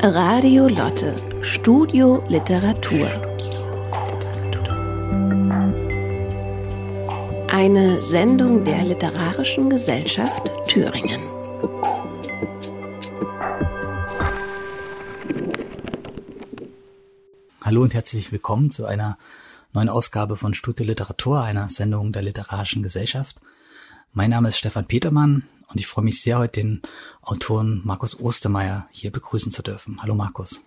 Radio 0.00 0.68
Lotte, 0.68 1.12
Studio 1.40 2.24
Literatur. 2.28 3.08
Eine 7.48 8.00
Sendung 8.00 8.62
der 8.62 8.84
Literarischen 8.84 9.68
Gesellschaft 9.68 10.52
Thüringen. 10.68 11.20
Hallo 17.60 17.82
und 17.82 17.92
herzlich 17.92 18.30
willkommen 18.30 18.70
zu 18.70 18.86
einer 18.86 19.18
neuen 19.72 19.88
Ausgabe 19.88 20.36
von 20.36 20.54
Studio 20.54 20.86
Literatur, 20.86 21.42
einer 21.42 21.68
Sendung 21.70 22.12
der 22.12 22.22
Literarischen 22.22 22.84
Gesellschaft. 22.84 23.40
Mein 24.12 24.30
Name 24.30 24.50
ist 24.50 24.58
Stefan 24.58 24.86
Petermann 24.86 25.42
und 25.68 25.80
ich 25.80 25.86
freue 25.86 26.04
mich 26.04 26.22
sehr, 26.22 26.38
heute 26.38 26.60
den 26.60 26.82
Autoren 27.22 27.82
Markus 27.84 28.18
Ostermeier 28.18 28.88
hier 28.90 29.12
begrüßen 29.12 29.52
zu 29.52 29.62
dürfen. 29.62 30.02
Hallo 30.02 30.14
Markus. 30.14 30.62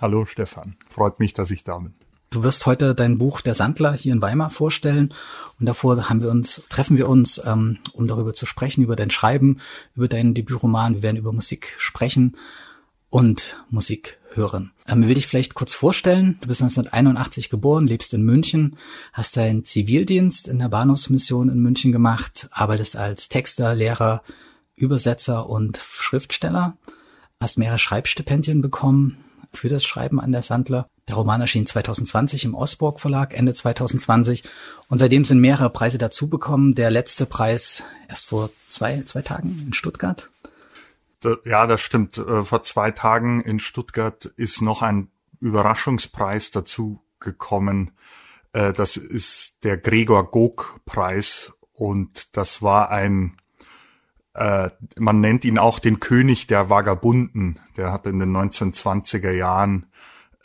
Hallo 0.00 0.26
Stefan, 0.26 0.76
freut 0.88 1.18
mich, 1.20 1.32
dass 1.34 1.50
ich 1.50 1.64
da 1.64 1.78
bin. 1.78 1.94
Du 2.30 2.42
wirst 2.42 2.66
heute 2.66 2.96
dein 2.96 3.18
Buch 3.18 3.40
Der 3.40 3.54
Sandler 3.54 3.92
hier 3.92 4.12
in 4.12 4.20
Weimar 4.20 4.50
vorstellen 4.50 5.14
und 5.60 5.66
davor 5.66 6.08
haben 6.08 6.20
wir 6.20 6.30
uns, 6.30 6.64
treffen 6.68 6.96
wir 6.96 7.08
uns, 7.08 7.40
ähm, 7.44 7.78
um 7.92 8.08
darüber 8.08 8.34
zu 8.34 8.44
sprechen, 8.44 8.82
über 8.82 8.96
dein 8.96 9.12
Schreiben, 9.12 9.60
über 9.94 10.08
deinen 10.08 10.34
Debütroman. 10.34 10.94
Wir 10.94 11.02
werden 11.02 11.16
über 11.16 11.32
Musik 11.32 11.76
sprechen 11.78 12.36
und 13.08 13.56
Musik 13.70 14.18
hören. 14.36 14.72
Ähm, 14.86 15.06
will 15.06 15.14
dich 15.14 15.26
vielleicht 15.26 15.54
kurz 15.54 15.74
vorstellen. 15.74 16.38
Du 16.40 16.48
bist 16.48 16.62
1981 16.62 17.50
geboren, 17.50 17.86
lebst 17.86 18.14
in 18.14 18.22
München, 18.22 18.76
hast 19.12 19.36
deinen 19.36 19.64
Zivildienst 19.64 20.48
in 20.48 20.58
der 20.58 20.68
Bahnhofsmission 20.68 21.48
in 21.48 21.58
München 21.58 21.92
gemacht, 21.92 22.48
arbeitest 22.50 22.96
als 22.96 23.28
Texter, 23.28 23.74
Lehrer, 23.74 24.22
Übersetzer 24.74 25.48
und 25.48 25.80
Schriftsteller, 25.92 26.76
hast 27.40 27.58
mehrere 27.58 27.78
Schreibstipendien 27.78 28.60
bekommen 28.60 29.18
für 29.52 29.68
das 29.68 29.84
Schreiben 29.84 30.20
an 30.20 30.32
der 30.32 30.42
Sandler. 30.42 30.88
Der 31.08 31.16
Roman 31.16 31.40
erschien 31.40 31.66
2020 31.66 32.44
im 32.44 32.54
Osborg 32.54 32.98
Verlag, 32.98 33.36
Ende 33.36 33.52
2020. 33.52 34.42
Und 34.88 34.98
seitdem 34.98 35.24
sind 35.24 35.40
mehrere 35.40 35.70
Preise 35.70 35.98
dazubekommen. 35.98 36.74
Der 36.74 36.90
letzte 36.90 37.26
Preis 37.26 37.84
erst 38.08 38.26
vor 38.26 38.50
zwei, 38.68 39.02
zwei 39.02 39.22
Tagen 39.22 39.62
in 39.66 39.74
Stuttgart. 39.74 40.30
Ja, 41.44 41.66
das 41.66 41.80
stimmt. 41.80 42.18
Äh, 42.18 42.44
vor 42.44 42.62
zwei 42.62 42.90
Tagen 42.90 43.40
in 43.40 43.58
Stuttgart 43.58 44.24
ist 44.36 44.60
noch 44.62 44.82
ein 44.82 45.08
Überraschungspreis 45.40 46.50
dazu 46.50 47.02
gekommen. 47.20 47.92
Äh, 48.52 48.72
das 48.72 48.96
ist 48.96 49.64
der 49.64 49.76
Gregor 49.76 50.30
Gog 50.30 50.80
Preis 50.84 51.52
und 51.72 52.36
das 52.36 52.62
war 52.62 52.90
ein, 52.90 53.36
äh, 54.34 54.70
man 54.98 55.20
nennt 55.20 55.44
ihn 55.44 55.58
auch 55.58 55.78
den 55.78 56.00
König 56.00 56.46
der 56.46 56.70
Vagabunden. 56.70 57.60
Der 57.76 57.92
hat 57.92 58.06
in 58.06 58.18
den 58.18 58.36
1920er 58.36 59.32
Jahren 59.32 59.86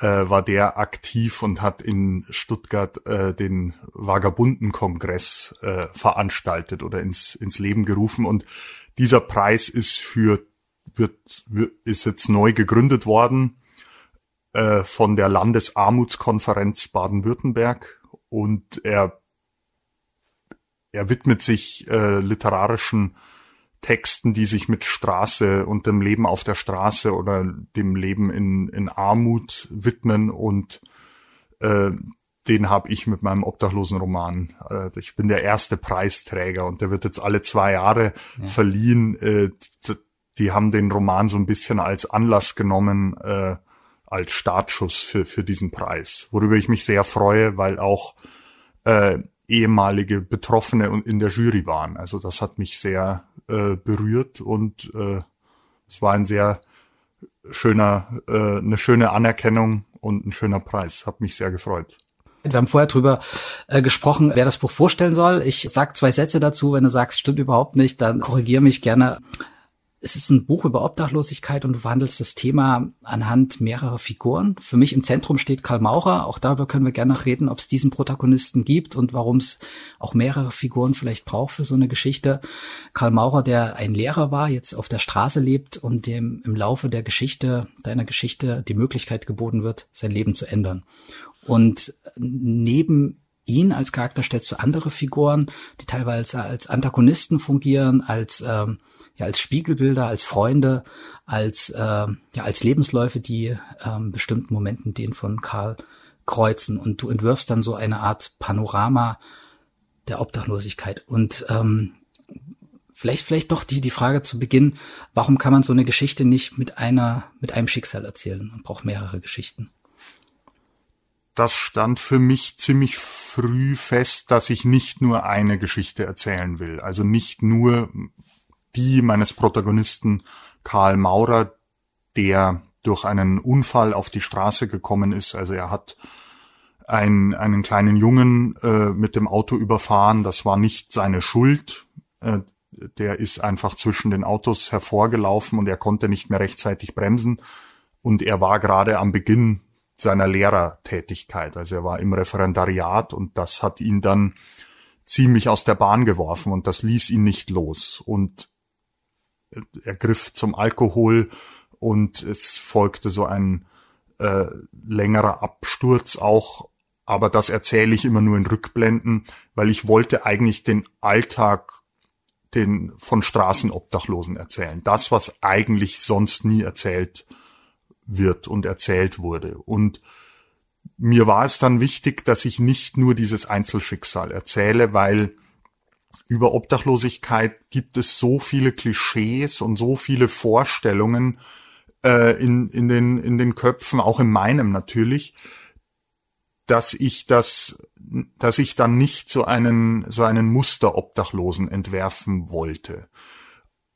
war 0.02 0.42
der 0.42 0.78
aktiv 0.78 1.44
und 1.44 1.62
hat 1.62 1.82
in 1.82 2.26
Stuttgart 2.30 3.02
den 3.06 3.74
Vagabundenkongress 3.92 5.60
veranstaltet 5.94 6.84
oder 6.84 7.02
ins, 7.02 7.36
ins 7.36 7.60
Leben 7.60 7.84
gerufen. 7.84 8.24
Und 8.24 8.46
dieser 8.98 9.20
Preis 9.20 9.68
ist 9.68 10.00
für 10.00 10.42
wird, 10.96 11.44
wird 11.48 11.74
ist 11.86 12.06
jetzt 12.06 12.30
neu 12.30 12.54
gegründet 12.54 13.06
worden 13.06 13.58
äh, 14.54 14.84
von 14.84 15.16
der 15.16 15.30
Landesarmutskonferenz 15.30 16.88
Baden-Württemberg 16.90 18.02
und 18.30 18.84
er 18.84 19.20
er 20.92 21.10
widmet 21.10 21.44
sich 21.44 21.88
äh, 21.88 22.20
literarischen 22.20 23.16
Texten, 23.82 24.34
die 24.34 24.46
sich 24.46 24.68
mit 24.68 24.84
Straße 24.84 25.66
und 25.66 25.86
dem 25.86 26.02
Leben 26.02 26.26
auf 26.26 26.44
der 26.44 26.56
Straße 26.56 27.14
oder 27.14 27.46
dem 27.76 27.96
Leben 27.96 28.30
in, 28.30 28.70
in 28.70 28.90
Armut 28.90 29.68
widmen 29.70 30.30
und 30.30 30.82
äh, 31.60 31.92
den 32.48 32.70
habe 32.70 32.90
ich 32.90 33.06
mit 33.06 33.22
meinem 33.22 33.44
Obdachlosenroman. 33.44 34.54
Äh, 34.70 34.90
ich 35.00 35.16
bin 35.16 35.28
der 35.28 35.44
erste 35.44 35.78
Preisträger 35.78 36.66
und 36.66 36.82
der 36.82 36.90
wird 36.90 37.06
jetzt 37.06 37.20
alle 37.20 37.42
zwei 37.42 37.74
Jahre 37.74 38.14
ja. 38.40 38.48
verliehen. 38.48 39.16
Äh, 39.20 39.52
die 40.40 40.52
haben 40.52 40.72
den 40.72 40.92
Roman 40.92 41.30
so 41.30 41.38
ein 41.38 41.46
bisschen 41.46 41.80
als 41.80 42.10
Anlass 42.10 42.56
genommen, 42.56 43.16
äh, 43.18 43.58
als 44.06 44.32
Startschuss 44.32 45.00
für, 45.00 45.26
für 45.26 45.44
diesen 45.44 45.70
Preis, 45.70 46.28
worüber 46.32 46.56
ich 46.56 46.70
mich 46.70 46.84
sehr 46.86 47.04
freue, 47.04 47.58
weil 47.58 47.78
auch 47.78 48.16
äh, 48.86 49.20
ehemalige 49.48 50.22
Betroffene 50.22 51.02
in 51.06 51.20
der 51.20 51.30
Jury 51.30 51.66
waren. 51.66 51.98
Also 51.98 52.20
das 52.20 52.42
hat 52.42 52.58
mich 52.58 52.80
sehr 52.80 53.24
äh, 53.48 53.76
berührt 53.76 54.42
und 54.42 54.92
äh, 54.96 55.22
es 55.88 56.02
war 56.02 56.14
ein 56.14 56.26
sehr 56.26 56.62
schöner, 57.52 58.22
äh, 58.28 58.58
eine 58.58 58.78
schöne 58.78 59.12
Anerkennung 59.12 59.86
und 60.00 60.26
ein 60.26 60.32
schöner 60.32 60.60
Preis. 60.60 61.06
Hat 61.06 61.20
mich 61.22 61.36
sehr 61.36 61.52
gefreut. 61.52 61.98
Wir 62.44 62.54
haben 62.54 62.68
vorher 62.68 62.88
drüber 62.88 63.20
äh, 63.68 63.82
gesprochen, 63.82 64.32
wer 64.34 64.46
das 64.46 64.58
Buch 64.58 64.72
vorstellen 64.72 65.14
soll. 65.14 65.42
Ich 65.46 65.68
sag 65.70 65.98
zwei 65.98 66.12
Sätze 66.12 66.40
dazu. 66.40 66.74
Wenn 66.74 66.86
du 66.86 66.90
sagst, 66.90 67.20
stimmt 67.20 67.40
überhaupt 67.40 67.76
nicht, 67.76 68.00
dann 68.02 68.22
korrigier 68.22 68.62
mich 68.62 68.82
gerne 68.82 69.18
es 70.02 70.16
ist 70.16 70.30
ein 70.30 70.46
Buch 70.46 70.64
über 70.64 70.84
Obdachlosigkeit 70.84 71.66
und 71.66 71.74
du 71.74 71.80
behandelst 71.80 72.20
das 72.20 72.34
Thema 72.34 72.92
anhand 73.04 73.60
mehrerer 73.60 74.00
Figuren. 74.00 74.56
Für 74.60 74.78
mich 74.78 74.94
im 74.94 75.04
Zentrum 75.04 75.38
steht 75.38 75.62
Karl 75.62 75.80
Maurer. 75.80 76.26
Auch 76.26 76.40
darüber 76.40 76.68
können 76.68 76.86
wir 76.86 76.94
gerne 76.94 77.14
noch 77.14 77.26
reden, 77.26 77.50
ob 77.50 77.60
es 77.60 77.68
diesen 77.68 77.90
Protagonisten 77.92 78.64
gibt 78.64 78.96
und 78.96 79.12
warum 79.12 79.38
es 79.38 79.60
auch 80.00 80.14
mehrere 80.14 80.52
Figuren 80.52 80.94
vielleicht 80.94 81.26
braucht 81.26 81.54
für 81.56 81.66
so 81.66 81.76
eine 81.76 81.90
Geschichte. 81.90 82.40
Karl 82.94 83.12
Maurer, 83.12 83.44
der 83.44 83.76
ein 83.76 83.94
Lehrer 83.94 84.32
war, 84.32 84.50
jetzt 84.50 84.74
auf 84.74 84.88
der 84.88 85.00
Straße 85.00 85.42
lebt 85.42 85.78
und 85.78 86.08
dem 86.08 86.42
im 86.46 86.56
Laufe 86.56 86.90
der 86.90 87.04
Geschichte, 87.04 87.68
deiner 87.84 88.06
Geschichte, 88.06 88.64
die 88.68 88.76
Möglichkeit 88.76 89.28
geboten 89.28 89.64
wird, 89.64 89.90
sein 89.92 90.12
Leben 90.12 90.34
zu 90.34 90.46
ändern. 90.46 90.86
Und 91.46 91.96
neben 92.16 93.22
ihn 93.50 93.72
als 93.72 93.92
Charakter 93.92 94.24
stellst 94.24 94.52
du 94.52 94.60
andere 94.60 94.92
Figuren, 94.92 95.48
die 95.82 95.86
teilweise 95.86 96.42
als 96.42 96.68
Antagonisten 96.68 97.40
fungieren, 97.40 98.02
als 98.02 98.42
ähm, 98.42 98.80
ja 99.16 99.26
als 99.26 99.40
Spiegelbilder, 99.40 100.08
als 100.08 100.24
Freunde, 100.24 100.84
als 101.26 101.70
äh, 101.70 101.80
ja 101.80 102.44
als 102.44 102.64
Lebensläufe, 102.64 103.20
die 103.20 103.58
ähm, 103.84 104.12
bestimmten 104.12 104.54
Momenten 104.54 104.94
den 104.94 105.14
von 105.14 105.42
Karl 105.42 105.78
kreuzen. 106.26 106.78
Und 106.78 107.02
du 107.02 107.10
entwirfst 107.10 107.50
dann 107.50 107.64
so 107.64 107.76
eine 107.76 108.00
Art 108.00 108.34
Panorama 108.40 109.20
der 110.08 110.22
Obdachlosigkeit. 110.22 111.04
Und 111.08 111.46
ähm, 111.50 111.96
vielleicht 112.94 113.26
vielleicht 113.26 113.52
doch 113.52 113.64
die 113.64 113.82
die 113.82 113.90
Frage 113.90 114.22
zu 114.22 114.40
Beginn, 114.40 114.76
warum 115.14 115.38
kann 115.38 115.54
man 115.54 115.64
so 115.64 115.74
eine 115.74 115.86
Geschichte 115.86 116.26
nicht 116.26 116.58
mit 116.58 116.78
einer 116.78 117.26
mit 117.40 117.54
einem 117.54 117.68
Schicksal 117.68 118.06
erzählen? 118.06 118.48
Man 118.52 118.64
braucht 118.64 118.86
mehrere 118.86 119.20
Geschichten 119.20 119.72
das 121.40 121.54
stand 121.54 122.00
für 122.00 122.20
mich 122.20 122.58
ziemlich 122.58 122.98
früh 122.98 123.76
fest, 123.76 124.30
dass 124.30 124.50
ich 124.50 124.66
nicht 124.66 125.02
nur 125.02 125.26
eine 125.26 125.58
Geschichte 125.58 126.06
erzählen 126.06 126.60
will. 126.60 126.82
Also 126.82 127.04
nicht 127.04 127.42
nur 127.42 127.90
die 128.76 129.02
meines 129.02 129.32
Protagonisten 129.32 130.24
Karl 130.64 130.98
Maurer, 130.98 131.56
der 132.18 132.62
durch 132.84 133.06
einen 133.06 133.40
Unfall 133.40 133.94
auf 133.94 134.10
die 134.10 134.20
Straße 134.20 134.68
gekommen 134.68 135.14
ist. 135.14 135.34
Also 135.34 135.54
er 135.54 135.72
hat 135.72 135.96
einen, 136.88 137.34
einen 137.34 137.62
kleinen 137.62 137.96
Jungen 137.96 138.56
äh, 138.62 138.90
mit 138.90 139.16
dem 139.16 139.28
Auto 139.28 139.56
überfahren. 139.56 140.24
Das 140.24 140.44
war 140.44 140.58
nicht 140.58 140.92
seine 140.92 141.22
Schuld. 141.22 141.86
Äh, 142.20 142.40
der 142.72 143.20
ist 143.20 143.40
einfach 143.40 143.76
zwischen 143.76 144.12
den 144.12 144.26
Autos 144.26 144.74
hervorgelaufen 144.74 145.58
und 145.58 145.68
er 145.68 145.78
konnte 145.78 146.10
nicht 146.10 146.30
mehr 146.30 146.42
rechtzeitig 146.42 146.96
bremsen. 146.96 147.42
Und 148.02 148.22
er 148.22 148.42
war 148.42 148.60
gerade 148.60 149.00
am 149.00 149.14
Beginn 149.14 149.62
seiner 150.02 150.28
Lehrertätigkeit. 150.28 151.58
Also 151.58 151.76
er 151.76 151.84
war 151.84 152.00
im 152.00 152.14
Referendariat 152.14 153.14
und 153.14 153.38
das 153.38 153.64
hat 153.64 153.82
ihn 153.82 154.02
dann 154.02 154.36
ziemlich 155.06 155.50
aus 155.50 155.64
der 155.64 155.76
Bahn 155.76 156.06
geworfen 156.06 156.52
und 156.52 156.68
das 156.68 156.84
ließ 156.84 157.10
ihn 157.10 157.24
nicht 157.24 157.50
los. 157.50 158.02
Und 158.06 158.50
er 159.84 159.96
griff 159.96 160.34
zum 160.34 160.56
Alkohol 160.56 161.30
und 161.80 162.22
es 162.22 162.58
folgte 162.58 163.10
so 163.10 163.26
ein 163.26 163.66
äh, 164.20 164.46
längerer 164.72 165.42
Absturz 165.42 166.18
auch. 166.18 166.70
Aber 167.06 167.30
das 167.30 167.50
erzähle 167.50 167.96
ich 167.96 168.06
immer 168.06 168.22
nur 168.22 168.38
in 168.38 168.46
Rückblenden, 168.46 169.26
weil 169.56 169.70
ich 169.70 169.88
wollte 169.88 170.26
eigentlich 170.26 170.64
den 170.64 170.88
Alltag 171.02 171.74
den 172.54 172.94
von 172.98 173.22
Straßenobdachlosen 173.22 174.38
erzählen. 174.38 174.84
Das, 174.84 175.12
was 175.12 175.42
eigentlich 175.42 176.02
sonst 176.02 176.46
nie 176.46 176.62
erzählt 176.62 177.26
wird 178.10 178.48
und 178.48 178.66
erzählt 178.66 179.20
wurde. 179.20 179.58
Und 179.58 180.02
mir 180.98 181.28
war 181.28 181.46
es 181.46 181.60
dann 181.60 181.80
wichtig, 181.80 182.26
dass 182.26 182.46
ich 182.46 182.60
nicht 182.60 182.98
nur 182.98 183.16
dieses 183.16 183.46
Einzelschicksal 183.46 184.32
erzähle, 184.32 184.94
weil 184.94 185.36
über 186.28 186.54
Obdachlosigkeit 186.54 187.70
gibt 187.70 187.98
es 187.98 188.18
so 188.18 188.40
viele 188.40 188.72
Klischees 188.72 189.62
und 189.62 189.78
so 189.78 189.96
viele 189.96 190.28
Vorstellungen 190.28 191.40
äh, 192.04 192.42
in, 192.42 192.70
in, 192.70 192.88
den, 192.88 193.18
in 193.18 193.38
den 193.38 193.56
Köpfen, 193.56 194.00
auch 194.00 194.20
in 194.20 194.30
meinem 194.30 194.72
natürlich, 194.72 195.36
dass 196.66 196.94
ich 196.94 197.26
das, 197.26 197.78
dass 197.96 198.60
ich 198.60 198.76
dann 198.76 198.98
nicht 198.98 199.30
so 199.30 199.46
einen, 199.46 200.06
so 200.10 200.24
einen 200.24 200.52
Musterobdachlosen 200.52 201.70
entwerfen 201.70 202.50
wollte. 202.50 203.10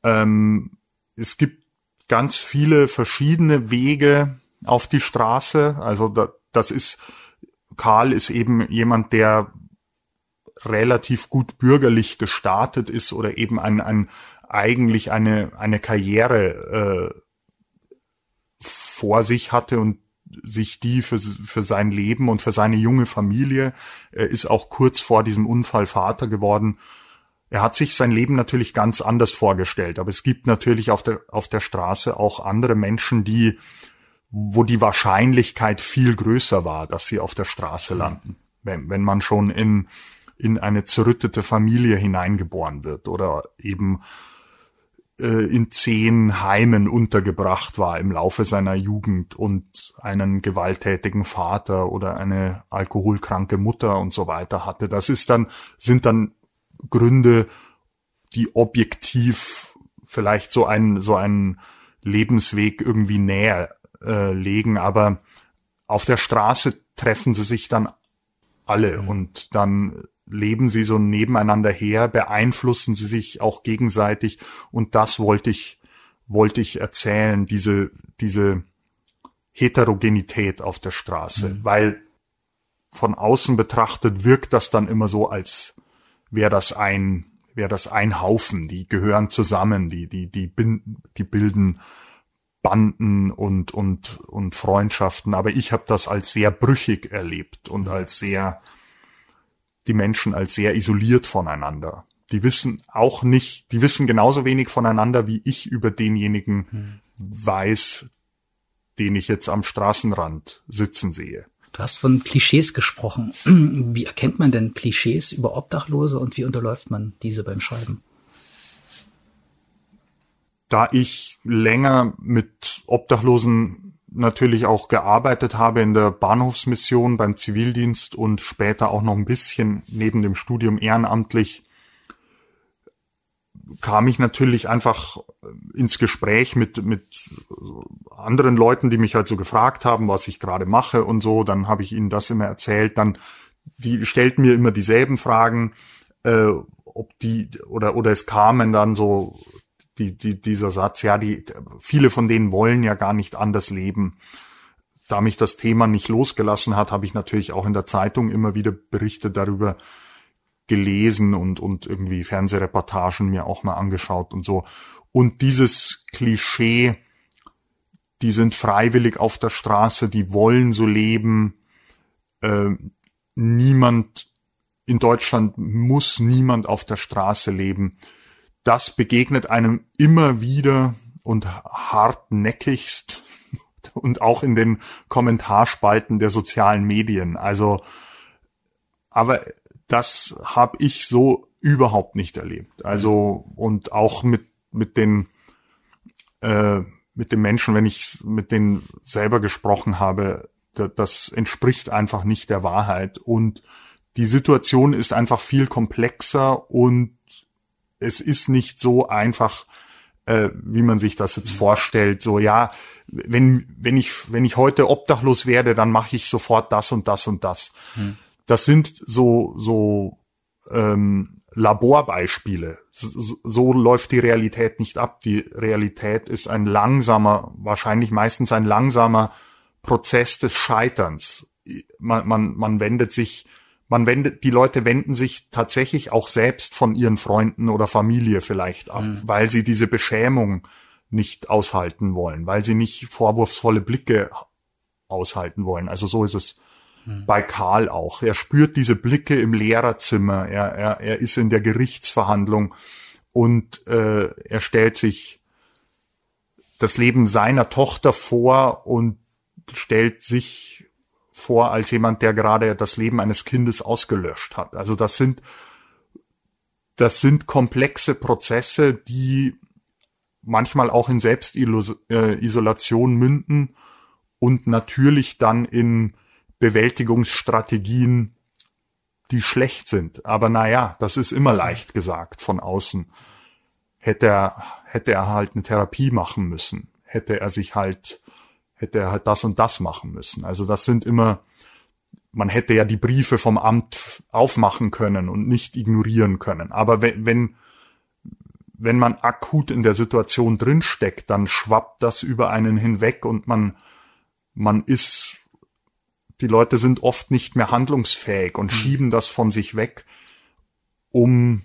Ähm, 0.02 0.78
es 1.16 1.36
gibt 1.36 1.63
ganz 2.08 2.36
viele 2.36 2.88
verschiedene 2.88 3.70
Wege 3.70 4.40
auf 4.64 4.86
die 4.86 5.00
Straße. 5.00 5.76
Also 5.80 6.08
da, 6.08 6.32
das 6.52 6.70
ist, 6.70 6.98
Karl 7.76 8.12
ist 8.12 8.30
eben 8.30 8.70
jemand, 8.70 9.12
der 9.12 9.52
relativ 10.62 11.28
gut 11.30 11.58
bürgerlich 11.58 12.18
gestartet 12.18 12.88
ist 12.88 13.12
oder 13.12 13.36
eben 13.36 13.58
ein, 13.58 13.80
ein 13.80 14.08
eigentlich 14.48 15.10
eine, 15.10 15.52
eine 15.58 15.80
Karriere 15.80 17.12
äh, 17.12 17.20
vor 18.60 19.22
sich 19.22 19.52
hatte 19.52 19.80
und 19.80 19.98
sich 20.42 20.80
die 20.80 21.02
für, 21.02 21.18
für 21.18 21.62
sein 21.62 21.90
Leben 21.90 22.28
und 22.28 22.40
für 22.40 22.52
seine 22.52 22.76
junge 22.76 23.06
Familie. 23.06 23.72
Er 24.12 24.28
ist 24.28 24.46
auch 24.46 24.70
kurz 24.70 25.00
vor 25.00 25.22
diesem 25.22 25.46
Unfall 25.46 25.86
Vater 25.86 26.28
geworden. 26.28 26.78
Er 27.50 27.62
hat 27.62 27.76
sich 27.76 27.94
sein 27.94 28.10
Leben 28.10 28.34
natürlich 28.34 28.74
ganz 28.74 29.00
anders 29.00 29.30
vorgestellt, 29.30 29.98
aber 29.98 30.10
es 30.10 30.22
gibt 30.22 30.46
natürlich 30.46 30.90
auf 30.90 31.02
der, 31.02 31.20
auf 31.28 31.48
der 31.48 31.60
Straße 31.60 32.18
auch 32.18 32.40
andere 32.44 32.74
Menschen, 32.74 33.24
die, 33.24 33.58
wo 34.30 34.64
die 34.64 34.80
Wahrscheinlichkeit 34.80 35.80
viel 35.80 36.16
größer 36.16 36.64
war, 36.64 36.86
dass 36.86 37.06
sie 37.06 37.20
auf 37.20 37.34
der 37.34 37.44
Straße 37.44 37.94
landen. 37.94 38.36
Wenn, 38.62 38.88
wenn 38.88 39.02
man 39.02 39.20
schon 39.20 39.50
in, 39.50 39.88
in 40.36 40.58
eine 40.58 40.84
zerrüttete 40.84 41.42
Familie 41.42 41.96
hineingeboren 41.96 42.82
wird 42.82 43.08
oder 43.08 43.44
eben 43.58 44.00
äh, 45.20 45.26
in 45.26 45.70
zehn 45.70 46.42
Heimen 46.42 46.88
untergebracht 46.88 47.78
war 47.78 48.00
im 48.00 48.10
Laufe 48.10 48.44
seiner 48.44 48.74
Jugend 48.74 49.36
und 49.36 49.92
einen 50.00 50.42
gewalttätigen 50.42 51.24
Vater 51.24 51.92
oder 51.92 52.16
eine 52.16 52.64
alkoholkranke 52.70 53.58
Mutter 53.58 53.98
und 53.98 54.12
so 54.12 54.26
weiter 54.26 54.66
hatte. 54.66 54.88
Das 54.88 55.08
ist 55.08 55.30
dann, 55.30 55.46
sind 55.78 56.04
dann 56.04 56.32
Gründe, 56.90 57.46
die 58.34 58.54
objektiv 58.54 59.74
vielleicht 60.04 60.52
so 60.52 60.66
einen, 60.66 61.00
so 61.00 61.16
einen 61.16 61.60
Lebensweg 62.02 62.80
irgendwie 62.80 63.18
näher 63.18 63.74
äh, 64.02 64.32
legen, 64.32 64.78
aber 64.78 65.20
auf 65.86 66.04
der 66.04 66.16
Straße 66.16 66.78
treffen 66.96 67.34
sie 67.34 67.44
sich 67.44 67.68
dann 67.68 67.88
alle 68.66 69.02
mhm. 69.02 69.08
und 69.08 69.54
dann 69.54 70.04
leben 70.26 70.68
sie 70.68 70.84
so 70.84 70.98
nebeneinander 70.98 71.70
her, 71.70 72.08
beeinflussen 72.08 72.94
sie 72.94 73.06
sich 73.06 73.40
auch 73.40 73.62
gegenseitig 73.62 74.38
und 74.70 74.94
das 74.94 75.18
wollte 75.20 75.50
ich, 75.50 75.78
wollte 76.26 76.60
ich 76.60 76.80
erzählen, 76.80 77.46
diese, 77.46 77.90
diese 78.20 78.64
Heterogenität 79.52 80.62
auf 80.62 80.78
der 80.78 80.90
Straße, 80.90 81.50
mhm. 81.50 81.64
weil 81.64 82.02
von 82.92 83.14
außen 83.14 83.56
betrachtet 83.56 84.24
wirkt 84.24 84.52
das 84.52 84.70
dann 84.70 84.88
immer 84.88 85.08
so, 85.08 85.28
als 85.28 85.74
wäre 86.34 86.50
das 86.50 86.72
ein, 86.72 87.26
wäre 87.54 87.68
das 87.68 87.86
ein 87.86 88.20
Haufen, 88.20 88.68
die 88.68 88.88
gehören 88.88 89.30
zusammen, 89.30 89.88
die, 89.88 90.08
die, 90.08 90.30
die, 90.30 90.52
die 91.16 91.24
bilden 91.24 91.80
Banden 92.62 93.30
und, 93.30 93.72
und, 93.72 94.18
und 94.20 94.54
Freundschaften, 94.54 95.34
aber 95.34 95.50
ich 95.50 95.70
habe 95.70 95.84
das 95.86 96.08
als 96.08 96.32
sehr 96.32 96.50
brüchig 96.50 97.12
erlebt 97.12 97.68
und 97.68 97.82
mhm. 97.82 97.88
als 97.88 98.18
sehr, 98.18 98.62
die 99.86 99.92
Menschen 99.92 100.34
als 100.34 100.54
sehr 100.54 100.74
isoliert 100.74 101.26
voneinander. 101.26 102.06
Die 102.32 102.42
wissen 102.42 102.82
auch 102.88 103.22
nicht, 103.22 103.70
die 103.70 103.82
wissen 103.82 104.06
genauso 104.06 104.46
wenig 104.46 104.68
voneinander, 104.68 105.26
wie 105.26 105.42
ich 105.44 105.66
über 105.66 105.90
denjenigen 105.90 106.66
hm. 106.70 107.00
weiß, 107.18 108.06
den 108.98 109.14
ich 109.14 109.28
jetzt 109.28 109.48
am 109.50 109.62
Straßenrand 109.62 110.62
sitzen 110.66 111.12
sehe. 111.12 111.44
Du 111.74 111.80
hast 111.80 111.96
von 111.98 112.22
Klischees 112.22 112.72
gesprochen. 112.72 113.32
Wie 113.44 114.04
erkennt 114.04 114.38
man 114.38 114.52
denn 114.52 114.74
Klischees 114.74 115.32
über 115.32 115.56
Obdachlose 115.56 116.20
und 116.20 116.36
wie 116.36 116.44
unterläuft 116.44 116.90
man 116.90 117.14
diese 117.22 117.42
beim 117.42 117.60
Schreiben? 117.60 118.00
Da 120.68 120.88
ich 120.92 121.38
länger 121.42 122.14
mit 122.18 122.82
Obdachlosen 122.86 123.98
natürlich 124.06 124.66
auch 124.66 124.86
gearbeitet 124.86 125.58
habe 125.58 125.82
in 125.82 125.94
der 125.94 126.12
Bahnhofsmission 126.12 127.16
beim 127.16 127.36
Zivildienst 127.36 128.14
und 128.14 128.40
später 128.40 128.92
auch 128.92 129.02
noch 129.02 129.14
ein 129.16 129.24
bisschen 129.24 129.82
neben 129.88 130.22
dem 130.22 130.36
Studium 130.36 130.78
ehrenamtlich, 130.78 131.63
kam 133.80 134.08
ich 134.08 134.18
natürlich 134.18 134.68
einfach 134.68 135.18
ins 135.74 135.98
Gespräch 135.98 136.56
mit, 136.56 136.84
mit 136.84 137.30
anderen 138.10 138.56
Leuten, 138.56 138.90
die 138.90 138.98
mich 138.98 139.14
halt 139.14 139.28
so 139.28 139.36
gefragt 139.36 139.84
haben, 139.84 140.08
was 140.08 140.28
ich 140.28 140.40
gerade 140.40 140.66
mache 140.66 141.04
und 141.04 141.20
so. 141.20 141.44
Dann 141.44 141.68
habe 141.68 141.82
ich 141.82 141.92
ihnen 141.92 142.10
das 142.10 142.30
immer 142.30 142.46
erzählt. 142.46 142.98
Dann, 142.98 143.18
die 143.76 144.04
stellten 144.06 144.42
mir 144.42 144.54
immer 144.54 144.70
dieselben 144.70 145.18
Fragen, 145.18 145.72
äh, 146.24 146.48
ob 146.84 147.18
die, 147.20 147.50
oder, 147.66 147.96
oder 147.96 148.10
es 148.12 148.26
kamen 148.26 148.72
dann 148.72 148.94
so 148.94 149.38
die, 149.98 150.16
die, 150.16 150.40
dieser 150.40 150.70
Satz, 150.70 151.02
ja, 151.02 151.18
die, 151.18 151.44
viele 151.78 152.10
von 152.10 152.28
denen 152.28 152.52
wollen 152.52 152.82
ja 152.82 152.94
gar 152.94 153.12
nicht 153.12 153.36
anders 153.36 153.70
leben. 153.70 154.18
Da 155.08 155.20
mich 155.20 155.36
das 155.36 155.56
Thema 155.56 155.86
nicht 155.86 156.08
losgelassen 156.08 156.76
hat, 156.76 156.90
habe 156.90 157.06
ich 157.06 157.14
natürlich 157.14 157.52
auch 157.52 157.66
in 157.66 157.74
der 157.74 157.86
Zeitung 157.86 158.30
immer 158.30 158.54
wieder 158.54 158.72
Berichte 158.72 159.30
darüber 159.30 159.76
gelesen 160.66 161.34
und, 161.34 161.60
und 161.60 161.86
irgendwie 161.86 162.24
Fernsehreportagen 162.24 163.28
mir 163.28 163.46
auch 163.46 163.62
mal 163.62 163.74
angeschaut 163.74 164.32
und 164.32 164.44
so. 164.44 164.64
Und 165.12 165.42
dieses 165.42 166.06
Klischee, 166.12 166.96
die 168.22 168.32
sind 168.32 168.54
freiwillig 168.54 169.18
auf 169.18 169.38
der 169.38 169.50
Straße, 169.50 170.08
die 170.08 170.32
wollen 170.32 170.72
so 170.72 170.86
leben. 170.86 171.54
Äh, 172.40 172.70
niemand 173.34 174.28
in 174.86 174.98
Deutschland 174.98 175.56
muss 175.58 176.20
niemand 176.20 176.66
auf 176.68 176.84
der 176.84 176.96
Straße 176.96 177.50
leben 177.50 177.98
das 178.64 178.96
begegnet 178.96 179.50
einem 179.50 179.84
immer 179.98 180.40
wieder 180.40 180.94
und 181.22 181.46
hartnäckigst 181.46 183.22
und 183.94 184.20
auch 184.20 184.42
in 184.42 184.56
den 184.56 184.80
Kommentarspalten 185.08 186.18
der 186.18 186.30
sozialen 186.30 186.84
Medien. 186.84 187.36
Also, 187.36 187.84
aber 189.10 189.44
das 189.88 190.36
habe 190.44 190.76
ich 190.80 191.06
so 191.06 191.48
überhaupt 191.60 192.14
nicht 192.16 192.36
erlebt. 192.36 192.84
Also 192.84 193.44
und 193.56 193.92
auch 193.92 194.22
mit 194.22 194.46
mit 194.70 194.96
den 194.96 195.28
äh, 196.40 196.80
mit 197.14 197.32
den 197.32 197.40
Menschen, 197.40 197.74
wenn 197.74 197.86
ich 197.86 198.20
mit 198.24 198.50
denen 198.50 198.82
selber 199.02 199.40
gesprochen 199.40 200.00
habe, 200.00 200.48
das 200.74 201.28
entspricht 201.28 201.90
einfach 201.90 202.24
nicht 202.24 202.50
der 202.50 202.62
Wahrheit 202.62 203.18
und 203.18 203.62
die 204.16 204.26
Situation 204.26 204.92
ist 204.92 205.12
einfach 205.12 205.40
viel 205.40 205.66
komplexer 205.66 206.70
und 206.70 207.16
es 207.98 208.20
ist 208.20 208.48
nicht 208.48 208.78
so 208.78 209.08
einfach, 209.08 209.66
äh, 210.26 210.50
wie 210.54 210.82
man 210.82 210.98
sich 210.98 211.16
das 211.16 211.36
jetzt 211.36 211.50
vorstellt. 211.50 212.22
So 212.22 212.38
ja, 212.38 212.70
wenn 213.06 213.66
wenn 213.78 213.96
ich 213.96 214.32
wenn 214.32 214.44
ich 214.44 214.56
heute 214.56 214.88
obdachlos 214.88 215.46
werde, 215.46 215.74
dann 215.74 215.90
mache 215.90 216.16
ich 216.16 216.28
sofort 216.28 216.72
das 216.72 216.92
und 216.92 217.08
das 217.08 217.26
und 217.26 217.44
das. 217.44 217.72
Hm. 217.94 218.16
Das 218.46 218.64
sind 218.64 218.92
so 218.94 219.54
so 219.58 220.18
ähm, 220.70 221.42
Laborbeispiele. 221.54 222.78
So, 222.90 223.36
so 223.42 223.72
läuft 223.72 224.12
die 224.12 224.18
Realität 224.18 224.80
nicht 224.80 224.98
ab. 224.98 225.20
Die 225.20 225.38
Realität 225.38 226.28
ist 226.28 226.48
ein 226.48 226.66
langsamer, 226.66 227.52
wahrscheinlich 227.56 228.10
meistens 228.10 228.52
ein 228.52 228.64
langsamer 228.64 229.32
Prozess 229.82 230.38
des 230.38 230.52
Scheiterns. 230.52 231.54
Man, 231.98 232.26
man, 232.26 232.56
man 232.56 232.80
wendet 232.80 233.12
sich 233.12 233.46
man 233.88 234.06
wendet, 234.06 234.44
die 234.44 234.50
Leute 234.50 234.84
wenden 234.84 235.14
sich 235.14 235.50
tatsächlich 235.50 236.10
auch 236.10 236.28
selbst 236.28 236.74
von 236.74 236.94
ihren 236.94 237.16
Freunden 237.16 237.68
oder 237.68 237.86
Familie 237.86 238.40
vielleicht 238.40 238.90
ab, 238.90 239.02
mhm. 239.02 239.20
weil 239.24 239.50
sie 239.50 239.62
diese 239.62 239.86
Beschämung 239.86 240.66
nicht 241.10 241.50
aushalten 241.50 242.14
wollen, 242.14 242.46
weil 242.46 242.64
sie 242.64 242.74
nicht 242.74 243.06
vorwurfsvolle 243.06 243.80
Blicke 243.80 244.30
aushalten 245.06 245.64
wollen. 245.64 245.88
Also 245.88 246.06
so 246.06 246.24
ist 246.24 246.34
es 246.34 246.60
mhm. 247.04 247.26
bei 247.26 247.42
Karl 247.42 247.88
auch. 247.88 248.22
Er 248.22 248.34
spürt 248.34 248.76
diese 248.76 248.96
Blicke 248.96 249.40
im 249.40 249.54
Lehrerzimmer, 249.54 250.48
er, 250.48 250.72
er, 250.72 251.00
er 251.00 251.18
ist 251.20 251.36
in 251.36 251.50
der 251.50 251.60
Gerichtsverhandlung 251.60 252.74
und 253.32 253.86
äh, 253.86 254.28
er 254.48 254.60
stellt 254.60 254.96
sich 254.96 255.40
das 256.78 256.98
Leben 256.98 257.26
seiner 257.26 257.70
Tochter 257.70 258.12
vor 258.12 258.86
und 258.86 259.18
stellt 259.72 260.22
sich 260.22 260.86
vor 261.32 261.72
als 261.72 261.90
jemand, 261.90 262.22
der 262.22 262.32
gerade 262.34 262.76
das 262.76 262.96
Leben 262.96 263.20
eines 263.20 263.44
Kindes 263.44 263.82
ausgelöscht 263.82 264.56
hat. 264.56 264.74
Also 264.74 264.94
das 264.94 265.16
sind, 265.16 265.42
das 266.96 267.20
sind 267.20 267.46
komplexe 267.46 268.14
Prozesse, 268.14 268.94
die 268.94 269.56
manchmal 270.42 270.90
auch 270.90 271.08
in 271.08 271.20
Selbstisolation 271.20 273.14
münden 273.14 273.76
und 274.38 274.66
natürlich 274.66 275.38
dann 275.38 275.64
in 275.64 276.14
Bewältigungsstrategien, 276.64 278.34
die 279.30 279.42
schlecht 279.42 279.88
sind. 279.88 280.24
Aber 280.24 280.48
naja, 280.48 280.96
das 280.98 281.16
ist 281.16 281.32
immer 281.32 281.52
leicht 281.52 281.94
gesagt 281.94 282.40
von 282.40 282.60
außen. 282.60 283.10
Hätte 283.98 284.26
er, 284.26 284.62
hätte 284.84 285.12
er 285.12 285.28
halt 285.28 285.52
eine 285.54 285.62
Therapie 285.62 286.10
machen 286.10 286.44
müssen, 286.44 286.88
hätte 287.04 287.40
er 287.40 287.50
sich 287.50 287.74
halt 287.74 288.20
hätte 288.74 288.98
er 289.00 289.10
halt 289.10 289.26
das 289.26 289.44
und 289.44 289.58
das 289.58 289.80
machen 289.80 290.12
müssen. 290.12 290.44
Also 290.44 290.64
das 290.64 290.84
sind 290.84 291.04
immer, 291.04 291.40
man 292.32 292.48
hätte 292.48 292.74
ja 292.74 292.84
die 292.84 292.96
Briefe 292.96 293.38
vom 293.38 293.56
Amt 293.56 294.22
aufmachen 294.30 294.90
können 294.90 295.28
und 295.28 295.48
nicht 295.48 295.76
ignorieren 295.76 296.38
können. 296.38 296.72
Aber 296.72 297.00
wenn, 297.00 297.24
wenn, 297.24 297.54
wenn 298.74 298.98
man 298.98 299.14
akut 299.14 299.70
in 299.70 299.82
der 299.82 299.94
Situation 299.94 300.58
drinsteckt, 300.58 301.30
dann 301.30 301.46
schwappt 301.46 302.02
das 302.02 302.22
über 302.22 302.50
einen 302.50 302.76
hinweg 302.76 303.24
und 303.24 303.46
man, 303.46 303.76
man 304.54 304.84
ist, 304.84 305.36
die 306.44 306.48
Leute 306.48 306.76
sind 306.76 307.02
oft 307.02 307.30
nicht 307.30 307.56
mehr 307.56 307.70
handlungsfähig 307.70 308.58
und 308.58 308.70
mhm. 308.70 308.76
schieben 308.76 309.10
das 309.10 309.28
von 309.28 309.50
sich 309.50 309.76
weg, 309.76 310.04
um, 311.10 311.62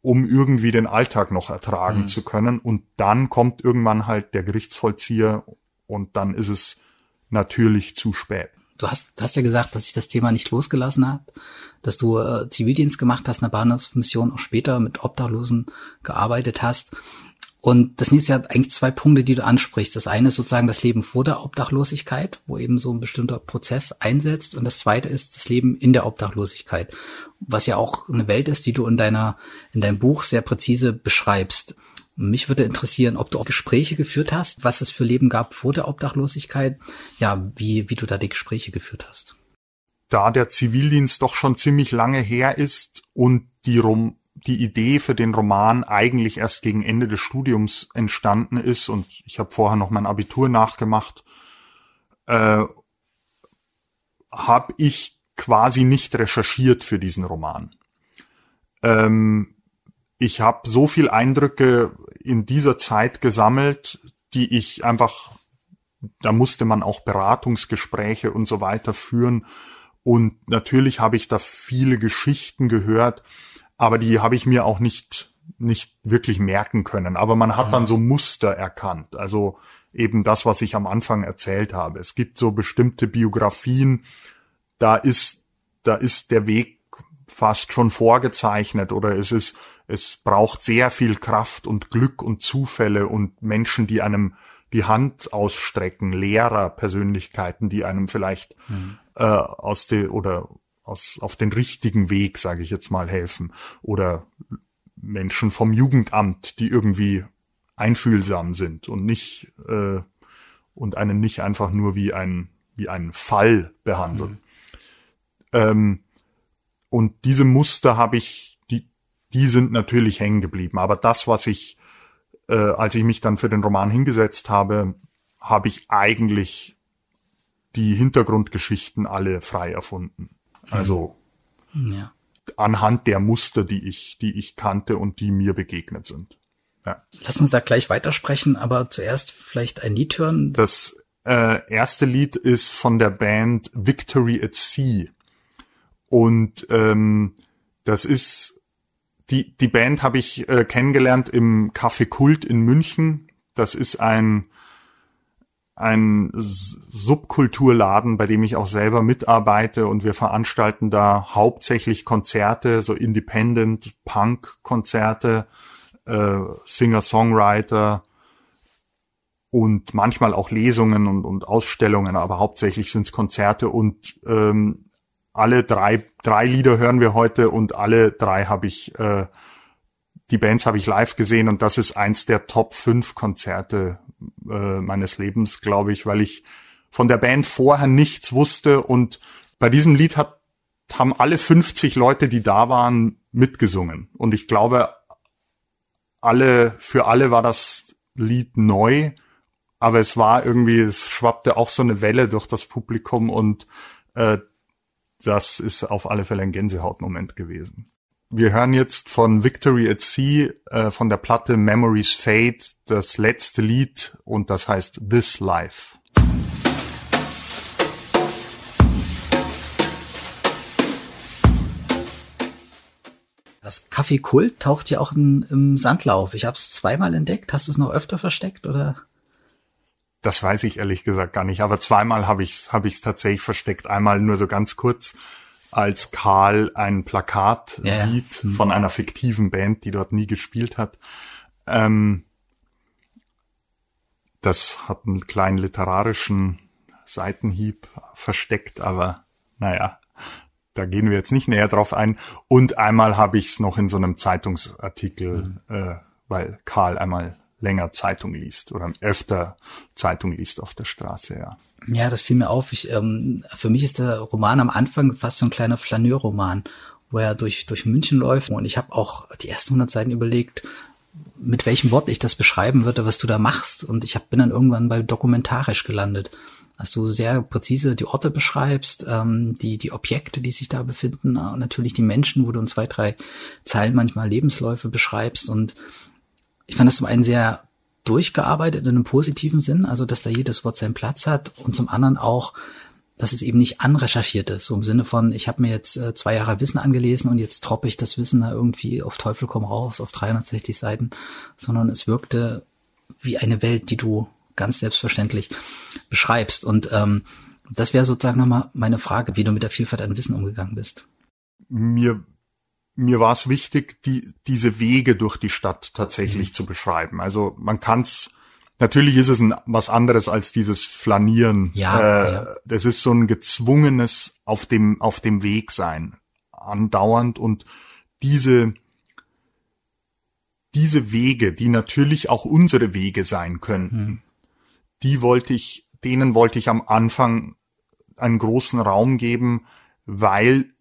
um 0.00 0.26
irgendwie 0.26 0.70
den 0.70 0.86
Alltag 0.86 1.30
noch 1.30 1.50
ertragen 1.50 2.02
mhm. 2.02 2.08
zu 2.08 2.24
können. 2.24 2.58
Und 2.58 2.84
dann 2.96 3.28
kommt 3.28 3.62
irgendwann 3.62 4.06
halt 4.06 4.32
der 4.32 4.44
Gerichtsvollzieher 4.44 5.44
und 5.86 6.16
dann 6.16 6.32
ist 6.34 6.48
es 6.48 6.80
natürlich 7.28 7.96
zu 7.96 8.14
spät. 8.14 8.48
Du 8.78 8.88
hast, 8.88 9.08
hast 9.20 9.36
ja 9.36 9.42
gesagt, 9.42 9.74
dass 9.74 9.84
sich 9.84 9.92
das 9.92 10.08
Thema 10.08 10.32
nicht 10.32 10.50
losgelassen 10.50 11.06
hat, 11.06 11.34
dass 11.82 11.98
du 11.98 12.18
äh, 12.18 12.48
Zivildienst 12.48 12.96
gemacht 12.98 13.28
hast, 13.28 13.42
eine 13.42 13.50
Bahnhofsmission, 13.50 14.32
auch 14.32 14.38
später 14.38 14.80
mit 14.80 15.04
Obdachlosen 15.04 15.66
gearbeitet 16.02 16.62
hast. 16.62 16.96
Und 17.66 18.00
das 18.00 18.12
jetzt 18.12 18.28
ja 18.28 18.36
eigentlich 18.36 18.70
zwei 18.70 18.92
Punkte, 18.92 19.24
die 19.24 19.34
du 19.34 19.42
ansprichst. 19.42 19.96
Das 19.96 20.06
eine 20.06 20.28
ist 20.28 20.36
sozusagen 20.36 20.68
das 20.68 20.84
Leben 20.84 21.02
vor 21.02 21.24
der 21.24 21.42
Obdachlosigkeit, 21.42 22.40
wo 22.46 22.58
eben 22.58 22.78
so 22.78 22.92
ein 22.92 23.00
bestimmter 23.00 23.40
Prozess 23.40 23.90
einsetzt. 23.90 24.54
Und 24.54 24.62
das 24.62 24.78
zweite 24.78 25.08
ist 25.08 25.34
das 25.34 25.48
Leben 25.48 25.76
in 25.76 25.92
der 25.92 26.06
Obdachlosigkeit, 26.06 26.94
was 27.40 27.66
ja 27.66 27.76
auch 27.76 28.08
eine 28.08 28.28
Welt 28.28 28.46
ist, 28.46 28.66
die 28.66 28.72
du 28.72 28.86
in 28.86 28.96
deiner, 28.96 29.36
in 29.72 29.80
deinem 29.80 29.98
Buch 29.98 30.22
sehr 30.22 30.42
präzise 30.42 30.92
beschreibst. 30.92 31.74
Mich 32.14 32.48
würde 32.48 32.62
interessieren, 32.62 33.16
ob 33.16 33.32
du 33.32 33.40
auch 33.40 33.44
Gespräche 33.44 33.96
geführt 33.96 34.30
hast, 34.30 34.62
was 34.62 34.80
es 34.80 34.92
für 34.92 35.02
Leben 35.02 35.28
gab 35.28 35.52
vor 35.52 35.72
der 35.72 35.88
Obdachlosigkeit. 35.88 36.78
Ja, 37.18 37.50
wie, 37.56 37.90
wie 37.90 37.96
du 37.96 38.06
da 38.06 38.16
die 38.16 38.28
Gespräche 38.28 38.70
geführt 38.70 39.08
hast. 39.08 39.38
Da 40.08 40.30
der 40.30 40.48
Zivildienst 40.48 41.20
doch 41.20 41.34
schon 41.34 41.58
ziemlich 41.58 41.90
lange 41.90 42.20
her 42.20 42.58
ist 42.58 43.02
und 43.12 43.48
die, 43.64 43.78
Rom 43.78 44.20
die 44.46 44.62
Idee 44.62 44.98
für 44.98 45.14
den 45.14 45.34
Roman 45.34 45.82
eigentlich 45.82 46.38
erst 46.38 46.62
gegen 46.62 46.82
Ende 46.82 47.08
des 47.08 47.20
Studiums 47.20 47.88
entstanden 47.94 48.58
ist 48.58 48.88
und 48.88 49.06
ich 49.24 49.38
habe 49.38 49.50
vorher 49.52 49.76
noch 49.76 49.90
mein 49.90 50.06
Abitur 50.06 50.48
nachgemacht, 50.48 51.24
äh, 52.26 52.64
habe 54.32 54.74
ich 54.76 55.18
quasi 55.36 55.84
nicht 55.84 56.14
recherchiert 56.14 56.84
für 56.84 56.98
diesen 56.98 57.24
Roman. 57.24 57.74
Ähm, 58.82 59.54
ich 60.18 60.40
habe 60.40 60.68
so 60.68 60.86
viel 60.86 61.08
Eindrücke 61.08 61.96
in 62.20 62.46
dieser 62.46 62.78
Zeit 62.78 63.20
gesammelt, 63.20 63.98
die 64.34 64.56
ich 64.56 64.84
einfach, 64.84 65.32
da 66.20 66.32
musste 66.32 66.64
man 66.64 66.82
auch 66.82 67.00
Beratungsgespräche 67.00 68.30
und 68.30 68.46
so 68.46 68.60
weiter 68.60 68.94
führen. 68.94 69.46
Und 70.02 70.48
natürlich 70.48 71.00
habe 71.00 71.16
ich 71.16 71.28
da 71.28 71.38
viele 71.38 71.98
Geschichten 71.98 72.68
gehört, 72.68 73.22
aber 73.76 73.98
die 73.98 74.20
habe 74.20 74.36
ich 74.36 74.46
mir 74.46 74.64
auch 74.64 74.78
nicht, 74.78 75.34
nicht 75.58 75.96
wirklich 76.02 76.38
merken 76.38 76.84
können. 76.84 77.16
Aber 77.16 77.36
man 77.36 77.56
hat 77.56 77.72
dann 77.72 77.86
so 77.86 77.98
Muster 77.98 78.50
erkannt. 78.50 79.16
Also 79.16 79.58
eben 79.92 80.24
das, 80.24 80.46
was 80.46 80.62
ich 80.62 80.74
am 80.74 80.86
Anfang 80.86 81.24
erzählt 81.24 81.72
habe. 81.72 82.00
Es 82.00 82.14
gibt 82.14 82.38
so 82.38 82.52
bestimmte 82.52 83.06
Biografien, 83.06 84.04
da 84.78 84.96
ist, 84.96 85.48
da 85.82 85.94
ist 85.94 86.30
der 86.30 86.46
Weg 86.46 86.80
fast 87.26 87.72
schon 87.72 87.90
vorgezeichnet 87.90 88.92
oder 88.92 89.16
es 89.16 89.32
ist 89.32 89.56
es 89.88 90.16
braucht 90.16 90.62
sehr 90.62 90.90
viel 90.90 91.16
Kraft 91.16 91.66
und 91.66 91.90
Glück 91.90 92.22
und 92.22 92.42
Zufälle 92.42 93.06
und 93.06 93.42
Menschen, 93.42 93.86
die 93.86 94.02
einem 94.02 94.34
die 94.72 94.84
Hand 94.84 95.32
ausstrecken, 95.32 96.12
Lehrer, 96.12 96.70
Persönlichkeiten, 96.70 97.68
die 97.68 97.84
einem 97.84 98.08
vielleicht 98.08 98.56
mhm. 98.68 98.98
äh, 99.14 99.22
aus 99.22 99.86
der 99.86 100.12
oder 100.12 100.48
aus 100.86 101.18
auf 101.20 101.36
den 101.36 101.52
richtigen 101.52 102.10
Weg, 102.10 102.38
sage 102.38 102.62
ich 102.62 102.70
jetzt 102.70 102.90
mal, 102.90 103.08
helfen 103.08 103.52
oder 103.82 104.26
Menschen 104.96 105.50
vom 105.50 105.72
Jugendamt, 105.72 106.58
die 106.58 106.68
irgendwie 106.68 107.24
einfühlsam 107.76 108.54
sind 108.54 108.88
und 108.88 109.04
nicht 109.04 109.52
äh, 109.68 110.00
und 110.74 110.96
einen 110.96 111.20
nicht 111.20 111.40
einfach 111.40 111.70
nur 111.70 111.94
wie 111.94 112.12
ein 112.12 112.48
wie 112.74 112.88
einen 112.88 113.12
Fall 113.12 113.72
behandeln. 113.84 114.32
Mhm. 114.32 114.38
Ähm, 115.52 116.00
und 116.88 117.12
diese 117.24 117.44
Muster 117.44 117.96
habe 117.96 118.16
ich 118.16 118.56
die 119.32 119.48
sind 119.48 119.72
natürlich 119.72 120.20
hängen 120.20 120.40
geblieben. 120.40 120.78
Aber 120.78 120.96
das, 120.96 121.28
was 121.28 121.46
ich, 121.46 121.76
äh, 122.48 122.54
als 122.54 122.94
ich 122.94 123.04
mich 123.04 123.20
dann 123.20 123.36
für 123.36 123.50
den 123.50 123.62
Roman 123.62 123.90
hingesetzt 123.90 124.48
habe, 124.48 124.94
habe 125.40 125.68
ich 125.68 125.86
eigentlich 125.88 126.76
die 127.74 127.94
Hintergrundgeschichten 127.94 129.06
alle 129.06 129.40
frei 129.40 129.72
erfunden. 129.72 130.30
Also 130.70 131.16
ja. 131.74 132.12
anhand 132.56 133.06
der 133.06 133.20
Muster, 133.20 133.64
die 133.64 133.86
ich, 133.86 134.18
die 134.20 134.38
ich 134.38 134.56
kannte 134.56 134.96
und 134.96 135.20
die 135.20 135.30
mir 135.30 135.54
begegnet 135.54 136.06
sind. 136.06 136.38
Ja. 136.84 137.02
Lass 137.24 137.38
uns 137.38 137.50
da 137.50 137.60
gleich 137.60 137.90
weitersprechen, 137.90 138.56
aber 138.56 138.90
zuerst 138.90 139.32
vielleicht 139.32 139.82
ein 139.82 139.96
Lied 139.96 140.18
hören. 140.18 140.52
Das 140.52 140.96
äh, 141.24 141.60
erste 141.68 142.06
Lied 142.06 142.36
ist 142.36 142.70
von 142.70 142.98
der 142.98 143.10
Band 143.10 143.70
Victory 143.74 144.40
at 144.42 144.54
Sea. 144.54 145.06
Und 146.08 146.66
ähm, 146.70 147.34
das 147.84 148.04
ist 148.04 148.62
die, 149.30 149.56
die 149.56 149.68
Band 149.68 150.04
habe 150.04 150.18
ich 150.18 150.48
äh, 150.48 150.64
kennengelernt 150.64 151.28
im 151.28 151.72
Café 151.72 152.06
Kult 152.06 152.44
in 152.44 152.60
München. 152.60 153.28
Das 153.54 153.74
ist 153.74 153.96
ein, 153.96 154.46
ein 155.76 156.30
Subkulturladen, 156.34 158.16
bei 158.16 158.26
dem 158.26 158.42
ich 158.42 158.56
auch 158.56 158.66
selber 158.66 159.02
mitarbeite 159.02 159.86
und 159.86 160.04
wir 160.04 160.14
veranstalten 160.14 160.90
da 160.90 161.28
hauptsächlich 161.34 162.06
Konzerte, 162.06 162.80
so 162.80 162.94
Independent 162.94 163.94
Punk 164.06 164.56
Konzerte, 164.62 165.46
äh, 166.06 166.38
Singer-Songwriter 166.64 168.04
und 169.50 169.92
manchmal 169.92 170.32
auch 170.32 170.50
Lesungen 170.50 171.06
und, 171.06 171.26
und 171.26 171.46
Ausstellungen, 171.46 172.16
aber 172.16 172.38
hauptsächlich 172.38 172.90
sind 172.90 173.06
es 173.06 173.12
Konzerte 173.12 173.68
und 173.68 174.18
ähm, 174.26 174.90
alle 175.34 175.62
drei, 175.62 176.02
drei 176.22 176.46
Lieder 176.46 176.78
hören 176.78 177.00
wir 177.00 177.12
heute 177.12 177.50
und 177.50 177.74
alle 177.74 178.12
drei 178.12 178.46
habe 178.46 178.66
ich, 178.66 178.98
äh, 178.98 179.26
die 180.30 180.38
Bands 180.38 180.64
habe 180.64 180.78
ich 180.78 180.86
live 180.86 181.16
gesehen 181.16 181.50
und 181.50 181.60
das 181.60 181.76
ist 181.76 181.98
eins 181.98 182.24
der 182.24 182.46
Top 182.46 182.72
5 182.72 183.14
Konzerte 183.14 183.98
äh, 184.48 184.80
meines 184.80 185.18
Lebens, 185.18 185.60
glaube 185.60 185.92
ich, 185.92 186.06
weil 186.06 186.20
ich 186.20 186.44
von 186.90 187.08
der 187.08 187.18
Band 187.18 187.46
vorher 187.46 187.86
nichts 187.86 188.32
wusste 188.32 188.82
und 188.82 189.20
bei 189.58 189.70
diesem 189.70 189.94
Lied 189.94 190.16
hat, 190.16 190.40
haben 190.92 191.12
alle 191.12 191.38
50 191.38 191.94
Leute, 191.96 192.28
die 192.28 192.42
da 192.42 192.68
waren, 192.68 193.18
mitgesungen. 193.32 194.08
Und 194.16 194.34
ich 194.34 194.48
glaube, 194.48 194.94
alle, 196.20 196.74
für 196.78 197.06
alle 197.06 197.30
war 197.30 197.42
das 197.42 197.96
Lied 198.14 198.56
neu, 198.56 199.12
aber 199.78 200.00
es 200.00 200.16
war 200.16 200.44
irgendwie, 200.44 200.78
es 200.78 201.06
schwappte 201.08 201.56
auch 201.56 201.68
so 201.68 201.82
eine 201.82 202.00
Welle 202.00 202.28
durch 202.28 202.46
das 202.46 202.64
Publikum 202.64 203.30
und 203.30 203.66
äh, 204.14 204.38
das 205.22 205.60
ist 205.60 205.84
auf 205.84 206.10
alle 206.10 206.24
Fälle 206.24 206.42
ein 206.42 206.52
Gänsehautmoment 206.52 207.36
gewesen. 207.36 207.90
Wir 208.28 208.52
hören 208.52 208.72
jetzt 208.72 209.08
von 209.08 209.44
Victory 209.44 209.88
at 209.88 210.00
Sea 210.00 210.50
äh, 210.72 210.90
von 210.90 211.08
der 211.08 211.16
Platte 211.16 211.56
Memories 211.56 212.12
Fade 212.12 212.58
das 212.86 213.18
letzte 213.18 213.62
Lied 213.62 214.18
und 214.24 214.50
das 214.50 214.66
heißt 214.66 215.00
This 215.08 215.38
Life. 215.38 215.96
Das 223.62 223.90
Kaffee 223.90 224.18
Kult 224.18 224.58
taucht 224.58 224.90
ja 224.90 224.98
auch 224.98 225.12
in, 225.12 225.46
im 225.48 225.78
Sandlauf. 225.78 226.34
Ich 226.34 226.46
habe 226.46 226.56
es 226.56 226.72
zweimal 226.72 227.14
entdeckt. 227.14 227.52
Hast 227.52 227.68
du 227.68 227.72
es 227.72 227.78
noch 227.78 227.90
öfter 227.90 228.18
versteckt 228.18 228.66
oder? 228.66 228.96
Das 230.22 230.42
weiß 230.42 230.64
ich 230.64 230.78
ehrlich 230.78 231.04
gesagt 231.04 231.32
gar 231.32 231.44
nicht. 231.44 231.60
Aber 231.60 231.78
zweimal 231.78 232.26
habe 232.26 232.42
ich 232.42 232.50
es 232.50 232.72
hab 232.72 232.86
ich's 232.86 233.00
tatsächlich 233.00 233.42
versteckt. 233.42 233.86
Einmal 233.86 234.18
nur 234.18 234.36
so 234.36 234.48
ganz 234.48 234.74
kurz, 234.74 235.14
als 235.70 236.10
Karl 236.10 236.70
ein 236.74 237.04
Plakat 237.04 237.80
ja, 237.82 237.98
sieht 237.98 238.42
ja. 238.42 238.50
Mhm. 238.50 238.54
von 238.54 238.72
einer 238.72 238.90
fiktiven 238.90 239.50
Band, 239.50 239.84
die 239.84 239.90
dort 239.90 240.12
nie 240.12 240.26
gespielt 240.26 240.78
hat. 240.78 240.98
Ähm, 241.66 242.24
das 244.40 244.88
hat 244.88 245.06
einen 245.06 245.26
kleinen 245.26 245.58
literarischen 245.58 246.58
Seitenhieb 247.04 247.88
versteckt, 248.14 248.80
aber 248.80 249.24
naja, 249.58 249.98
da 250.74 250.84
gehen 250.86 251.10
wir 251.10 251.16
jetzt 251.16 251.32
nicht 251.32 251.48
näher 251.48 251.68
drauf 251.68 251.94
ein. 251.94 252.18
Und 252.48 252.78
einmal 252.78 253.16
habe 253.16 253.38
ich 253.38 253.46
es 253.46 253.60
noch 253.60 253.78
in 253.78 253.88
so 253.88 253.96
einem 253.96 254.16
Zeitungsartikel, 254.16 255.60
mhm. 255.68 255.74
äh, 255.74 255.96
weil 256.28 256.58
Karl 256.64 256.98
einmal 256.98 257.38
länger 257.60 257.92
Zeitung 257.92 258.34
liest 258.34 258.72
oder 258.72 258.92
öfter 259.00 259.56
Zeitung 259.94 260.32
liest 260.32 260.62
auf 260.62 260.74
der 260.74 260.84
Straße, 260.84 261.38
ja. 261.38 261.56
Ja, 261.86 262.10
das 262.10 262.22
fiel 262.22 262.36
mir 262.36 262.50
auf. 262.50 262.72
Ich, 262.72 262.90
ähm, 262.90 263.44
für 263.54 263.70
mich 263.70 263.84
ist 263.84 263.98
der 263.98 264.18
Roman 264.18 264.60
am 264.60 264.70
Anfang 264.70 265.14
fast 265.14 265.38
so 265.38 265.46
ein 265.46 265.50
kleiner 265.50 265.76
Flaneurroman, 265.76 266.64
wo 267.10 267.18
er 267.18 267.34
durch, 267.34 267.66
durch 267.66 267.86
München 267.86 268.18
läuft. 268.18 268.50
Und 268.50 268.64
ich 268.64 268.76
habe 268.76 268.92
auch 268.92 269.28
die 269.36 269.48
ersten 269.48 269.70
100 269.70 269.90
Seiten 269.90 270.10
überlegt, 270.10 270.66
mit 271.38 271.66
welchem 271.66 271.90
Wort 271.90 272.08
ich 272.08 272.18
das 272.18 272.34
beschreiben 272.34 272.84
würde, 272.84 273.04
was 273.04 273.18
du 273.18 273.26
da 273.26 273.38
machst. 273.38 273.84
Und 273.84 274.04
ich 274.04 274.16
hab, 274.16 274.30
bin 274.30 274.38
dann 274.38 274.50
irgendwann 274.50 274.88
bei 274.88 275.02
dokumentarisch 275.02 275.84
gelandet. 275.84 276.30
dass 276.78 276.90
du 276.90 277.08
sehr 277.08 277.40
präzise 277.40 277.96
die 277.96 278.04
Orte 278.04 278.30
beschreibst, 278.30 279.06
ähm, 279.08 279.56
die, 279.62 279.78
die 279.78 279.92
Objekte, 279.92 280.42
die 280.42 280.50
sich 280.50 280.68
da 280.68 280.82
befinden, 280.82 281.36
äh, 281.36 281.56
natürlich 281.56 281.94
die 281.94 282.02
Menschen, 282.02 282.46
wo 282.46 282.52
du 282.52 282.60
in 282.60 282.66
zwei, 282.66 282.86
drei 282.86 283.16
Zeilen 283.64 283.94
manchmal 283.94 284.28
Lebensläufe 284.28 284.90
beschreibst. 284.90 285.48
Und 285.48 285.74
ich 286.66 286.76
fand 286.76 286.88
das 286.88 286.96
zum 286.96 287.06
einen 287.06 287.24
sehr 287.24 287.62
durchgearbeitet 288.04 288.82
in 288.82 288.88
einem 288.88 289.04
positiven 289.04 289.60
Sinn, 289.60 289.84
also 289.84 290.04
dass 290.04 290.22
da 290.22 290.30
jedes 290.30 290.64
Wort 290.64 290.76
seinen 290.76 290.94
Platz 290.94 291.26
hat 291.26 291.52
und 291.58 291.74
zum 291.74 291.88
anderen 291.88 292.16
auch, 292.16 292.54
dass 293.18 293.32
es 293.32 293.42
eben 293.42 293.58
nicht 293.58 293.80
anrecherchiert 293.80 294.50
ist, 294.50 294.66
so 294.66 294.74
im 294.74 294.82
Sinne 294.82 295.04
von, 295.04 295.32
ich 295.32 295.48
habe 295.48 295.62
mir 295.62 295.70
jetzt 295.70 295.96
äh, 295.96 296.14
zwei 296.14 296.34
Jahre 296.34 296.60
Wissen 296.60 296.78
angelesen 296.78 297.30
und 297.30 297.38
jetzt 297.38 297.64
troppe 297.64 297.88
ich 297.88 297.96
das 297.96 298.18
Wissen 298.18 298.42
da 298.42 298.52
irgendwie 298.52 299.02
auf 299.02 299.16
Teufel 299.16 299.48
komm 299.48 299.64
raus 299.64 300.00
auf 300.00 300.12
360 300.12 300.76
Seiten, 300.76 301.10
sondern 301.56 301.88
es 301.88 302.06
wirkte 302.06 302.64
wie 303.20 303.38
eine 303.38 303.62
Welt, 303.62 303.90
die 303.90 303.96
du 303.96 304.28
ganz 304.54 304.80
selbstverständlich 304.80 305.50
beschreibst. 306.10 306.64
Und 306.64 306.90
ähm, 306.92 307.22
das 307.70 307.94
wäre 307.94 308.04
sozusagen 308.04 308.38
nochmal 308.38 308.70
meine 308.74 308.98
Frage, 308.98 309.36
wie 309.36 309.44
du 309.44 309.52
mit 309.52 309.62
der 309.62 309.70
Vielfalt 309.70 310.02
an 310.02 310.16
Wissen 310.16 310.34
umgegangen 310.34 310.74
bist. 310.74 311.06
Mir, 311.68 312.22
mir 312.96 313.20
war 313.20 313.32
es 313.32 313.48
wichtig, 313.48 314.02
die, 314.02 314.34
diese 314.46 314.80
Wege 314.80 315.16
durch 315.16 315.36
die 315.36 315.50
Stadt 315.50 315.94
tatsächlich 315.94 316.48
mhm. 316.48 316.54
zu 316.54 316.66
beschreiben. 316.66 317.20
Also 317.20 317.54
man 317.58 317.80
kann 317.80 318.00
es 318.00 318.30
Natürlich 318.78 319.16
ist 319.16 319.28
es 319.28 319.40
ein, 319.40 319.54
was 319.64 319.88
anderes 319.88 320.28
als 320.28 320.52
dieses 320.52 320.84
Flanieren. 320.84 321.70
Ja, 321.72 321.98
äh, 322.00 322.32
ja. 322.32 322.46
Das 322.66 322.84
ist 322.84 323.02
so 323.02 323.12
ein 323.12 323.26
gezwungenes 323.26 324.42
auf 324.44 324.66
dem, 324.66 325.00
auf 325.00 325.20
dem 325.20 325.42
Weg 325.42 325.72
sein. 325.72 326.16
Andauernd 326.52 327.38
und 327.38 327.64
diese, 328.22 328.74
diese 330.74 331.10
Wege, 331.10 331.52
die 331.52 331.68
natürlich 331.68 332.28
auch 332.28 332.44
unsere 332.44 332.92
Wege 332.92 333.24
sein 333.24 333.60
könnten, 333.60 334.06
hm. 334.06 334.22
die 335.02 335.22
wollte 335.22 335.54
ich, 335.54 335.88
denen 336.04 336.34
wollte 336.34 336.58
ich 336.58 336.68
am 336.68 336.82
Anfang 336.86 337.56
einen 338.16 338.38
großen 338.38 338.80
Raum 338.80 339.16
geben, 339.16 339.66
weil, 340.04 340.74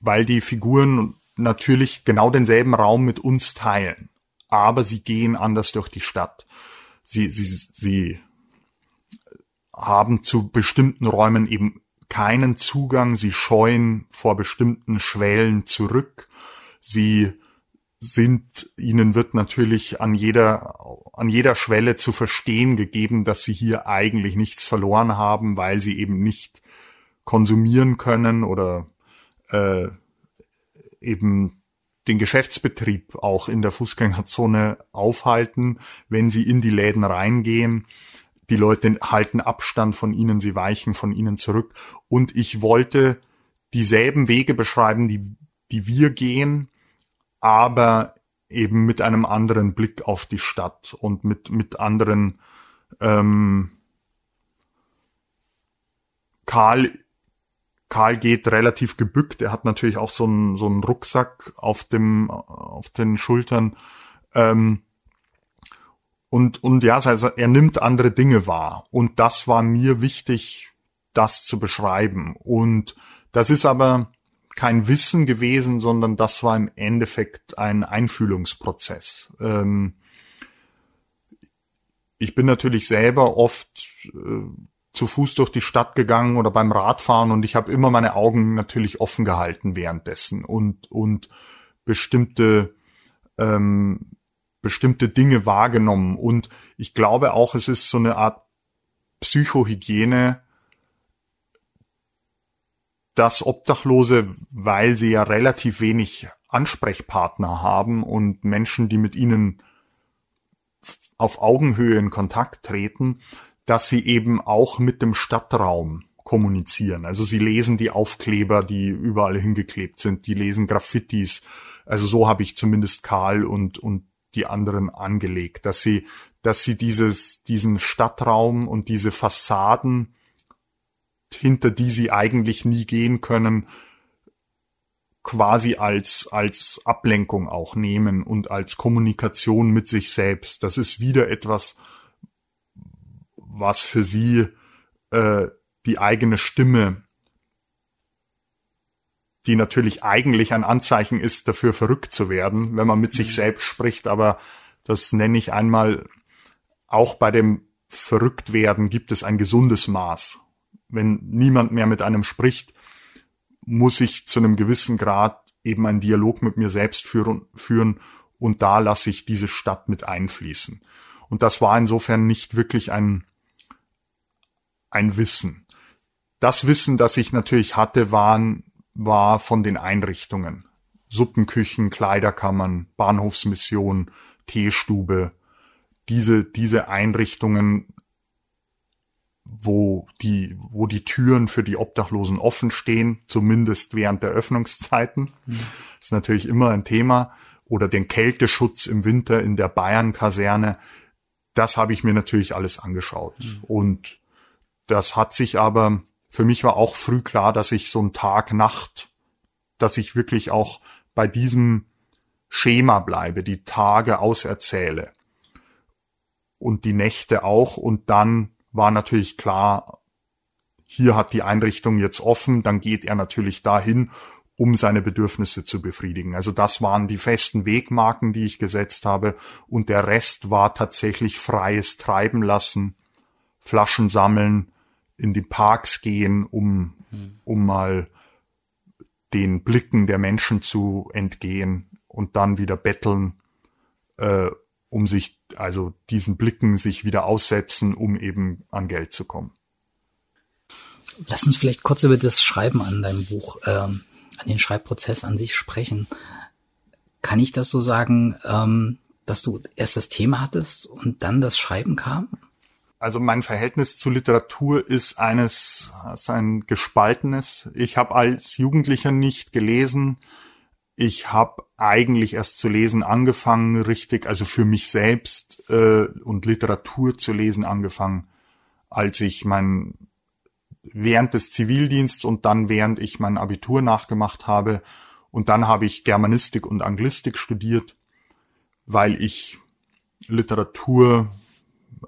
weil 0.00 0.24
die 0.24 0.40
Figuren 0.40 1.14
natürlich 1.36 2.04
genau 2.04 2.30
denselben 2.30 2.74
Raum 2.74 3.04
mit 3.04 3.18
uns 3.18 3.54
teilen. 3.54 4.08
Aber 4.48 4.84
sie 4.84 5.00
gehen 5.00 5.36
anders 5.36 5.72
durch 5.72 5.88
die 5.88 6.00
Stadt. 6.00 6.46
Sie, 7.04 7.30
sie, 7.30 7.44
sie 7.44 8.20
haben 9.74 10.22
zu 10.22 10.48
bestimmten 10.48 11.06
Räumen 11.06 11.46
eben 11.46 11.82
keinen 12.08 12.56
Zugang, 12.56 13.16
sie 13.16 13.32
scheuen 13.32 14.06
vor 14.10 14.36
bestimmten 14.36 15.00
Schwellen 15.00 15.66
zurück, 15.66 16.28
sie 16.80 17.32
sind, 17.98 18.70
ihnen 18.76 19.14
wird 19.14 19.34
natürlich 19.34 20.00
an 20.00 20.14
jeder, 20.14 20.78
an 21.12 21.28
jeder 21.28 21.54
Schwelle 21.54 21.96
zu 21.96 22.12
verstehen 22.12 22.76
gegeben, 22.76 23.24
dass 23.24 23.42
sie 23.42 23.52
hier 23.52 23.86
eigentlich 23.86 24.36
nichts 24.36 24.64
verloren 24.64 25.16
haben, 25.16 25.56
weil 25.56 25.80
sie 25.80 25.98
eben 25.98 26.22
nicht 26.22 26.62
konsumieren 27.24 27.96
können 27.96 28.44
oder 28.44 28.86
äh, 29.50 29.88
eben 31.00 31.62
den 32.08 32.18
Geschäftsbetrieb 32.18 33.16
auch 33.16 33.48
in 33.48 33.62
der 33.62 33.72
Fußgängerzone 33.72 34.78
aufhalten, 34.92 35.80
wenn 36.08 36.30
sie 36.30 36.48
in 36.48 36.60
die 36.60 36.70
Läden 36.70 37.04
reingehen. 37.04 37.86
Die 38.48 38.56
Leute 38.56 38.96
halten 39.02 39.40
Abstand 39.40 39.96
von 39.96 40.12
ihnen, 40.12 40.40
sie 40.40 40.54
weichen 40.54 40.94
von 40.94 41.12
ihnen 41.12 41.36
zurück. 41.36 41.74
Und 42.08 42.36
ich 42.36 42.62
wollte 42.62 43.20
dieselben 43.74 44.28
Wege 44.28 44.54
beschreiben, 44.54 45.08
die, 45.08 45.34
die 45.72 45.86
wir 45.88 46.10
gehen, 46.10 46.68
aber 47.40 48.14
eben 48.48 48.86
mit 48.86 49.00
einem 49.00 49.24
anderen 49.24 49.74
Blick 49.74 50.02
auf 50.02 50.26
die 50.26 50.38
Stadt 50.38 50.94
und 50.94 51.24
mit, 51.24 51.50
mit 51.50 51.80
anderen 51.80 52.38
ähm, 53.00 53.72
Karl 56.46 56.96
Karl 57.88 58.16
geht 58.18 58.48
relativ 58.48 58.96
gebückt. 58.96 59.42
Er 59.42 59.52
hat 59.52 59.64
natürlich 59.64 59.96
auch 59.96 60.10
so 60.10 60.24
einen, 60.24 60.56
so 60.56 60.66
einen 60.66 60.82
Rucksack 60.82 61.52
auf 61.56 61.84
dem, 61.84 62.30
auf 62.30 62.88
den 62.90 63.16
Schultern. 63.16 63.76
Ähm, 64.34 64.82
und, 66.28 66.62
und 66.62 66.82
ja, 66.82 66.98
also 66.98 67.28
er 67.28 67.48
nimmt 67.48 67.80
andere 67.80 68.10
Dinge 68.10 68.46
wahr. 68.46 68.86
Und 68.90 69.20
das 69.20 69.46
war 69.46 69.62
mir 69.62 70.00
wichtig, 70.00 70.70
das 71.12 71.44
zu 71.44 71.58
beschreiben. 71.58 72.36
Und 72.36 72.96
das 73.32 73.50
ist 73.50 73.64
aber 73.64 74.12
kein 74.56 74.88
Wissen 74.88 75.26
gewesen, 75.26 75.80
sondern 75.80 76.16
das 76.16 76.42
war 76.42 76.56
im 76.56 76.70
Endeffekt 76.74 77.58
ein 77.58 77.84
Einfühlungsprozess. 77.84 79.34
Ähm, 79.38 79.94
ich 82.18 82.34
bin 82.34 82.46
natürlich 82.46 82.88
selber 82.88 83.36
oft 83.36 83.86
äh, 84.06 84.10
zu 84.96 85.06
Fuß 85.06 85.34
durch 85.34 85.50
die 85.50 85.60
Stadt 85.60 85.94
gegangen 85.94 86.36
oder 86.36 86.50
beim 86.50 86.72
Radfahren 86.72 87.30
und 87.30 87.44
ich 87.44 87.54
habe 87.54 87.72
immer 87.72 87.90
meine 87.90 88.14
Augen 88.14 88.54
natürlich 88.54 89.00
offen 89.00 89.24
gehalten 89.24 89.76
währenddessen 89.76 90.44
und 90.44 90.90
und 90.90 91.28
bestimmte 91.84 92.74
ähm, 93.38 94.16
bestimmte 94.62 95.08
Dinge 95.08 95.46
wahrgenommen. 95.46 96.16
Und 96.16 96.48
ich 96.76 96.94
glaube 96.94 97.34
auch 97.34 97.54
es 97.54 97.68
ist 97.68 97.90
so 97.90 97.98
eine 97.98 98.16
Art 98.16 98.42
Psychohygiene 99.20 100.42
dass 103.16 103.44
Obdachlose, 103.44 104.28
weil 104.50 104.96
sie 104.96 105.10
ja 105.10 105.22
relativ 105.24 105.80
wenig 105.80 106.28
Ansprechpartner 106.48 107.62
haben 107.62 108.02
und 108.02 108.44
Menschen, 108.44 108.88
die 108.88 108.98
mit 108.98 109.16
ihnen 109.16 109.62
auf 111.16 111.40
Augenhöhe 111.40 111.98
in 111.98 112.10
Kontakt 112.10 112.64
treten, 112.64 113.20
dass 113.66 113.88
sie 113.88 114.06
eben 114.06 114.40
auch 114.40 114.78
mit 114.78 115.02
dem 115.02 115.12
Stadtraum 115.14 116.04
kommunizieren. 116.24 117.04
Also 117.04 117.24
sie 117.24 117.38
lesen 117.38 117.76
die 117.76 117.90
Aufkleber, 117.90 118.62
die 118.64 118.88
überall 118.88 119.38
hingeklebt 119.38 120.00
sind, 120.00 120.26
die 120.26 120.34
lesen 120.34 120.66
Graffitis. 120.66 121.42
Also 121.84 122.06
so 122.06 122.26
habe 122.28 122.42
ich 122.42 122.56
zumindest 122.56 123.02
Karl 123.02 123.44
und, 123.44 123.78
und 123.78 124.06
die 124.34 124.46
anderen 124.46 124.90
angelegt, 124.90 125.66
dass 125.66 125.82
sie, 125.82 126.06
dass 126.42 126.62
sie 126.62 126.76
dieses, 126.76 127.44
diesen 127.44 127.78
Stadtraum 127.78 128.68
und 128.68 128.88
diese 128.88 129.10
Fassaden, 129.10 130.14
hinter 131.32 131.70
die 131.70 131.90
sie 131.90 132.10
eigentlich 132.10 132.64
nie 132.64 132.86
gehen 132.86 133.20
können, 133.20 133.68
quasi 135.22 135.74
als, 135.74 136.28
als 136.30 136.82
Ablenkung 136.84 137.48
auch 137.48 137.74
nehmen 137.74 138.22
und 138.22 138.50
als 138.50 138.76
Kommunikation 138.76 139.70
mit 139.70 139.88
sich 139.88 140.12
selbst. 140.12 140.62
Das 140.62 140.78
ist 140.78 141.00
wieder 141.00 141.28
etwas, 141.28 141.76
was 143.58 143.80
für 143.80 144.04
sie 144.04 144.48
äh, 145.10 145.46
die 145.86 145.98
eigene 145.98 146.38
Stimme, 146.38 147.02
die 149.46 149.56
natürlich 149.56 150.02
eigentlich 150.02 150.52
ein 150.52 150.64
Anzeichen 150.64 151.20
ist, 151.20 151.48
dafür 151.48 151.72
verrückt 151.72 152.12
zu 152.12 152.28
werden, 152.28 152.76
wenn 152.76 152.86
man 152.86 153.00
mit 153.00 153.14
sich 153.14 153.28
mhm. 153.28 153.32
selbst 153.32 153.64
spricht, 153.64 154.06
aber 154.06 154.38
das 154.84 155.12
nenne 155.12 155.38
ich 155.38 155.52
einmal, 155.52 156.08
auch 156.86 157.14
bei 157.14 157.30
dem 157.30 157.62
Verrücktwerden 157.88 158.90
gibt 158.90 159.12
es 159.12 159.22
ein 159.22 159.38
gesundes 159.38 159.88
Maß. 159.88 160.40
Wenn 160.88 161.20
niemand 161.22 161.72
mehr 161.72 161.86
mit 161.86 162.02
einem 162.02 162.24
spricht, 162.24 162.74
muss 163.64 164.00
ich 164.00 164.26
zu 164.26 164.38
einem 164.38 164.56
gewissen 164.56 164.98
Grad 164.98 165.40
eben 165.64 165.86
einen 165.86 166.00
Dialog 166.00 166.42
mit 166.42 166.56
mir 166.56 166.70
selbst 166.70 167.06
führen, 167.06 167.46
führen 167.54 168.00
und 168.38 168.62
da 168.62 168.78
lasse 168.78 169.10
ich 169.10 169.24
diese 169.24 169.48
Stadt 169.48 169.88
mit 169.88 170.04
einfließen. 170.04 170.80
Und 171.28 171.42
das 171.42 171.60
war 171.60 171.76
insofern 171.76 172.26
nicht 172.26 172.54
wirklich 172.54 172.92
ein 172.92 173.24
ein 174.96 175.18
Wissen. 175.18 175.66
Das 176.40 176.66
Wissen, 176.66 176.96
das 176.96 177.16
ich 177.18 177.32
natürlich 177.32 177.76
hatte, 177.76 178.10
waren, 178.10 178.64
war 178.94 179.38
von 179.38 179.62
den 179.62 179.76
Einrichtungen. 179.76 180.64
Suppenküchen, 181.08 181.90
Kleiderkammern, 181.90 182.88
Bahnhofsmission, 182.96 184.10
Teestube, 184.46 185.32
diese, 186.08 186.44
diese 186.44 186.88
Einrichtungen, 186.88 187.88
wo 189.44 190.08
die, 190.22 190.56
wo 190.58 190.86
die 190.86 191.04
Türen 191.04 191.46
für 191.46 191.62
die 191.62 191.76
Obdachlosen 191.76 192.38
offen 192.38 192.70
stehen, 192.70 193.20
zumindest 193.26 193.94
während 193.94 194.22
der 194.22 194.30
Öffnungszeiten. 194.30 195.32
Mhm. 195.46 195.60
ist 196.00 196.12
natürlich 196.12 196.48
immer 196.48 196.70
ein 196.70 196.84
Thema. 196.84 197.32
Oder 197.68 197.88
den 197.88 198.06
Kälteschutz 198.06 198.86
im 198.86 199.04
Winter 199.04 199.42
in 199.42 199.56
der 199.56 199.68
Bayern-Kaserne. 199.68 200.76
Das 201.54 201.76
habe 201.76 201.92
ich 201.92 202.04
mir 202.04 202.14
natürlich 202.14 202.54
alles 202.54 202.78
angeschaut. 202.78 203.34
Mhm. 203.40 203.58
Und 203.62 204.18
das 204.86 205.16
hat 205.16 205.34
sich 205.34 205.58
aber, 205.58 206.02
für 206.28 206.44
mich 206.44 206.64
war 206.64 206.76
auch 206.76 206.94
früh 206.94 207.22
klar, 207.22 207.52
dass 207.52 207.72
ich 207.72 207.90
so 207.90 208.02
ein 208.02 208.12
Tag-Nacht, 208.12 209.10
dass 209.78 209.96
ich 209.96 210.16
wirklich 210.16 210.50
auch 210.50 210.80
bei 211.14 211.26
diesem 211.26 211.86
Schema 212.48 213.00
bleibe, 213.00 213.42
die 213.42 213.64
Tage 213.64 214.18
auserzähle. 214.18 215.12
Und 216.58 216.84
die 216.84 216.94
Nächte 216.94 217.44
auch. 217.44 217.76
Und 217.76 218.08
dann 218.08 218.54
war 218.72 218.90
natürlich 218.90 219.36
klar, 219.36 220.00
hier 220.84 221.16
hat 221.16 221.32
die 221.32 221.42
Einrichtung 221.42 221.98
jetzt 221.98 222.20
offen, 222.20 222.62
dann 222.62 222.80
geht 222.80 223.04
er 223.04 223.14
natürlich 223.14 223.62
dahin, 223.62 224.10
um 224.56 224.74
seine 224.74 225.02
Bedürfnisse 225.02 225.64
zu 225.64 225.82
befriedigen. 225.82 226.34
Also 226.34 226.52
das 226.52 226.80
waren 226.80 227.08
die 227.08 227.18
festen 227.18 227.66
Wegmarken, 227.66 228.32
die 228.32 228.46
ich 228.46 228.58
gesetzt 228.58 229.04
habe. 229.04 229.36
Und 229.66 229.90
der 229.90 230.06
Rest 230.06 230.50
war 230.50 230.74
tatsächlich 230.74 231.38
freies 231.38 231.98
Treiben 231.98 232.42
lassen 232.42 232.96
Flaschen 233.66 234.08
sammeln, 234.08 234.72
in 235.16 235.32
die 235.32 235.42
Parks 235.42 236.00
gehen, 236.00 236.44
um, 236.44 236.94
um 237.44 237.64
mal 237.66 238.08
den 239.32 239.64
Blicken 239.64 240.06
der 240.06 240.18
Menschen 240.18 240.62
zu 240.62 241.10
entgehen 241.12 241.90
und 242.06 242.36
dann 242.36 242.58
wieder 242.58 242.76
betteln, 242.76 243.34
äh, 244.16 244.50
um 244.88 245.06
sich, 245.06 245.40
also 245.56 245.94
diesen 246.10 246.36
Blicken 246.36 246.76
sich 246.76 247.04
wieder 247.04 247.26
aussetzen, 247.26 247.94
um 247.94 248.16
eben 248.16 248.64
an 248.70 248.88
Geld 248.88 249.12
zu 249.12 249.24
kommen. 249.24 249.52
Lass 251.28 251.44
uns 251.44 251.56
vielleicht 251.56 251.82
kurz 251.82 252.02
über 252.02 252.16
das 252.16 252.42
Schreiben 252.42 252.82
an 252.82 253.02
deinem 253.02 253.24
Buch, 253.24 253.56
ähm, 253.66 254.04
an 254.38 254.46
den 254.46 254.58
Schreibprozess 254.58 255.24
an 255.24 255.38
sich 255.38 255.54
sprechen. 255.54 256.06
Kann 257.22 257.38
ich 257.38 257.52
das 257.52 257.70
so 257.70 257.80
sagen, 257.80 258.36
ähm, 258.44 258.98
dass 259.24 259.42
du 259.42 259.60
erst 259.74 259.96
das 259.96 260.08
Thema 260.08 260.40
hattest 260.40 260.86
und 260.86 261.22
dann 261.22 261.40
das 261.40 261.58
Schreiben 261.58 261.96
kam? 261.96 262.28
Also 262.98 263.20
mein 263.20 263.42
Verhältnis 263.42 263.98
zu 263.98 264.08
Literatur 264.08 264.86
ist 264.88 265.18
eines, 265.18 265.92
ist 266.14 266.30
ein 266.30 266.60
gespaltenes. 266.60 267.70
Ich 267.74 267.96
habe 267.96 268.14
als 268.14 268.56
Jugendlicher 268.56 269.12
nicht 269.12 269.52
gelesen. 269.52 270.16
Ich 270.96 271.30
habe 271.30 271.64
eigentlich 271.76 272.34
erst 272.34 272.56
zu 272.56 272.68
lesen 272.70 273.02
angefangen, 273.02 273.82
richtig, 273.82 274.26
also 274.26 274.46
für 274.46 274.64
mich 274.64 274.90
selbst 274.90 275.62
äh, 275.68 276.06
und 276.24 276.46
Literatur 276.46 277.18
zu 277.18 277.34
lesen 277.34 277.66
angefangen, 277.66 278.28
als 278.88 279.20
ich 279.20 279.44
mein 279.44 279.94
während 280.82 281.34
des 281.34 281.52
Zivildiensts 281.52 282.24
und 282.24 282.46
dann 282.46 282.68
während 282.68 282.98
ich 282.98 283.20
mein 283.20 283.36
Abitur 283.36 283.82
nachgemacht 283.82 284.46
habe. 284.46 284.82
Und 285.30 285.50
dann 285.50 285.66
habe 285.66 285.84
ich 285.84 286.04
Germanistik 286.04 286.64
und 286.64 286.80
Anglistik 286.80 287.36
studiert, 287.36 287.94
weil 288.86 289.20
ich 289.20 289.58
Literatur, 290.28 291.28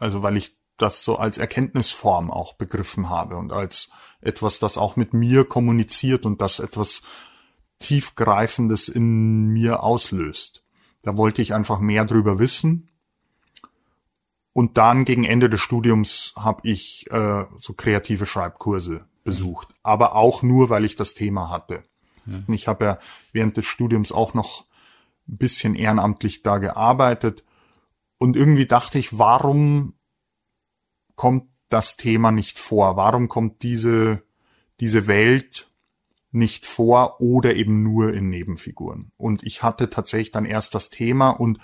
also 0.00 0.22
weil 0.22 0.38
ich 0.38 0.57
das 0.78 1.04
so 1.04 1.16
als 1.16 1.38
Erkenntnisform 1.38 2.30
auch 2.30 2.54
begriffen 2.54 3.10
habe 3.10 3.36
und 3.36 3.52
als 3.52 3.90
etwas, 4.20 4.58
das 4.58 4.78
auch 4.78 4.96
mit 4.96 5.12
mir 5.12 5.44
kommuniziert 5.44 6.26
und 6.26 6.40
das 6.40 6.58
etwas 6.60 7.02
tiefgreifendes 7.78 8.88
in 8.88 9.48
mir 9.48 9.82
auslöst. 9.82 10.64
Da 11.02 11.16
wollte 11.16 11.42
ich 11.42 11.54
einfach 11.54 11.78
mehr 11.78 12.04
drüber 12.04 12.38
wissen. 12.38 12.88
Und 14.52 14.76
dann 14.76 15.04
gegen 15.04 15.24
Ende 15.24 15.48
des 15.48 15.60
Studiums 15.60 16.32
habe 16.36 16.66
ich 16.66 17.08
äh, 17.10 17.44
so 17.56 17.74
kreative 17.74 18.26
Schreibkurse 18.26 19.06
besucht, 19.22 19.68
aber 19.82 20.16
auch 20.16 20.42
nur, 20.42 20.68
weil 20.70 20.84
ich 20.84 20.96
das 20.96 21.14
Thema 21.14 21.50
hatte. 21.50 21.84
Mhm. 22.24 22.46
Ich 22.48 22.66
habe 22.66 22.84
ja 22.84 22.98
während 23.32 23.56
des 23.56 23.66
Studiums 23.66 24.10
auch 24.10 24.34
noch 24.34 24.64
ein 25.28 25.36
bisschen 25.36 25.74
ehrenamtlich 25.74 26.42
da 26.42 26.58
gearbeitet 26.58 27.44
und 28.18 28.36
irgendwie 28.36 28.66
dachte 28.66 28.98
ich, 28.98 29.18
warum 29.18 29.94
kommt 31.18 31.50
das 31.68 31.96
Thema 31.96 32.30
nicht 32.30 32.58
vor? 32.58 32.96
Warum 32.96 33.28
kommt 33.28 33.62
diese, 33.62 34.22
diese 34.80 35.06
Welt 35.06 35.68
nicht 36.30 36.64
vor 36.64 37.20
oder 37.20 37.56
eben 37.56 37.82
nur 37.82 38.14
in 38.14 38.30
Nebenfiguren? 38.30 39.10
Und 39.18 39.42
ich 39.42 39.62
hatte 39.62 39.90
tatsächlich 39.90 40.30
dann 40.30 40.46
erst 40.46 40.74
das 40.74 40.90
Thema 40.90 41.30
und 41.30 41.58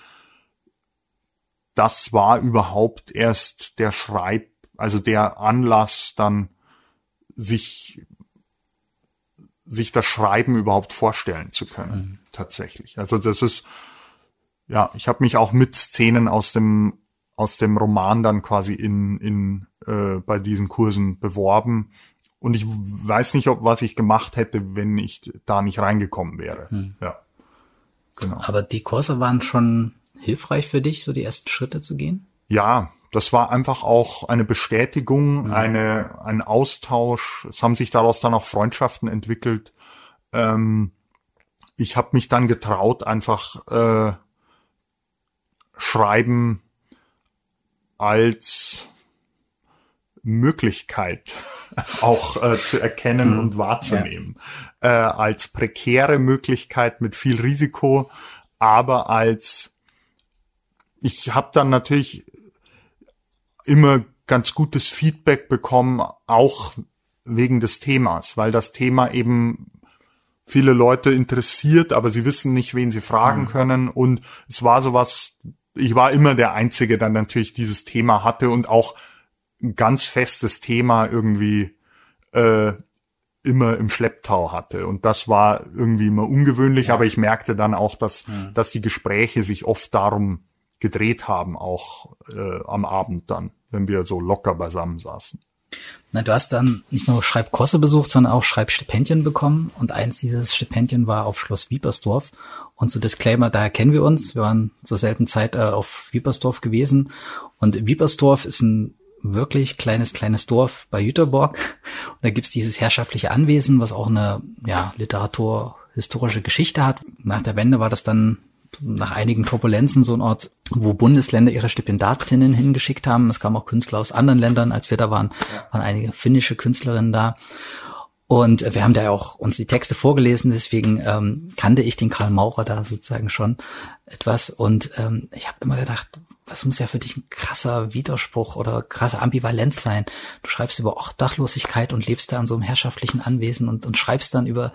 das 1.75 2.13
war 2.13 2.41
überhaupt 2.41 3.13
erst 3.13 3.79
der 3.79 3.93
Schreib, 3.93 4.51
also 4.77 4.99
der 4.99 5.39
Anlass 5.39 6.15
dann 6.17 6.51
sich 7.35 8.05
sich 9.65 9.93
das 9.93 10.05
Schreiben 10.05 10.57
überhaupt 10.57 10.93
vorstellen 10.93 11.53
zu 11.53 11.65
können, 11.65 11.97
mhm. 11.97 12.19
tatsächlich. 12.33 12.99
Also 12.99 13.19
das 13.19 13.41
ist, 13.41 13.65
ja, 14.67 14.91
ich 14.95 15.09
habe 15.09 15.23
mich 15.23 15.39
auch 15.39 15.53
mit 15.53 15.75
Szenen 15.75 16.29
aus 16.29 16.53
dem 16.53 16.99
aus 17.37 17.57
dem 17.57 17.77
Roman 17.77 18.23
dann 18.23 18.43
quasi 18.43 18.75
in, 18.75 19.19
in 19.19 19.67
äh, 19.87 20.21
bei 20.21 20.39
diesen 20.39 20.69
Kursen 20.69 21.19
beworben. 21.19 21.91
Und 22.39 22.55
ich 22.55 22.67
weiß 22.67 23.35
nicht, 23.35 23.49
ob 23.49 23.65
was 23.65 23.83
ich 23.83 23.97
gemacht 23.97 24.37
hätte, 24.37 24.75
wenn 24.75 24.99
ich 24.99 25.33
da 25.47 25.63
nicht 25.63 25.79
reingekommen 25.79 26.39
wäre. 26.39 26.69
Hm. 26.71 26.97
Ja. 27.01 27.19
Genau. 28.17 28.39
Aber 28.43 28.63
die 28.63 28.83
Kurse 28.83 29.19
waren 29.19 29.41
schon 29.41 29.95
hilfreich 30.21 30.69
für 30.69 30.81
dich, 30.81 31.05
so 31.05 31.13
die 31.13 31.25
ersten 31.25 31.49
Schritte 31.49 31.81
zu 31.81 31.97
gehen? 31.97 32.27
Ja, 32.49 32.93
das 33.13 33.33
war 33.33 33.51
einfach 33.51 33.83
auch 33.83 34.29
eine 34.29 34.45
Bestätigung, 34.45 35.47
mhm. 35.47 35.53
eine, 35.53 36.21
ein 36.25 36.43
Austausch. 36.43 37.47
Es 37.49 37.63
haben 37.63 37.77
sich 37.77 37.91
daraus 37.91 38.21
dann 38.21 38.35
auch 38.35 38.45
Freundschaften 38.45 39.09
entwickelt. 39.09 39.73
Ähm, 40.33 40.93
ich 41.77 41.97
habe 41.97 42.11
mich 42.13 42.29
dann 42.29 42.49
getraut, 42.49 43.07
einfach 43.07 43.67
äh, 43.69 44.13
Schreiben 45.77 46.63
als 47.99 48.89
Möglichkeit 50.23 51.37
auch 52.01 52.43
äh, 52.43 52.57
zu 52.57 52.81
erkennen 52.81 53.35
mhm. 53.35 53.39
und 53.39 53.59
wahrzunehmen. 53.59 54.37
Ja. 54.83 55.11
Äh, 55.11 55.13
als 55.13 55.49
prekäre 55.49 56.19
Möglichkeit 56.19 57.01
mit 57.01 57.15
viel 57.15 57.41
Risiko, 57.41 58.11
aber 58.59 59.11
als 59.11 59.79
ich 61.01 61.35
habe 61.35 61.51
dann 61.53 61.69
natürlich 61.69 62.25
immer 63.65 64.05
ganz 64.27 64.55
gutes 64.55 64.89
Feedback 64.89 65.49
bekommen, 65.49 66.01
auch 66.27 66.73
wegen 67.25 67.61
des 67.61 67.81
Themas, 67.81 68.37
weil 68.37 68.51
das 68.53 68.73
Thema 68.73 69.13
eben 69.13 69.71
viele 70.47 70.73
Leute 70.73 71.11
interessiert, 71.11 71.93
aber 71.93 72.11
sie 72.11 72.25
wissen 72.25 72.53
nicht, 72.53 72.75
wen 72.75 72.91
sie 72.91 73.01
fragen 73.01 73.43
mhm. 73.43 73.49
können. 73.49 73.89
Und 73.89 74.23
es 74.49 74.63
war 74.63 74.83
sowas, 74.83 75.39
ich 75.75 75.95
war 75.95 76.13
immer 76.13 76.35
der 76.35 76.53
Einzige, 76.53 76.99
der 76.99 77.09
natürlich 77.09 77.53
dieses 77.53 77.85
Thema 77.85 78.25
hatte 78.25 78.51
und 78.51 78.69
auch 78.69 78.95
ein 79.63 79.75
ganz 79.75 80.07
festes 80.07 80.61
Thema 80.61 81.07
irgendwie 81.07 81.77
äh, 82.33 82.73
immer 83.43 83.77
im 83.77 83.91
Schlepptau 83.91 84.53
hatte. 84.53 84.87
Und 84.87 85.05
das 85.05 85.29
war 85.29 85.67
irgendwie 85.75 86.07
immer 86.07 86.25
ungewöhnlich, 86.25 86.89
ja. 86.89 86.95
aber 86.95 87.05
ich 87.05 87.17
merkte 87.17 87.55
dann 87.55 87.75
auch, 87.75 87.97
dass, 87.97 88.27
ja. 88.27 88.51
dass 88.55 88.71
die 88.71 88.81
Gespräche 88.81 89.43
sich 89.43 89.65
oft 89.65 89.95
darum 89.95 90.45
gedreht 90.81 91.29
haben, 91.29 91.57
auch 91.57 92.17
äh, 92.29 92.61
am 92.67 92.85
Abend 92.85 93.31
dann, 93.31 93.53
wenn 93.71 93.89
wir 93.89 94.07
so 94.07 94.21
locker 94.21 94.55
beisammen 94.55 94.99
saßen. 94.99 95.41
Na, 96.13 96.23
du 96.23 96.33
hast 96.33 96.53
dann 96.53 96.85
nicht 96.91 97.09
nur 97.09 97.25
Schreibkurse 97.25 97.81
besucht, 97.81 98.11
sondern 98.11 98.33
auch 98.33 98.45
Schreibstipendien 98.45 99.25
bekommen. 99.25 99.73
Und 99.79 99.91
eins 99.91 100.19
dieses 100.19 100.55
Stipendien 100.55 101.09
war 101.09 101.27
auf 101.27 101.41
Schloss 101.41 101.71
Wiepersdorf. 101.71 102.31
Und 102.77 102.91
so 102.91 103.01
Disclaimer, 103.01 103.51
daher 103.51 103.71
kennen 103.71 103.93
wir 103.93 104.05
uns. 104.05 104.37
Wir 104.37 104.43
waren 104.43 104.71
zur 104.85 104.97
selben 104.97 105.27
Zeit 105.27 105.57
äh, 105.57 105.59
auf 105.59 106.09
Wiepersdorf 106.13 106.61
gewesen. 106.61 107.11
Und 107.59 107.87
Wiepersdorf 107.87 108.45
ist 108.45 108.63
ein 108.63 108.95
wirklich 109.23 109.77
kleines, 109.77 110.13
kleines 110.13 110.47
Dorf 110.47 110.87
bei 110.91 111.01
Jüterborg. 111.01 111.59
Und 112.11 112.19
da 112.23 112.31
gibt's 112.31 112.51
dieses 112.51 112.81
herrschaftliche 112.81 113.33
Anwesen, 113.33 113.81
was 113.81 113.91
auch 113.91 114.07
eine 114.07 114.41
ja, 114.67 114.95
literaturhistorische 114.97 116.43
Geschichte 116.43 116.87
hat. 116.87 117.01
Nach 117.19 117.43
der 117.43 117.57
Wende 117.57 117.81
war 117.81 117.91
das 117.91 118.05
dann 118.05 118.39
nach 118.81 119.13
einigen 119.13 119.45
Turbulenzen 119.45 120.05
so 120.05 120.15
ein 120.15 120.21
Ort, 120.21 120.51
wo 120.71 120.95
Bundesländer 120.95 121.53
ihre 121.53 121.69
Stipendatinnen 121.69 122.55
hingeschickt 122.55 123.07
haben. 123.07 123.31
Es 123.31 123.41
kamen 123.41 123.57
auch 123.57 123.67
Künstler 123.67 123.99
aus 123.99 124.13
anderen 124.13 124.39
Ländern, 124.39 124.73
als 124.73 124.91
wir 124.91 124.97
da 124.97 125.11
waren, 125.11 125.31
waren 125.71 125.83
einige 125.83 126.13
finnische 126.13 126.57
Künstlerinnen 126.57 127.13
da. 127.13 127.37
Und 128.27 128.75
wir 128.75 128.83
haben 128.83 128.95
da 128.95 129.03
ja 129.03 129.11
auch 129.11 129.35
uns 129.35 129.57
die 129.57 129.67
Texte 129.67 129.95
vorgelesen, 129.95 130.51
deswegen 130.51 131.01
ähm, 131.05 131.53
kannte 131.57 131.83
ich 131.83 131.97
den 131.97 132.09
Karl 132.09 132.31
Maurer 132.31 132.65
da 132.65 132.83
sozusagen 132.83 133.29
schon 133.29 133.59
etwas. 134.07 134.49
Und 134.51 134.91
ähm, 134.97 135.29
ich 135.33 135.47
habe 135.47 135.59
immer 135.61 135.77
gedacht, 135.77 136.19
was 136.47 136.65
muss 136.65 136.79
ja 136.79 136.87
für 136.87 136.99
dich 136.99 137.17
ein 137.17 137.25
krasser 137.31 137.95
Widerspruch 137.95 138.57
oder 138.57 138.83
krasser 138.83 139.23
Ambivalenz 139.23 139.83
sein? 139.83 140.05
Du 140.43 140.51
schreibst 140.51 140.79
über 140.79 140.97
Obdachlosigkeit 140.97 141.93
und 141.93 142.07
lebst 142.07 142.33
da 142.33 142.41
in 142.41 142.47
so 142.47 142.55
einem 142.55 142.63
herrschaftlichen 142.63 143.21
Anwesen 143.21 143.69
und, 143.69 143.87
und 143.87 143.97
schreibst 143.97 144.35
dann 144.35 144.47
über 144.47 144.73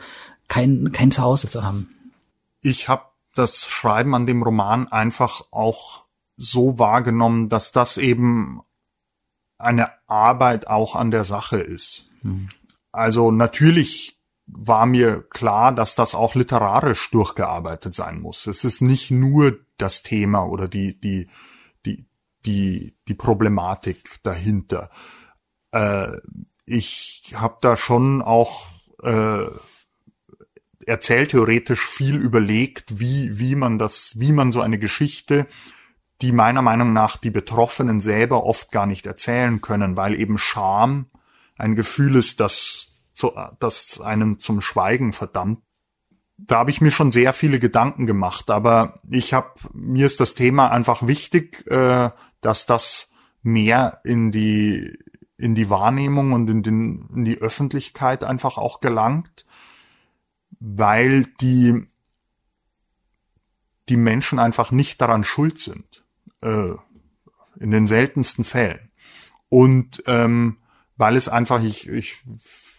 kein, 0.48 0.92
kein 0.92 1.12
Zuhause 1.12 1.50
zu 1.50 1.64
haben. 1.64 1.90
Ich 2.62 2.88
habe 2.88 3.04
das 3.40 3.66
Schreiben 3.66 4.14
an 4.14 4.26
dem 4.26 4.44
Roman 4.44 4.88
einfach 4.88 5.46
auch 5.52 6.08
so 6.38 6.80
wahrgenommen, 6.80 7.50
dass 7.50 7.72
das 7.72 7.98
eben 7.98 8.62
eine 9.58 9.90
Arbeit 10.08 10.68
auch 10.68 10.96
an 10.96 11.12
der 11.12 11.24
Sache 11.24 11.60
ist. 11.60 12.12
Mhm. 12.22 12.50
Also 12.92 13.32
natürlich 13.32 14.20
war 14.48 14.86
mir 14.86 15.22
klar, 15.30 15.74
dass 15.74 15.96
das 15.96 16.16
auch 16.16 16.36
literarisch 16.36 17.12
durchgearbeitet 17.12 17.94
sein 17.94 18.20
muss. 18.20 18.48
Es 18.48 18.64
ist 18.64 18.82
nicht 18.82 19.12
nur 19.12 19.60
das 19.78 20.02
Thema 20.02 20.46
oder 20.46 20.68
die, 20.68 21.00
die, 21.00 21.28
die, 21.86 22.06
die, 22.46 22.96
die 23.08 23.14
Problematik 23.14 24.20
dahinter. 24.24 24.90
Äh, 25.72 26.18
ich 26.66 27.34
habe 27.36 27.58
da 27.62 27.76
schon 27.76 28.22
auch 28.22 28.68
äh, 29.04 29.48
erzähltheoretisch 30.90 31.88
viel 31.88 32.18
überlegt, 32.18 33.00
wie, 33.00 33.38
wie 33.38 33.56
man 33.56 33.78
das, 33.78 34.20
wie 34.20 34.32
man 34.32 34.52
so 34.52 34.60
eine 34.60 34.80
Geschichte, 34.80 35.48
die 36.22 36.32
meiner 36.32 36.62
Meinung 36.62 36.92
nach 36.92 37.16
die 37.16 37.30
Betroffenen 37.30 38.02
selber 38.02 38.44
oft 38.44 38.72
gar 38.72 38.86
nicht 38.86 39.06
erzählen 39.06 39.62
können, 39.62 39.96
weil 39.96 40.20
eben 40.20 40.38
Scham 40.38 41.06
ein 41.58 41.76
Gefühl 41.76 42.16
ist, 42.16 42.40
das, 42.40 42.96
das 43.60 44.02
einen 44.02 44.40
zum 44.40 44.62
Schweigen 44.62 45.14
verdammt. 45.14 45.60
Da 46.38 46.58
habe 46.58 46.72
ich 46.72 46.82
mir 46.82 46.92
schon 46.92 47.12
sehr 47.12 47.34
viele 47.34 47.60
Gedanken 47.60 48.06
gemacht, 48.06 48.50
aber 48.50 48.96
ich 49.10 49.34
habe 49.34 49.52
mir 49.74 50.06
ist 50.06 50.20
das 50.20 50.36
Thema 50.36 50.72
einfach 50.72 51.06
wichtig, 51.06 51.70
äh, 51.70 52.10
dass 52.42 52.66
das 52.66 53.12
mehr 53.44 54.00
in 54.06 54.32
die 54.32 54.98
in 55.38 55.56
die 55.56 55.70
Wahrnehmung 55.70 56.34
und 56.34 56.50
in, 56.50 56.64
den, 56.64 57.10
in 57.16 57.24
die 57.26 57.38
Öffentlichkeit 57.38 58.26
einfach 58.26 58.58
auch 58.58 58.82
gelangt, 58.82 59.46
weil 60.60 61.26
die, 61.42 61.88
die 63.88 63.98
Menschen 63.98 64.40
einfach 64.40 64.72
nicht 64.72 65.02
daran 65.02 65.24
schuld 65.24 65.60
sind. 65.60 66.04
Äh, 66.42 66.74
in 67.60 67.72
den 67.72 67.88
seltensten 67.88 68.44
Fällen. 68.44 68.92
Und 69.50 70.04
ähm, 70.08 70.58
weil 70.98 71.16
es 71.16 71.30
einfach, 71.30 71.64
ich, 71.64 71.88
ich 71.88 72.18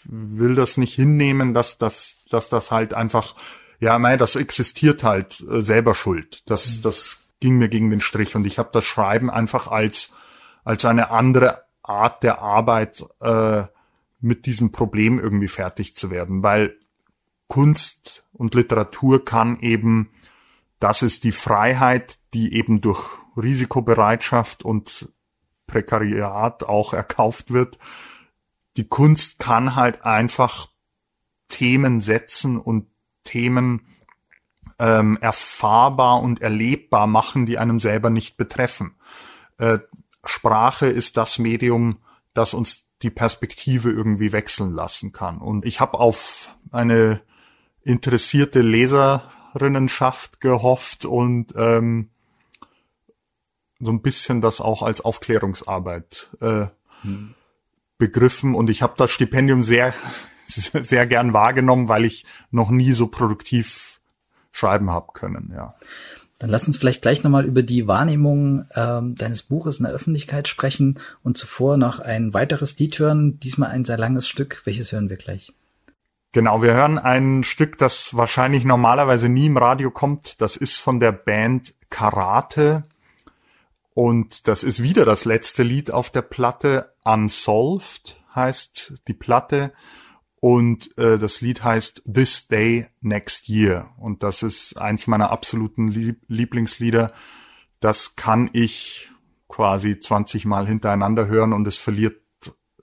will 0.05 0.55
das 0.55 0.77
nicht 0.77 0.95
hinnehmen, 0.95 1.55
dass, 1.55 1.79
dass, 1.79 2.25
dass 2.31 2.49
das 2.49 2.71
halt 2.71 2.95
einfach, 2.95 3.37
ja, 3.79 3.99
mei, 3.99 4.16
das 4.16 4.37
existiert 4.37 5.05
halt 5.05 5.45
äh, 5.51 5.62
selber 5.62 5.95
schuld. 5.95 6.43
Das, 6.47 6.79
mhm. 6.79 6.83
das 6.83 7.33
ging 7.40 7.59
mir 7.59 7.69
gegen 7.69 7.90
den 7.90 8.01
Strich 8.01 8.35
und 8.37 8.47
ich 8.47 8.59
habe 8.59 8.71
das 8.73 8.85
Schreiben 8.85 9.31
einfach 9.31 9.69
als, 9.69 10.12
als 10.64 10.85
eine 10.85 11.11
andere 11.11 11.64
Art 11.83 12.23
der 12.23 12.40
Arbeit 12.40 13.05
äh, 13.21 13.64
mit 14.21 14.47
diesem 14.47 14.71
Problem 14.71 15.19
irgendwie 15.19 15.49
fertig 15.49 15.95
zu 15.95 16.11
werden, 16.11 16.43
weil 16.43 16.77
Kunst 17.50 18.24
und 18.32 18.54
Literatur 18.54 19.24
kann 19.24 19.58
eben, 19.60 20.08
das 20.78 21.02
ist 21.02 21.24
die 21.24 21.32
Freiheit, 21.32 22.18
die 22.32 22.54
eben 22.54 22.80
durch 22.80 23.10
Risikobereitschaft 23.36 24.64
und 24.64 25.10
Prekariat 25.66 26.62
auch 26.64 26.94
erkauft 26.94 27.52
wird. 27.52 27.78
Die 28.76 28.88
Kunst 28.88 29.40
kann 29.40 29.74
halt 29.74 30.04
einfach 30.04 30.68
Themen 31.48 32.00
setzen 32.00 32.56
und 32.56 32.86
Themen 33.24 33.84
ähm, 34.78 35.18
erfahrbar 35.20 36.22
und 36.22 36.40
erlebbar 36.40 37.08
machen, 37.08 37.46
die 37.46 37.58
einem 37.58 37.80
selber 37.80 38.10
nicht 38.10 38.36
betreffen. 38.36 38.94
Äh, 39.58 39.80
Sprache 40.24 40.86
ist 40.86 41.16
das 41.16 41.40
Medium, 41.40 41.98
das 42.32 42.54
uns 42.54 42.90
die 43.02 43.10
Perspektive 43.10 43.90
irgendwie 43.90 44.30
wechseln 44.32 44.72
lassen 44.72 45.10
kann. 45.10 45.38
Und 45.38 45.64
ich 45.64 45.80
habe 45.80 45.98
auf 45.98 46.54
eine 46.70 47.22
interessierte 47.83 48.61
Leserinnenschaft 48.61 50.40
gehofft 50.40 51.05
und 51.05 51.55
ähm, 51.57 52.11
so 53.81 53.93
ein 53.93 54.03
bisschen 54.03 54.40
das 54.40 54.61
auch 54.61 54.83
als 54.83 55.01
Aufklärungsarbeit 55.01 56.29
äh, 56.40 56.66
hm. 57.03 57.35
begriffen. 57.99 58.55
Und 58.55 58.71
ich 58.71 58.83
habe 58.83 58.95
das 58.97 59.11
Stipendium 59.11 59.62
sehr, 59.62 59.95
sehr 60.47 61.07
gern 61.07 61.33
wahrgenommen, 61.33 61.88
weil 61.88 62.05
ich 62.05 62.27
noch 62.51 62.71
nie 62.71 62.93
so 62.93 63.07
produktiv 63.07 64.01
schreiben 64.53 64.90
habe 64.90 65.12
können, 65.14 65.53
ja. 65.55 65.75
Dann 66.40 66.49
lass 66.49 66.66
uns 66.66 66.79
vielleicht 66.79 67.03
gleich 67.03 67.23
nochmal 67.23 67.45
über 67.45 67.62
die 67.62 67.87
Wahrnehmung 67.87 68.64
ähm, 68.75 69.14
deines 69.14 69.43
Buches 69.43 69.79
in 69.79 69.85
der 69.85 69.93
Öffentlichkeit 69.93 70.49
sprechen 70.49 70.99
und 71.23 71.37
zuvor 71.37 71.77
noch 71.77 72.01
ein 72.01 72.33
weiteres 72.33 72.79
Lied 72.79 72.99
hören, 72.99 73.38
diesmal 73.40 73.69
ein 73.71 73.85
sehr 73.85 73.99
langes 73.99 74.27
Stück. 74.27 74.62
Welches 74.64 74.90
hören 74.90 75.11
wir 75.11 75.19
gleich? 75.19 75.53
Genau, 76.33 76.62
wir 76.62 76.75
hören 76.75 76.99
ein 76.99 77.43
Stück, 77.43 77.77
das 77.79 78.16
wahrscheinlich 78.16 78.64
normalerweise 78.64 79.29
nie 79.29 79.47
im 79.47 79.57
Radio 79.57 79.90
kommt. 79.90 80.40
Das 80.40 80.57
ist 80.57 80.79
von 80.79 81.01
der 81.01 81.11
Band 81.11 81.75
Karate 81.90 82.85
und 83.95 84.47
das 84.49 84.62
ist 84.62 84.83
wieder 84.83 85.05
das 85.05 85.25
letzte 85.25 85.62
Lied 85.62 85.90
auf 85.90 86.11
der 86.11 86.23
Platte. 86.23 86.95
Unsolved 87.05 88.23
heißt 88.35 89.03
die 89.09 89.14
Platte. 89.14 89.73
Und 90.40 90.97
äh, 90.97 91.19
das 91.19 91.43
Lied 91.43 91.64
heißt 91.64 92.05
This 92.11 92.49
Day 92.49 92.87
Next 93.01 93.49
Year. 93.49 93.90
Und 93.99 94.23
das 94.23 94.43
ist 94.43 94.79
eins 94.79 95.07
meiner 95.07 95.31
absoluten 95.31 95.88
Lieb 95.88 96.23
Lieblingslieder. 96.29 97.12
Das 97.81 98.16
kann 98.16 98.49
ich 98.53 99.11
quasi 99.49 99.99
20 99.99 100.47
Mal 100.47 100.66
hintereinander 100.66 101.27
hören 101.27 101.53
und 101.53 101.66
es 101.66 101.77
verliert, 101.77 102.23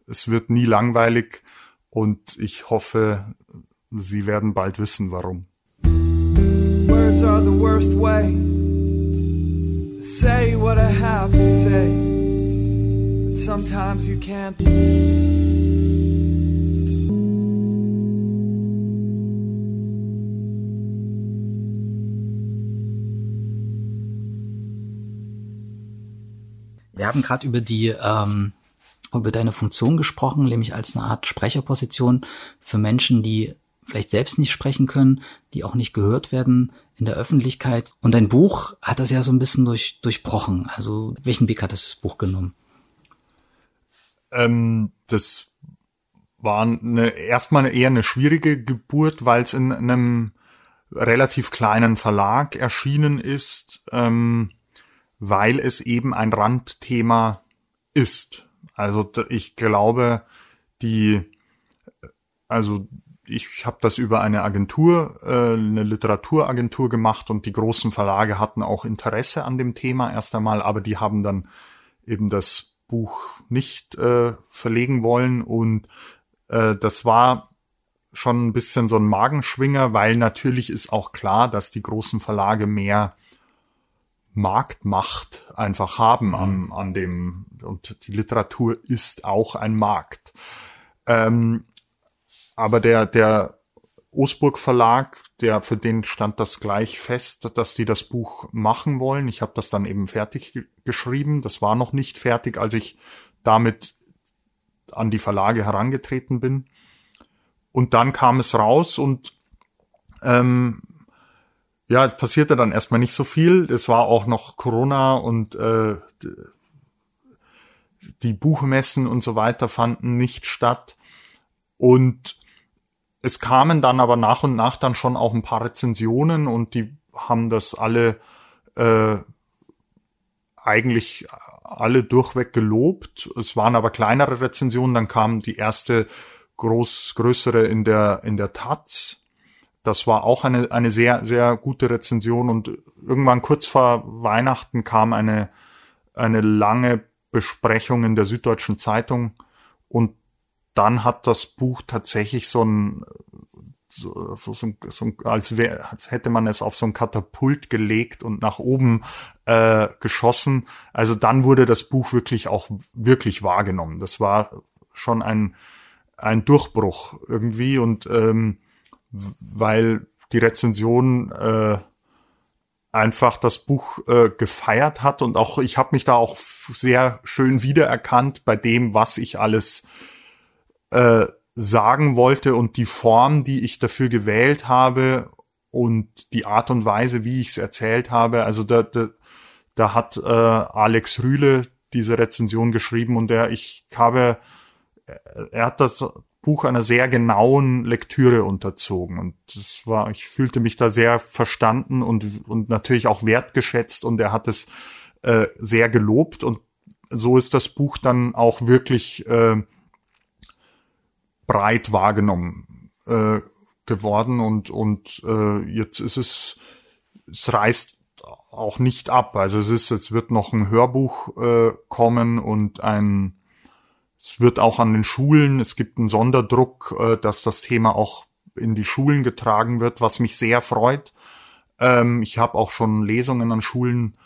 es 0.06 0.28
wird 0.28 0.50
nie 0.50 0.66
langweilig. 0.66 1.44
Und 1.90 2.38
ich 2.38 2.70
hoffe, 2.70 3.34
Sie 3.92 4.26
werden 4.26 4.54
bald 4.54 4.80
wissen, 4.80 5.12
warum. 5.12 5.44
Words 5.84 7.24
are 7.24 7.44
the 7.44 7.60
worst 7.60 7.94
way 7.94 8.48
say 10.20 10.56
what 10.56 10.78
I 10.78 10.90
have 10.90 11.32
to 11.32 11.50
say, 11.64 11.88
but 13.30 13.38
sometimes 13.38 14.08
you 14.08 14.18
can't. 14.20 14.58
Wir 26.94 27.06
haben 27.06 27.22
gerade 27.22 27.46
über 27.46 27.62
die 27.62 27.90
ähm, 27.90 28.54
über 29.14 29.32
deine 29.32 29.52
Funktion 29.52 29.98
gesprochen, 29.98 30.46
nämlich 30.46 30.74
als 30.74 30.96
eine 30.96 31.06
Art 31.06 31.28
Sprecherposition 31.28 32.26
für 32.60 32.78
Menschen, 32.78 33.24
die 33.24 33.54
vielleicht 33.84 34.10
selbst 34.10 34.38
nicht 34.38 34.52
sprechen 34.52 34.86
können, 34.86 35.22
die 35.54 35.64
auch 35.64 35.74
nicht 35.74 35.94
gehört 35.94 36.32
werden 36.32 36.74
in 36.96 37.06
der 37.06 37.16
Öffentlichkeit. 37.16 37.92
Und 38.02 38.14
dein 38.14 38.28
Buch 38.28 38.76
hat 38.82 39.00
das 39.00 39.10
ja 39.10 39.24
so 39.24 39.32
ein 39.32 39.40
bisschen 39.40 39.66
durch, 39.66 40.02
durchbrochen. 40.02 40.70
Also 40.76 41.16
welchen 41.24 41.48
Weg 41.48 41.62
hat 41.62 41.72
das 41.72 41.96
Buch 41.96 42.18
genommen? 42.18 42.54
Ähm, 44.32 44.92
das 45.08 45.48
war 46.38 46.64
eine, 46.64 47.10
erstmal 47.10 47.74
eher 47.74 47.88
eine 47.88 48.04
schwierige 48.04 48.62
Geburt, 48.62 49.26
weil 49.26 49.44
es 49.44 49.54
in 49.54 49.72
einem 49.72 50.34
relativ 50.92 51.52
kleinen 51.52 51.96
Verlag 51.96 52.56
erschienen 52.56 53.20
ist, 53.20 53.84
ähm, 53.92 54.52
weil 55.20 55.60
es 55.60 55.82
eben 55.82 56.14
ein 56.14 56.32
Randthema 56.32 57.42
ist. 57.94 58.47
Also 58.78 59.12
ich 59.30 59.56
glaube, 59.56 60.22
die, 60.82 61.24
also 62.48 62.88
ich 63.26 63.66
habe 63.66 63.78
das 63.82 63.98
über 63.98 64.22
eine 64.22 64.44
Agentur, 64.44 65.20
äh, 65.24 65.54
eine 65.54 65.84
Literaturagentur 65.84 66.88
gemacht 66.88 67.30
und 67.30 67.46
die 67.46 67.52
großen 67.52 67.92
Verlage 67.92 68.40
hatten 68.40 68.62
auch 68.62 68.86
Interesse 68.86 69.44
an 69.44 69.58
dem 69.58 69.74
Thema 69.74 70.14
erst 70.14 70.34
einmal, 70.36 70.62
aber 70.62 70.80
die 70.80 70.98
haben 70.98 71.24
dann 71.24 71.50
eben 72.06 72.30
das 72.30 72.78
Buch 72.88 73.22
nicht 73.50 73.96
äh, 73.96 74.34
verlegen 74.48 75.02
wollen 75.02 75.42
und 75.42 75.88
äh, 76.48 76.76
das 76.76 77.04
war 77.04 77.50
schon 78.14 78.48
ein 78.48 78.54
bisschen 78.54 78.88
so 78.88 78.96
ein 78.96 79.08
Magenschwinger, 79.08 79.92
weil 79.92 80.16
natürlich 80.16 80.70
ist 80.70 80.94
auch 80.94 81.12
klar, 81.12 81.50
dass 81.50 81.72
die 81.72 81.84
großen 81.84 82.20
Verlage 82.20 82.68
mehr 82.68 83.16
Marktmacht 84.38 85.46
einfach 85.56 85.98
haben 85.98 86.36
an, 86.36 86.58
mhm. 86.66 86.74
an 86.74 86.94
dem 86.94 87.46
und 87.64 88.08
die 88.08 88.12
Literatur 88.12 88.78
ist 88.84 89.26
auch 89.26 89.56
ein 89.56 89.76
Markt. 89.76 90.32
Ähm, 91.08 91.66
aber 92.56 92.80
der, 92.80 93.06
der 93.06 93.60
Osburg 94.12 94.58
Verlag, 94.58 95.18
der 95.42 95.62
für 95.62 95.76
den 95.76 96.04
stand 96.04 96.40
das 96.40 96.60
gleich 96.60 97.00
fest, 97.00 97.52
dass 97.56 97.74
die 97.74 97.86
das 97.86 98.04
Buch 98.04 98.48
machen 98.52 99.00
wollen. 99.00 99.28
Ich 99.28 99.42
habe 99.42 99.54
das 99.56 99.70
dann 99.70 99.86
eben 99.86 100.08
fertig 100.08 100.58
geschrieben. 100.86 101.42
Das 101.42 101.62
war 101.62 101.76
noch 101.76 101.92
nicht 101.92 102.18
fertig, 102.18 102.58
als 102.58 102.74
ich 102.74 102.98
damit 103.44 103.96
an 104.92 105.12
die 105.12 105.20
Verlage 105.20 105.66
herangetreten 105.66 106.40
bin. 106.40 106.66
Und 107.72 107.94
dann 107.94 108.14
kam 108.14 108.40
es 108.40 108.56
raus 108.56 108.98
und 108.98 109.34
ähm, 110.24 110.82
ja, 111.88 112.06
es 112.06 112.18
passierte 112.18 112.56
dann 112.56 112.72
erstmal 112.72 113.00
nicht 113.00 113.14
so 113.14 113.24
viel. 113.24 113.72
Es 113.72 113.88
war 113.88 114.06
auch 114.06 114.26
noch 114.26 114.58
Corona 114.58 115.16
und 115.16 115.56
äh, 115.56 115.96
die 118.22 118.34
Buchmessen 118.34 119.08
und 119.08 119.24
so 119.24 119.36
weiter 119.36 119.70
fanden 119.70 120.18
nicht 120.18 120.46
statt. 120.46 120.98
Und 121.78 122.40
es 123.22 123.40
kamen 123.40 123.82
dann 123.82 124.00
aber 124.00 124.18
nach 124.18 124.44
und 124.44 124.56
nach 124.56 124.76
dann 124.76 124.96
schon 124.96 125.16
auch 125.16 125.34
ein 125.34 125.44
paar 125.44 125.64
Rezensionen 125.64 126.48
und 126.48 126.74
die 126.74 126.98
haben 127.14 127.50
das 127.50 127.74
alle 127.74 128.20
äh, 128.76 129.18
eigentlich 130.56 131.28
alle 131.64 132.04
durchweg 132.04 132.54
gelobt. 132.54 133.30
Es 133.38 133.56
waren 133.56 133.76
aber 133.76 133.92
kleinere 133.92 134.42
Rezensionen. 134.42 134.94
Dann 134.94 135.08
kam 135.08 135.42
die 135.42 135.56
erste 135.56 136.08
groß 136.58 137.14
größere 137.16 137.66
in 137.66 137.84
der 137.84 138.22
in 138.24 138.38
der 138.38 138.54
Taz. 138.54 139.24
Das 139.88 140.06
war 140.06 140.24
auch 140.24 140.44
eine 140.44 140.72
eine 140.72 140.92
sehr 140.92 141.26
sehr 141.26 141.56
gute 141.58 141.90
Rezension 141.90 142.50
und 142.50 142.72
irgendwann 143.02 143.42
kurz 143.42 143.66
vor 143.66 144.04
Weihnachten 144.06 144.84
kam 144.84 145.14
eine 145.14 145.50
eine 146.14 146.42
lange 146.42 147.04
Besprechung 147.32 148.04
in 148.04 148.16
der 148.16 148.26
Süddeutschen 148.26 148.78
Zeitung 148.78 149.34
und 149.88 150.14
dann 150.74 151.04
hat 151.04 151.26
das 151.26 151.46
Buch 151.46 151.82
tatsächlich 151.86 152.50
so 152.50 152.64
ein 152.64 153.06
so, 153.90 154.36
so, 154.36 154.54
so, 154.54 154.74
so 154.86 155.12
als, 155.24 155.58
wär, 155.58 155.92
als 155.92 156.12
hätte 156.12 156.30
man 156.30 156.46
es 156.46 156.62
auf 156.62 156.76
so 156.76 156.86
ein 156.86 156.94
Katapult 156.94 157.70
gelegt 157.70 158.22
und 158.22 158.42
nach 158.42 158.60
oben 158.60 159.04
äh, 159.46 159.88
geschossen. 160.02 160.68
Also 160.94 161.16
dann 161.16 161.44
wurde 161.44 161.66
das 161.66 161.84
Buch 161.84 162.14
wirklich 162.14 162.48
auch 162.48 162.70
wirklich 162.94 163.42
wahrgenommen. 163.42 164.00
Das 164.00 164.20
war 164.20 164.52
schon 164.94 165.22
ein 165.22 165.56
ein 166.18 166.46
Durchbruch 166.46 167.20
irgendwie 167.28 167.78
und 167.78 168.08
ähm, 168.08 168.58
weil 169.12 170.08
die 170.32 170.40
Rezension 170.40 171.32
äh, 171.32 171.78
einfach 172.92 173.38
das 173.38 173.60
Buch 173.66 174.00
äh, 174.08 174.30
gefeiert 174.30 175.04
hat 175.04 175.22
und 175.22 175.38
auch 175.38 175.60
ich 175.60 175.78
habe 175.78 175.90
mich 175.92 176.04
da 176.04 176.14
auch 176.14 176.38
sehr 176.74 177.20
schön 177.24 177.62
wiedererkannt 177.62 178.44
bei 178.46 178.56
dem, 178.56 178.94
was 178.94 179.18
ich 179.18 179.40
alles 179.40 179.88
äh, 180.92 181.28
sagen 181.56 182.16
wollte 182.16 182.56
und 182.56 182.78
die 182.78 182.86
Form, 182.86 183.44
die 183.44 183.64
ich 183.64 183.80
dafür 183.80 184.10
gewählt 184.10 184.68
habe 184.68 185.32
und 185.72 186.34
die 186.34 186.46
Art 186.46 186.70
und 186.70 186.86
Weise, 186.86 187.24
wie 187.24 187.42
ich 187.42 187.50
es 187.50 187.58
erzählt 187.58 188.12
habe. 188.12 188.44
Also 188.44 188.64
da, 188.64 188.84
da, 188.84 189.10
da 189.76 189.94
hat 189.94 190.18
äh, 190.18 190.30
Alex 190.30 191.24
Rühle 191.24 191.68
diese 191.94 192.18
Rezension 192.18 192.72
geschrieben 192.72 193.18
und 193.18 193.32
er, 193.32 193.50
ich 193.50 193.86
habe, 193.96 194.38
er 195.52 195.66
hat 195.66 195.80
das 195.80 196.06
Buch 196.48 196.64
einer 196.64 196.82
sehr 196.82 197.10
genauen 197.10 197.84
Lektüre 197.84 198.46
unterzogen. 198.46 199.20
Und 199.20 199.36
das 199.54 199.82
war, 199.86 200.10
ich 200.10 200.28
fühlte 200.28 200.62
mich 200.62 200.78
da 200.78 200.90
sehr 200.90 201.20
verstanden 201.20 202.02
und, 202.02 202.48
und 202.48 202.70
natürlich 202.70 203.06
auch 203.08 203.26
wertgeschätzt. 203.26 204.06
Und 204.06 204.22
er 204.22 204.32
hat 204.32 204.48
es 204.48 204.68
äh, 205.24 205.48
sehr 205.58 205.90
gelobt. 205.90 206.46
Und 206.46 206.60
so 207.10 207.38
ist 207.38 207.54
das 207.54 207.68
Buch 207.68 207.98
dann 207.98 208.34
auch 208.34 208.62
wirklich 208.62 209.28
äh, 209.28 209.62
breit 211.48 211.92
wahrgenommen 211.92 212.92
äh, 213.08 213.42
geworden. 213.86 214.40
Und 214.40 214.70
und 214.70 215.22
äh, 215.26 215.60
jetzt 215.70 216.00
ist 216.00 216.16
es 216.16 216.58
es 217.30 217.52
reißt 217.52 217.98
auch 218.52 218.80
nicht 218.80 219.10
ab. 219.10 219.36
Also 219.36 219.60
es 219.60 219.70
ist, 219.70 219.92
es 219.92 220.14
wird 220.14 220.32
noch 220.32 220.54
ein 220.54 220.70
Hörbuch 220.70 221.36
äh, 221.36 221.74
kommen 221.90 222.40
und 222.40 222.82
ein 222.86 223.37
es 224.20 224.40
wird 224.40 224.60
auch 224.60 224.80
an 224.80 224.94
den 224.94 225.04
Schulen, 225.04 225.60
es 225.60 225.76
gibt 225.76 225.98
einen 225.98 226.08
Sonderdruck, 226.08 226.96
äh, 227.00 227.18
dass 227.18 227.44
das 227.44 227.62
Thema 227.62 227.96
auch 227.96 228.26
in 228.56 228.76
die 228.76 228.84
Schulen 228.84 229.24
getragen 229.24 229.80
wird, 229.80 230.02
was 230.02 230.20
mich 230.20 230.38
sehr 230.38 230.62
freut. 230.62 231.14
Ähm, 231.80 232.24
ich 232.24 232.38
habe 232.38 232.56
auch 232.56 232.72
schon 232.72 233.04
Lesungen 233.04 233.52
an 233.52 233.62
Schulen 233.62 234.18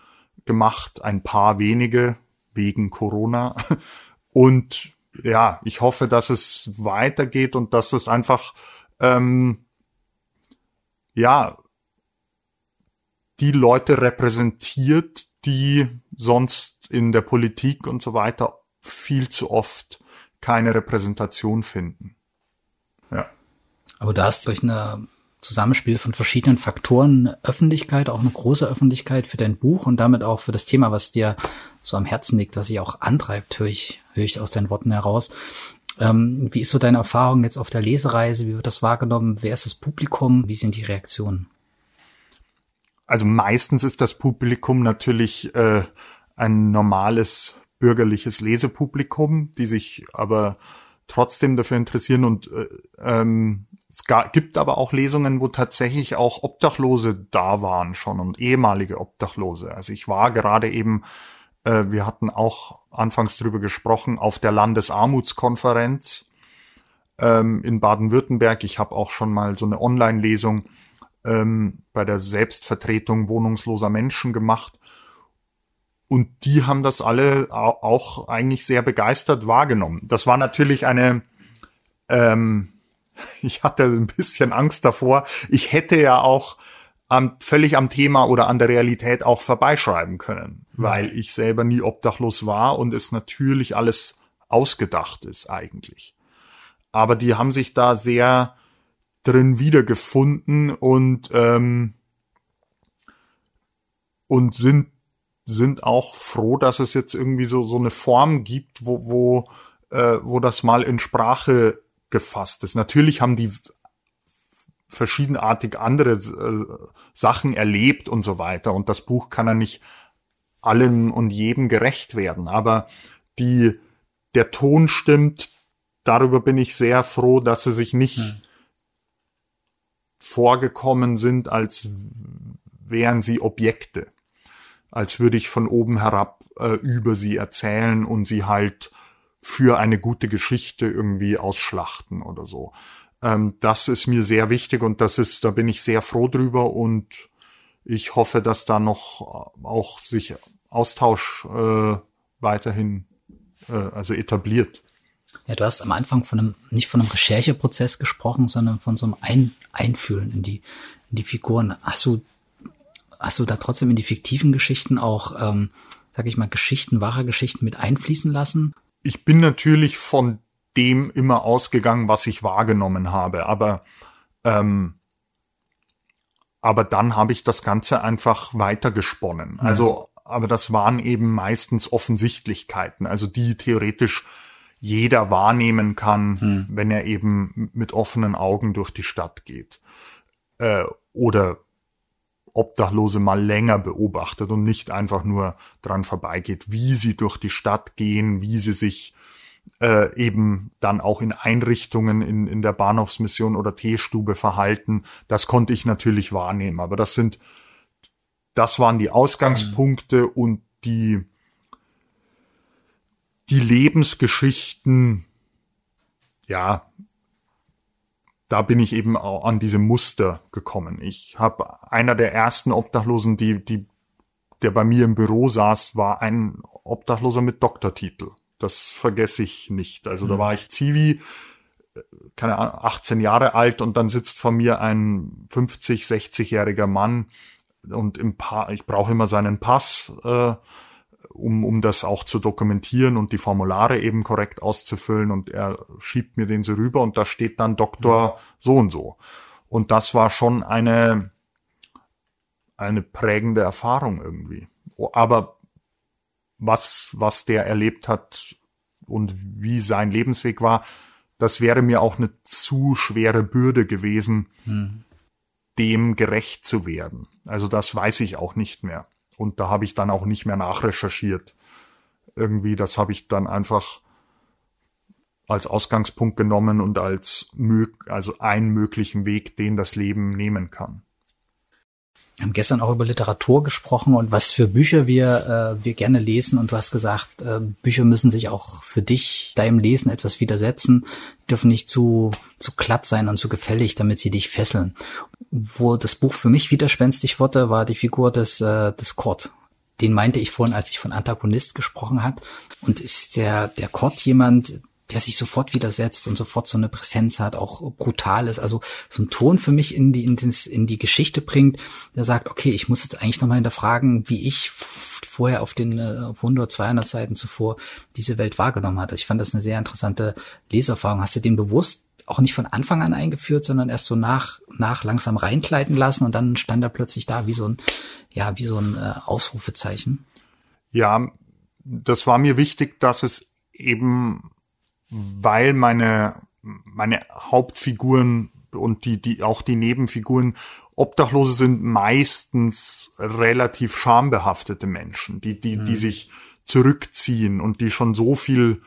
gemacht, 0.45 1.03
ein 1.03 1.23
paar 1.23 1.59
wenige 1.59 2.17
wegen 2.53 2.89
Corona. 2.89 3.55
Und 4.33 4.93
ja, 5.23 5.59
ich 5.65 5.81
hoffe, 5.81 6.07
dass 6.07 6.29
es 6.29 6.71
weitergeht 6.77 7.57
und 7.57 7.73
dass 7.73 7.91
es 7.91 8.07
einfach 8.07 8.53
ähm, 9.01 9.65
ja 11.13 11.57
die 13.41 13.51
Leute 13.51 14.01
repräsentiert, 14.01 15.27
die 15.43 15.99
sonst 16.15 16.89
in 16.89 17.11
der 17.11 17.21
Politik 17.21 17.87
und 17.87 18.01
so 18.01 18.13
weiter 18.13 18.60
viel 18.81 19.29
zu 19.29 19.51
oft 19.51 20.03
keine 20.41 20.73
Repräsentation 20.73 21.63
finden. 21.63 22.15
Ja. 23.11 23.29
Aber 23.99 24.13
du 24.13 24.23
hast 24.23 24.47
durch 24.47 24.63
eine 24.63 25.07
Zusammenspiel 25.41 25.97
von 25.97 26.13
verschiedenen 26.13 26.57
Faktoren 26.57 27.35
Öffentlichkeit, 27.43 28.09
auch 28.09 28.19
eine 28.19 28.29
große 28.29 28.65
Öffentlichkeit 28.65 29.25
für 29.25 29.37
dein 29.37 29.57
Buch 29.57 29.85
und 29.87 29.97
damit 29.97 30.23
auch 30.23 30.39
für 30.39 30.51
das 30.51 30.65
Thema, 30.65 30.91
was 30.91 31.11
dir 31.11 31.35
so 31.81 31.97
am 31.97 32.05
Herzen 32.05 32.37
liegt, 32.37 32.55
was 32.55 32.67
sich 32.67 32.79
auch 32.79 33.01
antreibt, 33.01 33.59
höre 33.59 33.67
ich, 33.67 34.01
höre 34.13 34.23
ich 34.23 34.39
aus 34.39 34.51
deinen 34.51 34.69
Worten 34.69 34.91
heraus. 34.91 35.31
Ähm, 35.99 36.49
wie 36.51 36.61
ist 36.61 36.69
so 36.69 36.79
deine 36.79 36.99
Erfahrung 36.99 37.43
jetzt 37.43 37.57
auf 37.57 37.69
der 37.69 37.81
Lesereise? 37.81 38.47
Wie 38.47 38.55
wird 38.55 38.67
das 38.67 38.83
wahrgenommen? 38.83 39.37
Wer 39.41 39.53
ist 39.53 39.65
das 39.65 39.75
Publikum? 39.75 40.47
Wie 40.47 40.55
sind 40.55 40.75
die 40.75 40.83
Reaktionen? 40.83 41.47
Also 43.07 43.25
meistens 43.25 43.83
ist 43.83 43.99
das 43.99 44.13
Publikum 44.13 44.83
natürlich 44.83 45.53
äh, 45.55 45.83
ein 46.35 46.71
normales 46.71 47.55
bürgerliches 47.81 48.39
Lesepublikum, 48.39 49.51
die 49.57 49.65
sich 49.65 50.05
aber 50.13 50.57
trotzdem 51.07 51.57
dafür 51.57 51.75
interessieren 51.75 52.23
und 52.23 52.49
äh, 52.49 52.69
ähm, 52.99 53.67
es 53.91 54.05
gibt 54.31 54.57
aber 54.57 54.77
auch 54.77 54.93
Lesungen, 54.93 55.41
wo 55.41 55.49
tatsächlich 55.49 56.15
auch 56.15 56.43
Obdachlose 56.43 57.27
da 57.29 57.61
waren 57.61 57.93
schon 57.93 58.21
und 58.21 58.39
ehemalige 58.39 59.01
Obdachlose. 59.01 59.75
Also 59.75 59.91
ich 59.91 60.07
war 60.07 60.31
gerade 60.31 60.69
eben, 60.69 61.03
äh, 61.65 61.83
wir 61.89 62.07
hatten 62.07 62.29
auch 62.29 62.79
anfangs 62.89 63.37
drüber 63.37 63.59
gesprochen, 63.59 64.17
auf 64.17 64.39
der 64.39 64.53
Landesarmutskonferenz 64.53 66.31
ähm, 67.19 67.61
in 67.63 67.81
Baden-Württemberg. 67.81 68.63
Ich 68.63 68.79
habe 68.79 68.95
auch 68.95 69.11
schon 69.11 69.33
mal 69.33 69.57
so 69.57 69.65
eine 69.65 69.81
Online-Lesung 69.81 70.63
ähm, 71.25 71.83
bei 71.91 72.05
der 72.05 72.19
Selbstvertretung 72.19 73.27
wohnungsloser 73.27 73.89
Menschen 73.89 74.31
gemacht. 74.31 74.79
Und 76.11 76.43
die 76.43 76.63
haben 76.63 76.83
das 76.83 76.99
alle 76.99 77.47
auch 77.51 78.27
eigentlich 78.27 78.65
sehr 78.65 78.81
begeistert 78.81 79.47
wahrgenommen. 79.47 80.01
Das 80.03 80.27
war 80.27 80.35
natürlich 80.35 80.85
eine 80.85 81.21
ähm, 82.09 82.73
ich 83.41 83.63
hatte 83.63 83.83
ein 83.83 84.07
bisschen 84.07 84.51
Angst 84.51 84.83
davor. 84.83 85.25
Ich 85.47 85.71
hätte 85.71 85.95
ja 85.95 86.19
auch 86.19 86.57
am, 87.07 87.37
völlig 87.39 87.77
am 87.77 87.87
Thema 87.87 88.25
oder 88.25 88.47
an 88.47 88.59
der 88.59 88.67
Realität 88.67 89.23
auch 89.23 89.39
vorbeischreiben 89.39 90.17
können, 90.17 90.65
mhm. 90.73 90.83
weil 90.83 91.17
ich 91.17 91.33
selber 91.33 91.63
nie 91.63 91.81
obdachlos 91.81 92.45
war 92.45 92.77
und 92.77 92.93
es 92.93 93.13
natürlich 93.13 93.77
alles 93.77 94.19
ausgedacht 94.49 95.23
ist 95.23 95.49
eigentlich. 95.49 96.13
Aber 96.91 97.15
die 97.15 97.35
haben 97.35 97.53
sich 97.53 97.73
da 97.73 97.95
sehr 97.95 98.55
drin 99.23 99.59
wiedergefunden 99.59 100.71
und 100.71 101.29
ähm, 101.33 101.93
und 104.27 104.53
sind 104.53 104.91
sind 105.55 105.83
auch 105.83 106.15
froh, 106.15 106.57
dass 106.57 106.79
es 106.79 106.93
jetzt 106.93 107.13
irgendwie 107.13 107.45
so 107.45 107.63
so 107.63 107.77
eine 107.77 107.91
Form 107.91 108.43
gibt, 108.43 108.85
wo 108.85 109.05
wo 109.05 109.49
äh, 109.89 110.19
wo 110.23 110.39
das 110.39 110.63
mal 110.63 110.83
in 110.83 110.99
Sprache 110.99 111.81
gefasst 112.09 112.63
ist. 112.63 112.75
Natürlich 112.75 113.21
haben 113.21 113.35
die 113.35 113.51
verschiedenartig 114.91 115.79
andere 115.79 116.11
äh, 116.11 116.87
Sachen 117.13 117.53
erlebt 117.53 118.09
und 118.09 118.23
so 118.23 118.37
weiter. 118.37 118.73
Und 118.73 118.89
das 118.89 119.01
Buch 119.01 119.29
kann 119.29 119.47
ja 119.47 119.53
nicht 119.53 119.81
allem 120.61 121.11
und 121.11 121.31
jedem 121.31 121.69
gerecht 121.69 122.15
werden. 122.15 122.47
Aber 122.47 122.87
die, 123.39 123.79
der 124.35 124.51
Ton 124.51 124.87
stimmt. 124.87 125.49
Darüber 126.03 126.41
bin 126.41 126.57
ich 126.57 126.75
sehr 126.75 127.03
froh, 127.03 127.39
dass 127.39 127.63
sie 127.63 127.73
sich 127.73 127.93
nicht 127.93 128.17
hm. 128.17 128.41
vorgekommen 130.19 131.15
sind, 131.15 131.47
als 131.49 131.87
wären 132.85 133.21
sie 133.21 133.39
Objekte. 133.39 134.07
Als 134.91 135.19
würde 135.19 135.37
ich 135.37 135.49
von 135.49 135.67
oben 135.67 135.99
herab 135.99 136.43
äh, 136.59 136.75
über 136.75 137.15
sie 137.15 137.37
erzählen 137.37 138.05
und 138.05 138.25
sie 138.25 138.43
halt 138.43 138.91
für 139.41 139.79
eine 139.79 139.97
gute 139.97 140.27
Geschichte 140.27 140.85
irgendwie 140.85 141.37
ausschlachten 141.37 142.21
oder 142.21 142.45
so. 142.45 142.73
Ähm, 143.21 143.55
das 143.59 143.87
ist 143.87 144.07
mir 144.07 144.23
sehr 144.23 144.49
wichtig 144.49 144.83
und 144.83 145.01
das 145.01 145.17
ist, 145.17 145.43
da 145.43 145.51
bin 145.51 145.67
ich 145.67 145.81
sehr 145.81 146.01
froh 146.01 146.27
drüber 146.27 146.73
und 146.73 147.07
ich 147.83 148.15
hoffe, 148.15 148.41
dass 148.41 148.65
da 148.65 148.79
noch 148.79 149.21
äh, 149.21 149.65
auch 149.65 149.99
sich 149.99 150.35
Austausch 150.69 151.45
äh, 151.45 151.97
weiterhin 152.39 153.05
äh, 153.69 153.73
also 153.73 154.13
etabliert. 154.13 154.83
Ja, 155.47 155.55
du 155.55 155.65
hast 155.65 155.81
am 155.81 155.91
Anfang 155.91 156.23
von 156.23 156.39
einem, 156.39 156.55
nicht 156.69 156.87
von 156.87 157.01
einem 157.01 157.09
Rechercheprozess 157.09 157.99
gesprochen, 157.99 158.47
sondern 158.47 158.79
von 158.79 158.97
so 158.97 159.05
einem 159.05 159.15
Ein 159.21 159.51
Einfühlen 159.71 160.31
in 160.31 160.43
die, 160.43 160.61
in 161.09 161.15
die 161.17 161.23
Figuren. 161.23 161.75
Hast 161.81 162.05
du, 162.05 162.21
hast 163.21 163.39
du 163.39 163.45
da 163.45 163.55
trotzdem 163.55 163.89
in 163.89 163.95
die 163.95 164.03
fiktiven 164.03 164.51
Geschichten 164.51 164.97
auch, 164.97 165.41
ähm, 165.41 165.69
sag 166.11 166.25
ich 166.25 166.37
mal, 166.37 166.49
Geschichten, 166.49 166.99
wahre 166.99 167.23
Geschichten 167.23 167.63
mit 167.63 167.77
einfließen 167.77 168.31
lassen? 168.31 168.73
ich 169.03 169.25
bin 169.25 169.39
natürlich 169.39 169.97
von 169.97 170.39
dem 170.77 171.11
immer 171.11 171.43
ausgegangen, 171.43 172.07
was 172.07 172.27
ich 172.27 172.43
wahrgenommen 172.43 173.11
habe, 173.11 173.45
aber 173.45 173.83
ähm, 174.43 174.95
aber 176.61 176.83
dann 176.83 177.15
habe 177.15 177.31
ich 177.31 177.43
das 177.43 177.63
Ganze 177.63 178.03
einfach 178.03 178.53
weitergesponnen. 178.53 179.53
Mhm. 179.53 179.59
Also, 179.59 180.09
aber 180.23 180.47
das 180.47 180.71
waren 180.71 180.99
eben 180.99 181.31
meistens 181.31 181.91
Offensichtlichkeiten, 181.91 183.07
also 183.07 183.25
die 183.25 183.57
theoretisch 183.57 184.25
jeder 184.79 185.29
wahrnehmen 185.29 185.95
kann, 185.95 186.37
mhm. 186.39 186.67
wenn 186.69 186.91
er 186.91 187.05
eben 187.05 187.71
mit 187.73 187.93
offenen 187.93 188.35
Augen 188.35 188.73
durch 188.73 188.91
die 188.91 189.03
Stadt 189.03 189.45
geht. 189.45 189.79
Äh, 190.59 190.85
oder 191.13 191.57
Obdachlose 192.53 193.19
mal 193.19 193.41
länger 193.41 193.79
beobachtet 193.79 194.51
und 194.51 194.63
nicht 194.63 194.91
einfach 194.91 195.23
nur 195.23 195.55
dran 195.81 196.03
vorbeigeht, 196.03 196.71
wie 196.71 196.95
sie 196.95 197.15
durch 197.15 197.37
die 197.37 197.49
Stadt 197.49 197.95
gehen, 197.95 198.41
wie 198.41 198.59
sie 198.59 198.73
sich 198.73 199.13
äh, 199.79 200.15
eben 200.15 200.71
dann 200.79 201.01
auch 201.01 201.21
in 201.21 201.31
Einrichtungen 201.31 202.21
in, 202.21 202.47
in 202.47 202.61
der 202.61 202.73
Bahnhofsmission 202.73 203.55
oder 203.55 203.75
Teestube 203.75 204.35
verhalten. 204.35 205.03
Das 205.27 205.47
konnte 205.47 205.73
ich 205.73 205.85
natürlich 205.85 206.33
wahrnehmen. 206.33 206.79
Aber 206.79 206.95
das 206.95 207.13
sind, 207.13 207.39
das 208.53 208.79
waren 208.79 208.99
die 208.99 209.09
Ausgangspunkte 209.09 210.27
und 210.27 210.61
die, 210.83 211.23
die 213.49 213.59
Lebensgeschichten, 213.59 215.25
ja, 216.47 216.90
da 218.51 218.61
bin 218.61 218.79
ich 218.79 218.91
eben 218.91 219.15
auch 219.15 219.45
an 219.45 219.59
diese 219.59 219.77
Muster 219.77 220.41
gekommen. 220.51 221.01
Ich 221.01 221.39
habe 221.39 221.89
einer 221.89 222.15
der 222.15 222.33
ersten 222.33 222.73
Obdachlosen, 222.73 223.37
die, 223.37 223.63
die, 223.63 223.85
der 224.61 224.71
bei 224.71 224.83
mir 224.83 225.05
im 225.05 225.15
Büro 225.15 225.47
saß, 225.47 225.95
war 225.95 226.21
ein 226.21 226.61
Obdachloser 226.83 227.41
mit 227.41 227.63
Doktortitel. 227.63 228.31
Das 228.59 228.89
vergesse 228.89 229.43
ich 229.43 229.69
nicht. 229.69 230.05
Also 230.05 230.25
mhm. 230.25 230.29
da 230.29 230.39
war 230.39 230.53
ich 230.53 230.69
Zivi, 230.69 231.21
keine 232.35 232.57
Ahnung, 232.57 232.75
18 232.81 233.21
Jahre 233.21 233.55
alt 233.55 233.81
und 233.81 233.95
dann 233.95 234.09
sitzt 234.09 234.37
vor 234.37 234.51
mir 234.51 234.81
ein 234.81 235.47
50, 235.49 236.03
60-jähriger 236.03 236.87
Mann 236.87 237.27
und 237.89 238.17
im 238.17 238.35
pa 238.35 238.69
ich 238.69 238.85
brauche 238.85 239.13
immer 239.13 239.27
seinen 239.27 239.59
Pass, 239.59 240.11
äh, 240.25 240.55
um, 241.29 241.63
um 241.63 241.81
das 241.81 242.03
auch 242.03 242.23
zu 242.23 242.39
dokumentieren 242.39 243.17
und 243.17 243.31
die 243.31 243.37
Formulare 243.37 243.99
eben 243.99 244.23
korrekt 244.23 244.61
auszufüllen. 244.61 245.31
Und 245.31 245.49
er 245.49 245.85
schiebt 245.99 246.37
mir 246.37 246.45
den 246.45 246.63
so 246.63 246.73
rüber 246.73 247.01
und 247.01 247.17
da 247.17 247.25
steht 247.25 247.59
dann 247.59 247.75
Doktor 247.75 248.39
so 248.59 248.77
und 248.77 248.89
so. 248.89 249.17
Und 249.67 249.91
das 249.91 250.13
war 250.13 250.29
schon 250.29 250.63
eine, 250.63 251.31
eine 252.77 253.01
prägende 253.01 253.61
Erfahrung 253.61 254.21
irgendwie. 254.21 254.67
Aber 255.13 255.57
was, 256.57 257.09
was 257.13 257.45
der 257.45 257.65
erlebt 257.65 258.07
hat 258.07 258.55
und 259.07 259.33
wie 259.35 259.81
sein 259.81 260.11
Lebensweg 260.11 260.61
war, 260.61 260.83
das 261.37 261.59
wäre 261.59 261.81
mir 261.81 262.01
auch 262.01 262.17
eine 262.17 262.29
zu 262.43 262.93
schwere 262.95 263.43
Bürde 263.43 263.87
gewesen, 263.87 264.47
hm. 264.65 265.03
dem 265.79 266.15
gerecht 266.15 266.65
zu 266.65 266.85
werden. 266.85 267.27
Also 267.47 267.67
das 267.67 267.95
weiß 267.95 268.19
ich 268.19 268.35
auch 268.35 268.55
nicht 268.55 268.83
mehr. 268.83 269.07
Und 269.41 269.59
da 269.59 269.69
habe 269.69 269.85
ich 269.85 269.95
dann 269.95 270.11
auch 270.11 270.25
nicht 270.25 270.45
mehr 270.45 270.55
nachrecherchiert. 270.55 271.55
Irgendwie, 272.35 272.75
das 272.75 272.99
habe 272.99 273.11
ich 273.11 273.27
dann 273.27 273.47
einfach 273.47 274.01
als 275.47 275.65
Ausgangspunkt 275.65 276.37
genommen 276.37 276.79
und 276.79 276.99
als 276.99 277.49
also 278.05 278.37
einen 278.37 278.69
möglichen 278.69 279.25
Weg, 279.25 279.57
den 279.57 279.77
das 279.77 279.95
Leben 279.95 280.29
nehmen 280.29 280.69
kann. 280.69 281.01
Wir 282.41 282.45
haben 282.45 282.53
gestern 282.53 282.81
auch 282.81 282.89
über 282.89 283.05
Literatur 283.05 283.61
gesprochen 283.61 284.15
und 284.15 284.31
was 284.31 284.49
für 284.49 284.67
Bücher 284.67 285.05
wir, 285.05 285.77
äh, 285.79 285.85
wir 285.85 285.93
gerne 285.93 286.17
lesen. 286.17 286.57
Und 286.57 286.71
du 286.71 286.75
hast 286.75 286.89
gesagt, 286.89 287.43
äh, 287.43 287.59
Bücher 287.83 288.03
müssen 288.03 288.31
sich 288.31 288.49
auch 288.49 288.81
für 288.81 289.03
dich, 289.03 289.53
deinem 289.55 289.77
Lesen 289.77 290.09
etwas 290.09 290.39
widersetzen, 290.39 291.05
dürfen 291.47 291.67
nicht 291.67 291.87
zu, 291.87 292.31
zu 292.57 292.71
glatt 292.75 293.05
sein 293.05 293.29
und 293.29 293.37
zu 293.37 293.47
gefällig, 293.47 293.93
damit 293.93 294.17
sie 294.17 294.31
dich 294.31 294.49
fesseln. 294.49 294.95
Wo 295.51 295.97
das 295.97 296.15
Buch 296.15 296.33
für 296.33 296.49
mich 296.49 296.71
widerspenstig 296.71 297.39
wurde, 297.39 297.69
war 297.69 297.85
die 297.85 297.93
Figur 297.93 298.31
des, 298.31 298.59
äh, 298.59 298.91
des 298.91 299.15
Kurt. 299.15 299.51
Den 300.01 300.11
meinte 300.11 300.39
ich 300.39 300.49
vorhin, 300.49 300.73
als 300.73 300.89
ich 300.89 300.97
von 300.97 301.11
Antagonist 301.11 301.75
gesprochen 301.75 302.23
hat. 302.23 302.41
Und 302.81 302.99
ist 302.99 303.35
der, 303.35 303.67
der 303.67 303.87
Kurt 303.87 304.19
jemand, 304.21 304.81
der 305.11 305.19
sich 305.19 305.37
sofort 305.37 305.73
widersetzt 305.73 306.27
und 306.27 306.37
sofort 306.37 306.67
so 306.67 306.77
eine 306.77 306.89
Präsenz 306.89 307.39
hat, 307.39 307.55
auch 307.55 307.91
brutal 307.93 308.47
ist, 308.47 308.59
also 308.59 308.81
so 309.09 309.23
ein 309.23 309.29
Ton 309.29 309.59
für 309.59 309.71
mich 309.71 309.95
in 309.95 310.13
die, 310.13 310.23
in, 310.23 310.35
die, 310.35 310.49
in 310.69 310.87
die 310.87 310.99
Geschichte 310.99 311.41
bringt, 311.41 311.77
der 312.15 312.23
sagt, 312.23 312.49
okay, 312.49 312.71
ich 312.71 312.89
muss 312.89 313.03
jetzt 313.03 313.21
eigentlich 313.21 313.41
nochmal 313.41 313.57
hinterfragen, 313.57 314.29
wie 314.29 314.47
ich 314.47 314.71
vorher 314.71 315.61
auf 315.61 315.73
den 315.73 315.97
äh, 315.97 316.31
100, 316.35 316.71
200 316.71 317.07
Seiten 317.07 317.35
zuvor 317.35 317.77
diese 318.17 318.37
Welt 318.37 318.57
wahrgenommen 318.57 318.99
hatte. 318.99 319.15
Ich 319.15 319.25
fand 319.25 319.39
das 319.39 319.53
eine 319.53 319.61
sehr 319.61 319.79
interessante 319.79 320.35
Leserfahrung. 320.71 321.21
Hast 321.21 321.35
du 321.35 321.39
den 321.39 321.55
bewusst 321.55 322.07
auch 322.25 322.39
nicht 322.39 322.53
von 322.53 322.65
Anfang 322.65 323.01
an 323.01 323.13
eingeführt, 323.13 323.65
sondern 323.65 323.89
erst 323.89 324.05
so 324.05 324.15
nach, 324.15 324.59
nach 324.77 325.03
langsam 325.03 325.37
reinkleiden 325.37 325.97
lassen 325.97 326.25
und 326.25 326.35
dann 326.35 326.55
stand 326.55 326.83
er 326.83 326.89
plötzlich 326.89 327.25
da 327.25 327.47
wie 327.47 327.53
so 327.53 327.67
ein, 327.67 327.77
ja, 328.29 328.57
wie 328.57 328.65
so 328.65 328.77
ein 328.77 328.95
äh, 328.95 329.13
Ausrufezeichen? 329.25 330.25
Ja, 330.91 331.27
das 331.83 332.27
war 332.27 332.37
mir 332.37 332.57
wichtig, 332.57 332.99
dass 332.99 333.23
es 333.23 333.53
eben 333.73 334.51
weil 335.11 335.73
meine, 335.73 336.41
meine 336.61 337.21
Hauptfiguren 337.31 338.49
und 338.71 339.05
die, 339.05 339.21
die, 339.21 339.43
auch 339.43 339.61
die 339.61 339.75
Nebenfiguren 339.75 340.55
Obdachlose 340.95 341.53
sind 341.53 341.83
meistens 341.83 343.15
relativ 343.19 343.95
schambehaftete 343.95 344.87
Menschen, 344.87 345.41
die, 345.41 345.59
die, 345.59 345.77
mhm. 345.77 345.85
die 345.85 345.95
sich 345.95 346.31
zurückziehen 346.63 347.59
und 347.59 347.81
die 347.81 347.91
schon 347.91 348.13
so 348.13 348.35
viel 348.35 348.81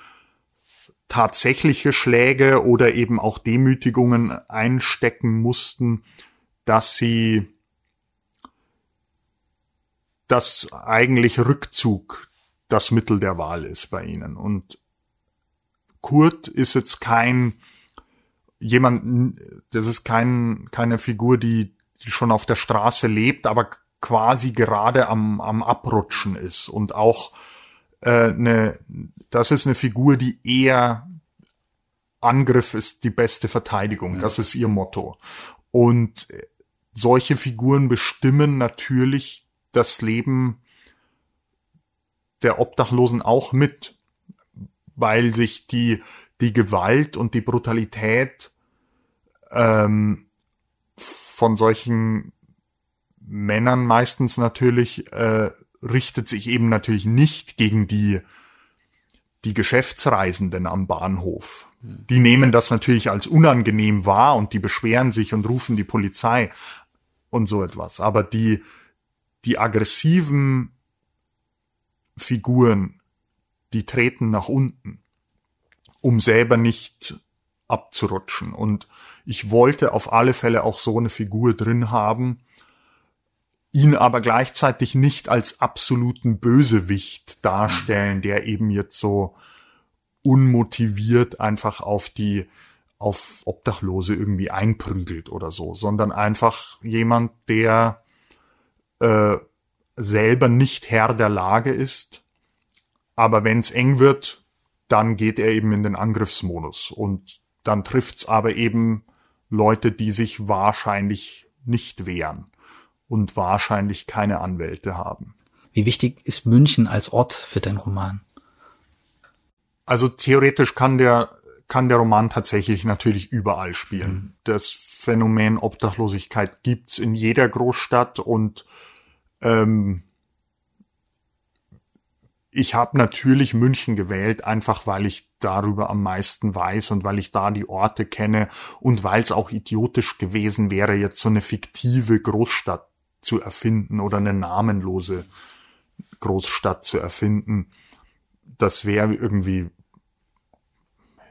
tatsächliche 1.09 1.93
Schläge 1.93 2.65
oder 2.65 2.95
eben 2.95 3.21
auch 3.21 3.39
Demütigungen 3.39 4.31
einstecken 4.49 5.41
mussten, 5.41 6.03
dass 6.65 6.97
sie 6.97 7.51
dass 10.29 10.73
eigentlich 10.73 11.39
Rückzug 11.39 12.29
das 12.69 12.91
Mittel 12.91 13.21
der 13.21 13.37
Wahl 13.37 13.65
ist 13.67 13.89
bei 13.89 14.05
ihnen. 14.05 14.37
Und 14.37 14.79
Kurt 16.05 16.49
ist 16.49 16.75
jetzt 16.75 17.01
kein 17.01 17.55
jemand, 18.59 19.41
das 19.71 19.87
ist 19.87 20.05
kein, 20.05 20.69
keine 20.71 20.99
Figur, 20.99 21.39
die, 21.39 21.75
die 22.05 22.11
schon 22.11 22.31
auf 22.31 22.45
der 22.45 22.57
Straße 22.57 23.07
lebt, 23.07 23.47
aber 23.47 23.71
quasi 24.03 24.53
gerade 24.53 25.09
am, 25.09 25.41
am 25.41 25.63
Abrutschen 25.63 26.37
ist 26.37 26.69
und 26.69 26.95
auch 26.95 27.33
äh, 28.03 28.29
eine, 28.29 28.79
das 29.31 29.51
ist 29.51 29.67
eine 29.67 29.75
Figur, 29.75 30.19
die 30.19 30.39
eher 30.45 31.09
Angriff 32.21 32.75
ist 32.75 33.05
die 33.05 33.11
beste 33.11 33.49
Verteidigung. 33.49 34.19
Das 34.19 34.39
ist 34.39 34.55
ihr 34.55 34.69
Motto. 34.69 35.17
Und 35.71 36.29
solche 36.93 37.37
Figuren 37.37 37.89
bestimmen 37.89 38.59
natürlich 38.59 39.47
das 39.73 40.03
Leben 40.03 40.61
der 42.43 42.61
Obdachlosen 42.61 43.23
auch 43.23 43.55
mit 43.55 43.97
weil 44.97 45.35
sich 45.35 45.67
die, 45.67 46.03
die 46.41 46.53
Gewalt 46.53 47.17
und 47.17 47.35
die 47.35 47.41
Brutalität 47.41 48.53
ähm, 49.51 50.27
von 50.97 51.57
solchen 51.57 52.33
Männern 53.19 53.87
meistens 53.87 54.37
natürlich 54.37 55.11
äh, 55.13 55.51
richtet 55.83 56.29
sich 56.29 56.49
eben 56.49 56.69
natürlich 56.69 57.07
nicht 57.07 57.57
gegen 57.57 57.87
die 57.87 58.21
die 59.45 59.55
Geschäftsreisenden 59.55 60.67
am 60.67 60.87
Bahnhof. 60.87 61.69
Die 61.83 62.19
nehmen 62.19 62.51
das 62.51 62.71
natürlich 62.71 63.11
als 63.11 63.27
unangenehm 63.27 64.07
wahr 64.07 64.37
und 64.37 64.55
die 64.55 64.59
beschweren 64.59 65.13
sich 65.13 65.35
und 65.35 65.47
rufen 65.47 65.77
die 65.77 65.85
Polizei 65.85 66.51
und 67.29 67.47
so 67.47 67.63
etwas. 67.63 68.01
Aber 68.01 68.23
die 68.23 68.63
die 69.45 69.59
aggressiven 69.59 70.73
Figuren 72.17 73.01
die 73.75 73.85
treten 73.85 74.31
nach 74.31 74.49
unten, 74.49 75.03
um 76.01 76.21
selber 76.21 76.57
nicht 76.57 77.21
abzurutschen. 77.69 78.53
Und 78.53 78.89
ich 79.27 79.51
wollte 79.51 79.93
auf 79.93 80.13
alle 80.13 80.33
Fälle 80.33 80.65
auch 80.65 80.79
so 80.79 80.99
eine 80.99 81.11
Figur 81.11 81.55
drin 81.55 81.91
haben, 81.91 82.41
ihn 83.73 83.97
aber 83.97 84.21
gleichzeitig 84.21 84.95
nicht 84.95 85.29
als 85.29 85.61
absoluten 85.61 86.39
Bösewicht 86.39 87.45
darstellen, 87.45 88.23
der 88.23 88.47
eben 88.47 88.71
jetzt 88.71 88.99
so 88.99 89.35
unmotiviert 90.23 91.41
einfach 91.41 91.81
auf 91.81 92.09
die 92.09 92.49
auf 92.99 93.43
Obdachlose 93.45 94.15
irgendwie 94.15 94.51
einprügelt 94.51 95.29
oder 95.29 95.51
so, 95.51 95.75
sondern 95.75 96.13
einfach 96.13 96.81
jemand, 96.83 97.33
der 97.49 98.03
äh, 99.01 99.37
selber 99.97 100.49
nicht 100.49 100.91
Herr 100.91 101.13
der 101.13 101.29
Lage 101.29 101.71
ist 101.71 102.24
aber 103.17 103.45
wenn 103.45 103.61
es 103.61 103.71
eng 103.71 103.99
wird, 103.99 104.45
dann 104.89 105.17
geht 105.17 105.39
er 105.39 105.49
eben 105.49 105.73
in 105.73 105.83
den 105.83 105.97
Angriffsmodus. 105.97 106.91
Und 106.91 107.41
dann 107.63 107.85
trifft's 107.85 108.27
aber 108.27 108.55
eben 108.55 109.05
Leute, 109.49 109.93
die 109.93 110.11
sich 110.11 110.49
wahrscheinlich 110.49 111.47
nicht 111.65 112.07
wehren 112.07 112.47
und 113.09 113.37
wahrscheinlich 113.37 114.07
keine 114.07 114.41
Anwälte 114.41 114.97
haben. 114.97 115.35
Wie 115.73 115.87
wichtig 115.87 116.21
ist 116.25 116.47
München 116.47 116.87
als 116.87 117.13
Ort 117.13 117.33
für 117.33 117.61
deinen 117.61 117.79
Roman? 117.79 118.21
Also 119.87 120.09
theoretisch 120.09 120.75
kann 120.75 120.99
der, 120.99 121.31
kann 121.69 121.89
der 121.89 121.99
Roman 121.99 122.31
tatsächlich 122.31 122.85
natürlich 122.85 123.33
überall 123.33 123.75
spielen. 123.75 124.13
Mhm. 124.13 124.33
Das 124.45 124.71
Phänomen 124.71 125.59
Obdachlosigkeit 125.59 126.63
gibt's 126.63 126.99
in 126.99 127.15
jeder 127.15 127.49
Großstadt 127.49 128.19
und 128.19 128.65
ähm, 129.43 130.03
ich 132.57 132.75
habe 132.77 132.97
natürlich 132.97 133.53
München 133.53 133.97
gewählt, 133.97 134.45
einfach 134.45 134.87
weil 134.87 135.07
ich 135.07 135.29
darüber 135.41 135.91
am 135.91 136.03
meisten 136.03 136.55
weiß 136.55 136.93
und 136.93 137.03
weil 137.03 137.19
ich 137.19 137.33
da 137.33 137.51
die 137.51 137.69
Orte 137.69 138.07
kenne 138.07 138.49
und 138.81 139.03
weil 139.03 139.21
es 139.21 139.33
auch 139.33 139.51
idiotisch 139.51 140.19
gewesen 140.19 140.71
wäre, 140.71 140.95
jetzt 140.95 141.21
so 141.21 141.29
eine 141.29 141.41
fiktive 141.41 142.21
Großstadt 142.21 142.89
zu 143.21 143.41
erfinden 143.41 143.99
oder 143.99 144.19
eine 144.19 144.33
namenlose 144.33 145.27
Großstadt 146.21 146.85
zu 146.85 146.99
erfinden. 147.01 147.71
Das 148.57 148.85
wäre 148.85 149.13
irgendwie, 149.13 149.69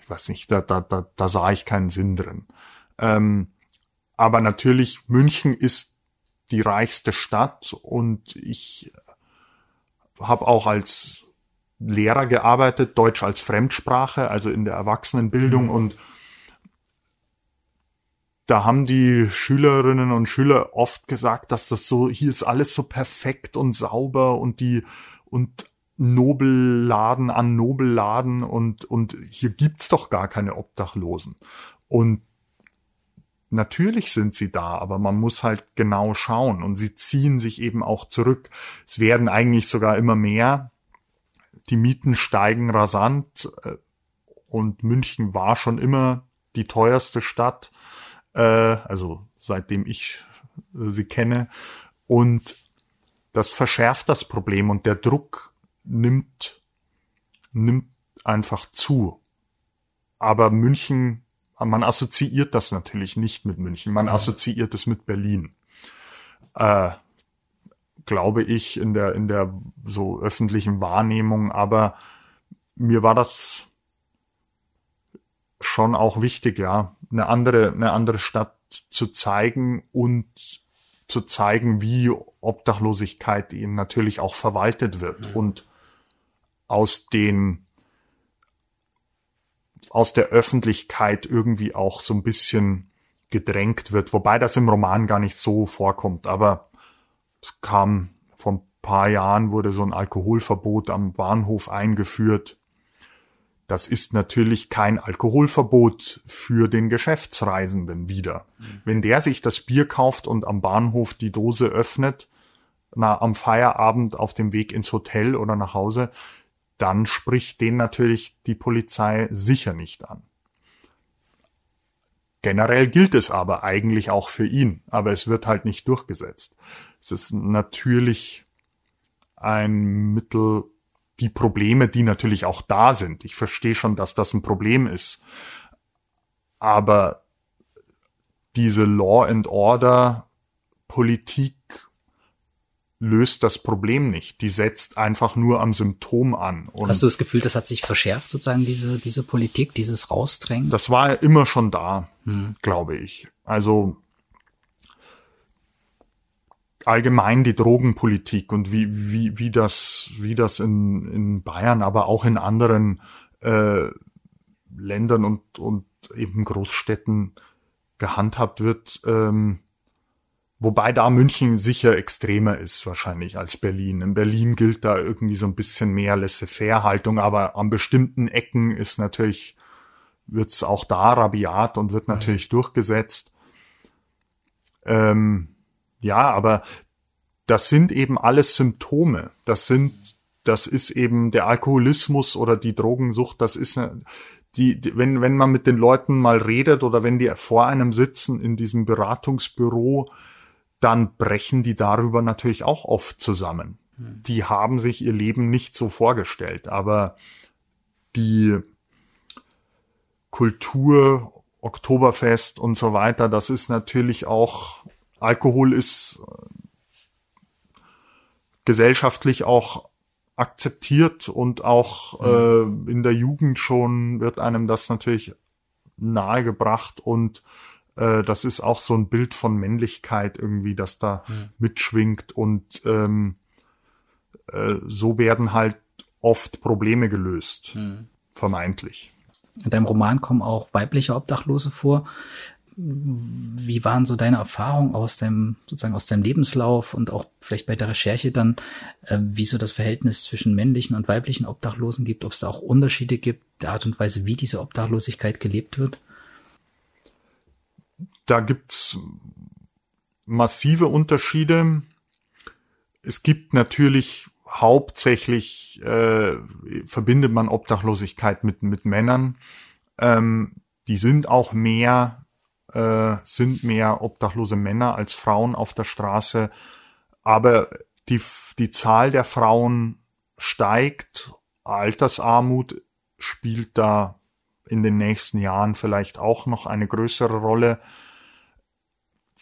ich 0.02 0.10
weiß 0.10 0.28
nicht, 0.28 0.52
da, 0.52 0.60
da, 0.60 0.82
da, 0.82 1.08
da 1.16 1.30
sah 1.30 1.52
ich 1.52 1.64
keinen 1.64 1.90
Sinn 1.90 2.18
drin. 2.18 2.48
Ähm, 2.98 3.54
aber 4.18 4.42
natürlich, 4.42 5.08
München 5.08 5.54
ist 5.54 6.02
die 6.52 6.62
reichste 6.62 7.14
Stadt 7.14 7.74
und 7.82 8.36
ich 8.36 8.92
habe 10.28 10.48
auch 10.48 10.68
als 10.68 11.26
Lehrer 11.80 12.28
gearbeitet, 12.28 12.98
Deutsch 12.98 13.24
als 13.24 13.40
Fremdsprache, 13.40 14.30
also 14.32 14.50
in 14.50 14.66
der 14.66 14.76
Erwachsenenbildung 14.76 15.66
mhm. 15.66 15.70
und 15.70 15.96
da 18.46 18.66
haben 18.66 18.86
die 18.86 19.30
Schülerinnen 19.32 20.12
und 20.12 20.28
Schüler 20.28 20.74
oft 20.74 21.08
gesagt, 21.08 21.52
dass 21.52 21.70
das 21.70 21.88
so, 21.88 22.10
hier 22.10 22.30
ist 22.30 22.44
alles 22.44 22.74
so 22.74 22.84
perfekt 22.84 23.56
und 23.56 23.74
sauber 23.74 24.38
und 24.38 24.60
die, 24.60 24.84
und 25.26 25.70
Nobelladen 25.96 27.30
an 27.30 27.56
Nobelladen 27.56 28.44
und, 28.44 28.84
und 28.86 29.16
hier 29.30 29.52
gibt's 29.52 29.90
doch 29.90 30.10
gar 30.10 30.28
keine 30.28 30.56
Obdachlosen. 30.56 31.36
Und 31.88 32.22
Natürlich 33.54 34.12
sind 34.12 34.34
sie 34.34 34.52
da, 34.52 34.80
aber 34.80 34.98
man 34.98 35.16
muss 35.16 35.44
halt 35.44 35.68
genau 35.76 36.16
schauen 36.16 36.64
und 36.64 36.76
sie 36.76 36.96
ziehen 36.96 37.40
sich 37.40 37.62
eben 37.62 37.84
auch 37.84 38.06
zurück. 38.06 38.50
Es 38.88 38.98
werden 38.98 39.30
eigentlich 39.30 39.68
sogar 39.68 39.96
immer 39.98 40.16
mehr. 40.16 40.72
die 41.70 41.78
Mieten 41.78 42.16
steigen 42.16 42.72
rasant 42.72 43.48
äh, 43.64 43.76
und 44.48 44.82
München 44.82 45.36
war 45.36 45.56
schon 45.56 45.78
immer 45.78 46.26
die 46.56 46.66
teuerste 46.66 47.22
Stadt, 47.22 47.72
äh, 48.34 48.42
also 48.42 49.28
seitdem 49.38 49.86
ich 49.86 50.24
äh, 50.74 50.90
sie 50.90 51.06
kenne. 51.06 51.48
Und 52.08 52.56
das 53.34 53.52
verschärft 53.52 54.10
das 54.10 54.28
Problem 54.28 54.72
und 54.72 54.88
der 54.88 54.96
Druck 54.96 55.54
nimmt, 55.84 56.60
nimmt 57.52 57.94
einfach 58.24 58.66
zu. 58.72 59.22
Aber 60.18 60.50
München, 60.50 61.23
man 61.66 61.84
assoziiert 61.84 62.56
das 62.56 62.72
natürlich 62.72 63.18
nicht 63.18 63.46
mit 63.46 63.58
München, 63.58 63.94
man 63.94 64.10
assoziiert 64.10 64.74
es 64.74 64.88
mit 64.88 65.06
Berlin. 65.06 65.52
Äh, 66.56 66.92
glaube 68.06 68.44
ich, 68.44 68.80
in 68.80 68.94
der, 68.94 69.16
in 69.16 69.28
der 69.28 69.54
so 69.86 70.22
öffentlichen 70.22 70.82
Wahrnehmung, 70.82 71.52
aber 71.52 71.96
mir 72.76 73.04
war 73.04 73.16
das 73.16 73.68
schon 75.62 75.96
auch 75.96 76.22
wichtig, 76.22 76.60
ja, 76.60 76.96
eine 77.12 77.28
andere, 77.28 77.72
eine 77.72 77.92
andere 77.92 78.20
Stadt 78.20 78.58
zu 78.90 79.08
zeigen 79.08 79.84
und 79.92 80.26
zu 81.08 81.22
zeigen, 81.22 81.82
wie 81.82 82.10
Obdachlosigkeit 82.42 83.54
eben 83.54 83.76
natürlich 83.76 84.20
auch 84.20 84.36
verwaltet 84.36 85.00
wird 85.00 85.30
mhm. 85.30 85.36
und 85.36 85.68
aus 86.68 87.08
den 87.08 87.66
aus 89.90 90.14
der 90.14 90.28
Öffentlichkeit 90.28 91.26
irgendwie 91.26 91.76
auch 91.76 92.02
so 92.02 92.14
ein 92.14 92.24
bisschen 92.24 92.90
gedrängt 93.30 93.92
wird, 93.92 94.14
wobei 94.14 94.40
das 94.40 94.58
im 94.58 94.70
Roman 94.70 95.08
gar 95.08 95.20
nicht 95.20 95.38
so 95.38 95.66
vorkommt, 95.66 96.28
aber 96.28 96.70
es 97.42 97.60
kam 97.62 98.10
vor 98.36 98.54
ein 98.54 98.62
paar 98.82 99.10
Jahren 99.10 99.52
wurde 99.52 99.72
so 99.72 99.84
ein 99.84 99.94
Alkoholverbot 99.94 100.90
am 100.90 101.14
Bahnhof 101.14 101.70
eingeführt 101.70 102.58
das 103.68 103.88
ist 103.88 104.14
natürlich 104.14 104.70
kein 104.70 105.00
Alkoholverbot 105.00 106.22
für 106.26 106.68
den 106.68 106.90
Geschäftsreisenden 106.90 108.10
wieder. 108.10 108.46
Mhm. 108.60 108.82
Wenn 108.86 109.02
der 109.02 109.22
sich 109.22 109.42
das 109.42 109.62
Bier 109.62 109.88
kauft 109.88 110.28
und 110.28 110.46
am 110.46 110.62
Bahnhof 110.62 111.14
die 111.14 111.32
Dose 111.32 111.68
öffnet, 111.68 112.28
na, 112.96 113.20
am 113.20 113.36
Feierabend 113.36 114.20
auf 114.20 114.34
dem 114.34 114.54
Weg 114.54 114.72
ins 114.72 114.92
Hotel 114.92 115.36
oder 115.36 115.56
nach 115.56 115.74
Hause, 115.74 116.12
dann 116.84 117.06
spricht 117.06 117.62
den 117.62 117.78
natürlich 117.78 118.36
die 118.46 118.56
Polizei 118.56 119.30
sicher 119.32 119.72
nicht 119.72 120.04
an. 120.10 120.22
Generell 122.42 122.90
gilt 122.90 123.16
es 123.16 123.32
aber 123.32 123.64
eigentlich 123.64 124.10
auch 124.10 124.28
für 124.28 124.46
ihn, 124.46 124.84
aber 124.92 125.14
es 125.14 125.30
wird 125.30 125.48
halt 125.48 125.64
nicht 125.64 125.88
durchgesetzt. 125.88 126.58
Es 127.00 127.12
ist 127.12 127.32
natürlich 127.32 128.44
ein 129.38 130.14
Mittel 130.14 130.66
die 131.22 131.30
Probleme, 131.30 131.88
die 131.88 132.04
natürlich 132.04 132.44
auch 132.44 132.62
da 132.62 132.96
sind. 132.96 133.24
Ich 133.24 133.36
verstehe 133.36 133.76
schon, 133.76 133.96
dass 133.96 134.14
das 134.14 134.34
ein 134.34 134.42
Problem 134.42 134.86
ist. 134.86 135.24
Aber 136.60 137.24
diese 138.58 138.84
Law 138.84 139.24
and 139.24 139.48
Order 139.48 140.28
Politik 140.90 141.83
löst 143.04 143.44
das 143.44 143.58
Problem 143.58 144.10
nicht. 144.10 144.40
Die 144.40 144.50
setzt 144.50 144.98
einfach 144.98 145.36
nur 145.36 145.60
am 145.60 145.74
Symptom 145.74 146.34
an. 146.34 146.70
Und 146.70 146.88
Hast 146.88 147.02
du 147.02 147.08
das 147.08 147.18
Gefühl, 147.18 147.42
das 147.42 147.54
hat 147.54 147.68
sich 147.68 147.82
verschärft, 147.82 148.32
sozusagen, 148.32 148.66
diese, 148.66 148.98
diese 148.98 149.24
Politik, 149.24 149.74
dieses 149.74 150.10
Rausdrängen? 150.10 150.70
Das 150.70 150.90
war 150.90 151.10
ja 151.10 151.16
immer 151.16 151.46
schon 151.46 151.70
da, 151.70 152.08
hm. 152.24 152.56
glaube 152.62 152.96
ich. 152.96 153.28
Also 153.44 153.98
allgemein 156.86 157.44
die 157.44 157.56
Drogenpolitik 157.56 158.54
und 158.54 158.72
wie, 158.72 159.12
wie, 159.12 159.38
wie 159.38 159.52
das, 159.52 160.10
wie 160.20 160.36
das 160.36 160.62
in, 160.62 161.12
in 161.12 161.44
Bayern, 161.44 161.82
aber 161.82 162.06
auch 162.06 162.24
in 162.24 162.38
anderen 162.38 163.02
äh, 163.42 163.90
Ländern 164.74 165.26
und, 165.26 165.60
und 165.60 165.86
eben 166.16 166.46
Großstädten 166.46 167.34
gehandhabt 167.98 168.62
wird. 168.62 169.02
Ähm, 169.06 169.60
wobei 170.64 170.94
da 170.94 171.10
München 171.10 171.58
sicher 171.58 171.98
extremer 171.98 172.58
ist 172.58 172.86
wahrscheinlich 172.86 173.38
als 173.38 173.58
Berlin. 173.58 174.02
In 174.02 174.14
Berlin 174.14 174.56
gilt 174.56 174.86
da 174.86 174.98
irgendwie 174.98 175.36
so 175.36 175.46
ein 175.46 175.56
bisschen 175.56 175.92
mehr 175.92 176.16
Laissez-faire-Haltung, 176.16 177.20
aber 177.20 177.56
an 177.58 177.70
bestimmten 177.70 178.28
Ecken 178.30 178.72
ist 178.72 178.98
natürlich, 178.98 179.58
wird's 180.26 180.64
auch 180.64 180.86
da 180.86 181.14
rabiat 181.14 181.78
und 181.78 181.92
wird 181.92 182.08
mhm. 182.08 182.16
natürlich 182.16 182.48
mhm. 182.48 182.52
durchgesetzt. 182.52 183.36
Ähm, 184.86 185.50
ja, 186.00 186.32
aber 186.32 186.64
das 187.46 187.70
sind 187.70 187.92
eben 187.92 188.18
alles 188.18 188.56
Symptome. 188.56 189.32
Das 189.46 189.68
sind, 189.68 189.94
das 190.44 190.66
ist 190.68 190.92
eben 190.92 191.32
der 191.32 191.48
Alkoholismus 191.48 192.36
oder 192.36 192.56
die 192.56 192.76
Drogensucht. 192.76 193.42
Das 193.42 193.56
ist 193.56 193.80
die, 194.56 194.80
die 194.80 194.96
wenn, 194.98 195.22
wenn 195.22 195.36
man 195.36 195.52
mit 195.52 195.68
den 195.68 195.78
Leuten 195.78 196.18
mal 196.18 196.38
redet 196.38 196.84
oder 196.84 197.04
wenn 197.04 197.20
die 197.20 197.32
vor 197.36 197.68
einem 197.68 197.92
sitzen 197.92 198.42
in 198.42 198.56
diesem 198.56 198.86
Beratungsbüro, 198.86 200.10
dann 200.84 201.16
brechen 201.16 201.64
die 201.64 201.76
darüber 201.76 202.22
natürlich 202.22 202.64
auch 202.64 202.86
oft 202.86 203.22
zusammen. 203.22 203.78
Hm. 203.98 204.22
Die 204.24 204.44
haben 204.44 204.80
sich 204.80 205.02
ihr 205.02 205.14
Leben 205.14 205.50
nicht 205.50 205.76
so 205.76 205.90
vorgestellt, 205.90 206.68
aber 206.68 207.16
die 208.16 208.60
Kultur, 210.30 211.44
Oktoberfest 211.62 212.60
und 212.60 212.76
so 212.78 212.94
weiter, 212.94 213.30
das 213.30 213.50
ist 213.50 213.70
natürlich 213.70 214.26
auch 214.26 214.84
Alkohol 215.20 215.74
ist 215.74 216.22
äh, 216.28 217.80
gesellschaftlich 218.66 219.46
auch 219.46 219.90
akzeptiert 220.36 221.30
und 221.30 221.64
auch 221.64 222.20
mhm. 222.20 222.88
äh, 222.88 222.92
in 222.92 223.04
der 223.04 223.14
Jugend 223.14 223.58
schon 223.60 224.20
wird 224.20 224.40
einem 224.40 224.68
das 224.68 224.90
natürlich 224.90 225.34
nahegebracht 225.96 227.00
und 227.00 227.44
äh, 227.96 228.24
das 228.24 228.46
ist 228.46 228.62
auch 228.62 228.80
so 228.80 228.96
ein 228.96 229.10
Bild 229.10 229.34
von 229.34 229.56
Männlichkeit 229.58 230.38
irgendwie, 230.38 230.76
das 230.76 231.00
da 231.00 231.24
mhm. 231.28 231.50
mitschwingt 231.60 232.32
und 232.32 232.82
ähm, 232.86 233.36
äh, 234.52 234.76
so 234.88 235.18
werden 235.18 235.54
halt 235.54 235.78
oft 236.22 236.62
Probleme 236.62 237.10
gelöst, 237.10 237.76
mhm. 237.76 238.08
vermeintlich. 238.34 239.14
In 239.64 239.70
deinem 239.70 239.86
Roman 239.86 240.22
kommen 240.22 240.42
auch 240.42 240.70
weibliche 240.72 241.16
Obdachlose 241.16 241.70
vor. 241.70 242.08
Wie 242.76 243.86
waren 243.86 244.08
so 244.08 244.16
deine 244.16 244.38
Erfahrungen 244.38 244.96
aus 244.96 245.18
deinem, 245.18 245.58
sozusagen 245.68 245.94
aus 245.94 246.08
deinem 246.08 246.24
Lebenslauf 246.24 246.96
und 246.96 247.12
auch 247.12 247.26
vielleicht 247.40 247.68
bei 247.68 247.76
der 247.76 247.90
Recherche 247.90 248.32
dann, 248.32 248.56
äh, 249.04 249.20
wie 249.22 249.46
so 249.46 249.60
das 249.60 249.72
Verhältnis 249.72 250.24
zwischen 250.24 250.56
männlichen 250.56 250.96
und 250.96 251.08
weiblichen 251.08 251.46
Obdachlosen 251.46 252.04
gibt, 252.04 252.26
ob 252.26 252.32
es 252.32 252.40
da 252.40 252.48
auch 252.48 252.60
Unterschiede 252.60 253.20
gibt, 253.20 253.44
der 253.62 253.74
Art 253.74 253.86
und 253.86 254.00
Weise, 254.00 254.26
wie 254.26 254.36
diese 254.36 254.60
Obdachlosigkeit 254.60 255.40
gelebt 255.40 255.78
wird? 255.78 256.00
Da 258.26 258.40
gibt's 258.40 258.98
massive 260.26 260.88
Unterschiede. 260.88 261.82
Es 263.02 263.24
gibt 263.24 263.54
natürlich 263.54 264.28
hauptsächlich 264.48 265.82
äh, 265.84 266.38
verbindet 266.86 267.32
man 267.32 267.50
Obdachlosigkeit 267.50 268.44
mit 268.44 268.64
mit 268.64 268.86
Männern. 268.86 269.38
Ähm, 270.00 270.54
die 270.88 270.98
sind 270.98 271.28
auch 271.28 271.54
mehr 271.54 272.24
äh, 272.74 273.18
sind 273.24 273.64
mehr 273.64 274.02
obdachlose 274.02 274.56
Männer 274.56 274.96
als 274.96 275.14
Frauen 275.14 275.56
auf 275.56 275.74
der 275.74 275.84
Straße. 275.84 276.50
Aber 277.22 277.70
die, 278.10 278.22
die 278.58 278.70
Zahl 278.70 279.12
der 279.12 279.24
Frauen 279.24 280.00
steigt. 280.38 281.32
Altersarmut 281.64 282.82
spielt 283.18 283.78
da 283.78 284.20
in 284.68 284.84
den 284.84 284.98
nächsten 284.98 285.38
Jahren 285.38 285.76
vielleicht 285.76 286.20
auch 286.20 286.46
noch 286.46 286.66
eine 286.66 286.88
größere 286.88 287.38
Rolle. 287.38 287.80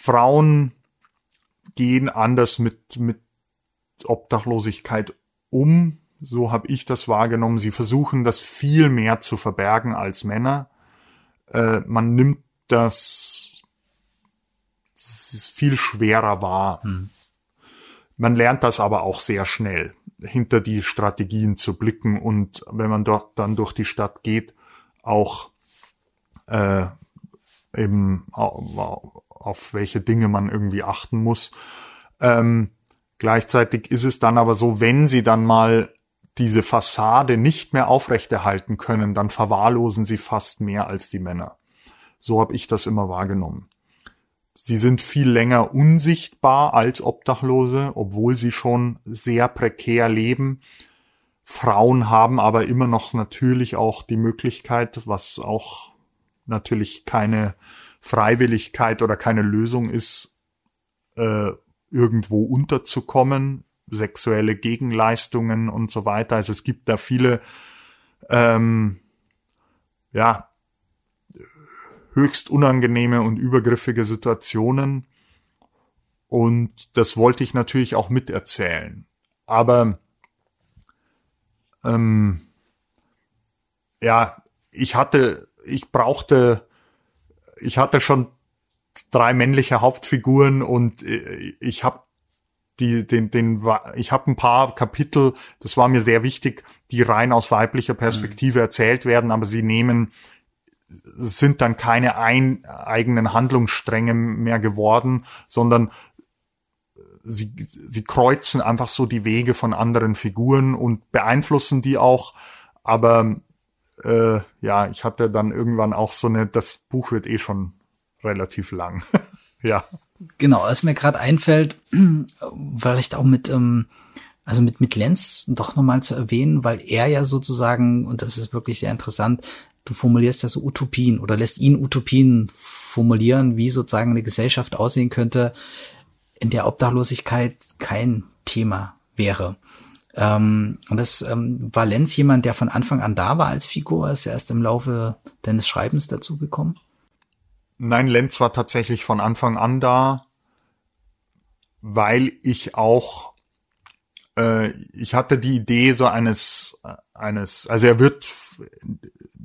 Frauen 0.01 0.73
gehen 1.75 2.09
anders 2.09 2.59
mit, 2.59 2.97
mit 2.99 3.21
Obdachlosigkeit 4.03 5.13
um. 5.49 5.99
So 6.19 6.51
habe 6.51 6.67
ich 6.67 6.85
das 6.85 7.07
wahrgenommen. 7.07 7.59
Sie 7.59 7.71
versuchen 7.71 8.23
das 8.23 8.39
viel 8.39 8.89
mehr 8.89 9.21
zu 9.21 9.37
verbergen 9.37 9.93
als 9.93 10.23
Männer. 10.23 10.69
Äh, 11.47 11.81
man 11.81 12.15
nimmt 12.15 12.39
dass 12.71 13.61
es 14.95 15.47
viel 15.47 15.75
schwerer 15.75 16.41
war. 16.41 16.81
Hm. 16.83 17.09
Man 18.17 18.35
lernt 18.35 18.63
das 18.63 18.79
aber 18.79 19.03
auch 19.03 19.19
sehr 19.19 19.45
schnell, 19.45 19.93
hinter 20.19 20.61
die 20.61 20.83
Strategien 20.83 21.57
zu 21.57 21.77
blicken 21.77 22.21
und 22.21 22.63
wenn 22.71 22.89
man 22.89 23.03
dort 23.03 23.37
dann 23.37 23.55
durch 23.55 23.73
die 23.73 23.85
Stadt 23.85 24.23
geht, 24.23 24.53
auch 25.01 25.51
äh, 26.47 26.85
eben 27.75 28.27
auf, 29.45 29.73
welche 29.73 30.01
Dinge 30.01 30.27
man 30.27 30.49
irgendwie 30.49 30.83
achten 30.83 31.21
muss. 31.23 31.51
Ähm, 32.19 32.71
gleichzeitig 33.17 33.91
ist 33.91 34.03
es 34.03 34.19
dann 34.19 34.37
aber 34.37 34.55
so, 34.55 34.79
wenn 34.79 35.07
sie 35.07 35.23
dann 35.23 35.45
mal 35.45 35.93
diese 36.37 36.63
Fassade 36.63 37.37
nicht 37.37 37.73
mehr 37.73 37.87
aufrechterhalten 37.87 38.77
können, 38.77 39.13
dann 39.13 39.29
verwahrlosen 39.29 40.05
sie 40.05 40.17
fast 40.17 40.61
mehr 40.61 40.87
als 40.87 41.09
die 41.09 41.19
Männer. 41.19 41.57
So 42.19 42.39
habe 42.39 42.55
ich 42.55 42.67
das 42.67 42.85
immer 42.85 43.09
wahrgenommen. 43.09 43.69
Sie 44.53 44.77
sind 44.77 45.01
viel 45.01 45.29
länger 45.29 45.73
unsichtbar 45.73 46.73
als 46.73 47.01
Obdachlose, 47.01 47.91
obwohl 47.95 48.37
sie 48.37 48.51
schon 48.51 48.99
sehr 49.05 49.47
prekär 49.47 50.07
leben. 50.07 50.61
Frauen 51.43 52.09
haben 52.09 52.39
aber 52.39 52.67
immer 52.67 52.87
noch 52.87 53.13
natürlich 53.13 53.75
auch 53.75 54.03
die 54.03 54.17
Möglichkeit, 54.17 55.07
was 55.07 55.39
auch 55.39 55.91
natürlich 56.45 57.05
keine 57.05 57.55
Freiwilligkeit 58.01 59.01
oder 59.01 59.15
keine 59.15 59.43
Lösung 59.43 59.89
ist, 59.89 60.37
äh, 61.15 61.51
irgendwo 61.89 62.45
unterzukommen, 62.45 63.63
sexuelle 63.87 64.55
Gegenleistungen 64.55 65.69
und 65.69 65.91
so 65.91 66.05
weiter. 66.05 66.37
Also 66.37 66.51
es 66.51 66.63
gibt 66.63 66.89
da 66.89 66.97
viele, 66.97 67.41
ähm, 68.29 68.99
ja, 70.11 70.49
höchst 72.13 72.49
unangenehme 72.49 73.21
und 73.21 73.37
übergriffige 73.37 74.05
Situationen. 74.05 75.07
Und 76.27 76.95
das 76.97 77.17
wollte 77.17 77.43
ich 77.43 77.53
natürlich 77.53 77.95
auch 77.95 78.09
miterzählen. 78.09 79.05
Aber 79.45 79.99
ähm, 81.83 82.41
ja, 84.01 84.43
ich 84.71 84.95
hatte, 84.95 85.47
ich 85.65 85.91
brauchte, 85.91 86.67
ich 87.57 87.77
hatte 87.77 87.99
schon 87.99 88.27
drei 89.09 89.33
männliche 89.33 89.81
Hauptfiguren 89.81 90.61
und 90.61 91.03
äh, 91.03 91.53
ich 91.59 91.83
habe 91.83 92.01
die, 92.79 93.05
den, 93.05 93.29
den, 93.29 93.63
ich 93.95 94.11
habe 94.11 94.31
ein 94.31 94.35
paar 94.35 94.73
Kapitel, 94.73 95.33
das 95.59 95.77
war 95.77 95.87
mir 95.87 96.01
sehr 96.01 96.23
wichtig, 96.23 96.63
die 96.89 97.03
rein 97.03 97.31
aus 97.31 97.51
weiblicher 97.51 97.93
Perspektive 97.93 98.59
mhm. 98.59 98.63
erzählt 98.63 99.05
werden, 99.05 99.31
aber 99.31 99.45
sie 99.45 99.61
nehmen, 99.61 100.11
sind 100.87 101.61
dann 101.61 101.77
keine 101.77 102.17
ein, 102.17 102.65
eigenen 102.65 103.33
Handlungsstränge 103.33 104.13
mehr 104.13 104.59
geworden, 104.59 105.25
sondern 105.47 105.91
sie, 107.23 107.53
sie 107.67 108.03
kreuzen 108.03 108.61
einfach 108.61 108.89
so 108.89 109.05
die 109.05 109.25
Wege 109.25 109.53
von 109.53 109.73
anderen 109.73 110.15
Figuren 110.15 110.73
und 110.73 111.11
beeinflussen 111.11 111.81
die 111.81 111.97
auch. 111.97 112.33
Aber 112.83 113.37
äh, 114.03 114.41
ja, 114.61 114.89
ich 114.89 115.03
hatte 115.03 115.29
dann 115.29 115.51
irgendwann 115.51 115.93
auch 115.93 116.11
so 116.11 116.27
eine, 116.27 116.47
das 116.47 116.77
Buch 116.89 117.11
wird 117.11 117.27
eh 117.27 117.37
schon 117.37 117.73
relativ 118.23 118.71
lang. 118.71 119.03
ja. 119.63 119.85
Genau, 120.37 120.61
was 120.63 120.83
mir 120.83 120.93
gerade 120.93 121.19
einfällt, 121.19 121.77
vielleicht 122.77 123.15
auch 123.15 123.23
mit, 123.23 123.49
ähm, 123.49 123.87
also 124.45 124.61
mit, 124.61 124.81
mit 124.81 124.95
Lenz 124.95 125.45
doch 125.47 125.75
nochmal 125.75 126.03
zu 126.03 126.15
erwähnen, 126.15 126.63
weil 126.63 126.81
er 126.85 127.07
ja 127.07 127.23
sozusagen, 127.23 128.05
und 128.05 128.21
das 128.21 128.37
ist 128.37 128.53
wirklich 128.53 128.79
sehr 128.79 128.91
interessant, 128.91 129.47
du 129.85 129.93
formulierst 129.93 130.43
ja 130.43 130.49
so 130.49 130.63
Utopien 130.63 131.19
oder 131.19 131.37
lässt 131.37 131.57
ihn 131.57 131.75
Utopien 131.75 132.51
formulieren, 132.53 133.57
wie 133.57 133.69
sozusagen 133.69 134.11
eine 134.11 134.23
Gesellschaft 134.23 134.75
aussehen 134.75 135.09
könnte, 135.09 135.53
in 136.39 136.49
der 136.49 136.67
Obdachlosigkeit 136.67 137.55
kein 137.79 138.25
Thema 138.45 138.95
wäre. 139.15 139.57
Ähm, 140.13 140.79
und 140.89 140.97
das 140.97 141.21
ähm, 141.21 141.69
war 141.73 141.85
Lenz 141.85 142.15
jemand, 142.17 142.45
der 142.45 142.53
von 142.53 142.69
Anfang 142.69 143.01
an 143.01 143.15
da 143.15 143.37
war 143.37 143.47
als 143.47 143.65
Figur, 143.65 144.09
ist 144.09 144.25
er 144.25 144.33
erst 144.33 144.51
im 144.51 144.61
Laufe 144.61 145.17
deines 145.41 145.67
Schreibens 145.67 146.07
dazu 146.07 146.37
gekommen? 146.37 146.77
Nein, 147.77 148.07
Lenz 148.07 148.39
war 148.39 148.53
tatsächlich 148.53 149.05
von 149.05 149.19
Anfang 149.19 149.57
an 149.57 149.79
da, 149.79 150.25
weil 151.81 152.33
ich 152.43 152.75
auch, 152.75 153.33
äh, 154.37 154.71
ich 154.93 155.15
hatte 155.15 155.37
die 155.37 155.55
Idee 155.55 155.93
so 155.93 156.05
eines, 156.05 156.79
eines, 157.13 157.67
also 157.67 157.87
er 157.87 157.99
wird, 157.99 158.27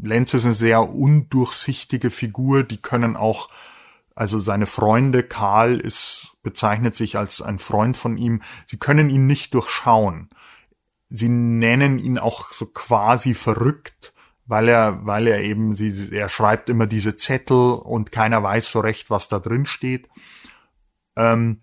Lenz 0.03 0.35
ist 0.35 0.45
eine 0.45 0.55
sehr 0.55 0.89
undurchsichtige 0.89 2.11
Figur, 2.11 2.65
die 2.65 2.79
können 2.79 3.17
auch 3.17 3.49
also 4.17 4.39
seine 4.39 4.65
Freunde, 4.65 5.23
Karl 5.23 5.79
ist, 5.79 6.39
bezeichnet 6.43 6.95
sich 6.97 7.19
als 7.19 7.43
ein 7.43 7.59
Freund 7.59 7.99
von 7.99 8.17
ihm. 8.17 8.41
Sie 8.65 8.79
können 8.79 9.11
ihn 9.11 9.27
nicht 9.27 9.53
durchschauen. 9.53 10.31
Sie 11.09 11.29
nennen 11.29 11.99
ihn 11.99 12.19
auch 12.19 12.53
so 12.53 12.67
quasi 12.67 13.35
verrückt, 13.35 14.13
weil 14.47 14.69
er, 14.69 15.05
weil 15.07 15.27
er 15.29 15.41
eben, 15.41 15.75
sie, 15.75 16.15
er 16.15 16.29
schreibt 16.29 16.69
immer 16.69 16.87
diese 16.87 17.17
Zettel 17.17 17.75
und 17.75 18.13
keiner 18.13 18.43
weiß 18.43 18.71
so 18.71 18.81
recht, 18.81 19.11
was 19.11 19.29
da 19.29 19.39
drin 19.39 19.67
steht. 19.67 20.09
Ähm, 21.17 21.61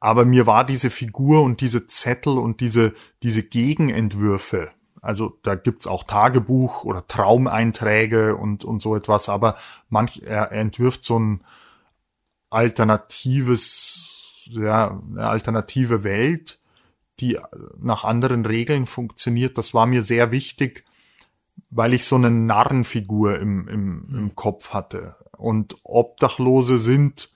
aber 0.00 0.24
mir 0.24 0.46
war 0.46 0.64
diese 0.64 0.90
Figur 0.90 1.42
und 1.42 1.60
diese 1.60 1.86
Zettel 1.86 2.38
und 2.38 2.60
diese, 2.60 2.94
diese 3.22 3.42
Gegenentwürfe, 3.42 4.70
also 5.02 5.38
da 5.42 5.54
gibt's 5.54 5.86
auch 5.86 6.04
Tagebuch 6.04 6.84
oder 6.84 7.06
Traumeinträge 7.06 8.36
und, 8.36 8.64
und 8.64 8.80
so 8.80 8.96
etwas, 8.96 9.28
aber 9.28 9.56
manch, 9.88 10.22
er, 10.24 10.52
er 10.52 10.60
entwirft 10.60 11.04
so 11.04 11.18
ein 11.18 11.44
alternatives, 12.50 14.46
ja, 14.46 15.00
eine 15.10 15.28
alternative 15.28 16.04
Welt, 16.04 16.59
die 17.20 17.38
nach 17.78 18.04
anderen 18.04 18.46
Regeln 18.46 18.86
funktioniert. 18.86 19.58
Das 19.58 19.74
war 19.74 19.86
mir 19.86 20.02
sehr 20.02 20.30
wichtig, 20.30 20.84
weil 21.70 21.92
ich 21.92 22.04
so 22.04 22.16
eine 22.16 22.30
Narrenfigur 22.30 23.38
im, 23.38 23.68
im, 23.68 24.08
im 24.10 24.34
Kopf 24.34 24.72
hatte. 24.72 25.16
Und 25.36 25.76
Obdachlose 25.84 26.78
sind, 26.78 27.30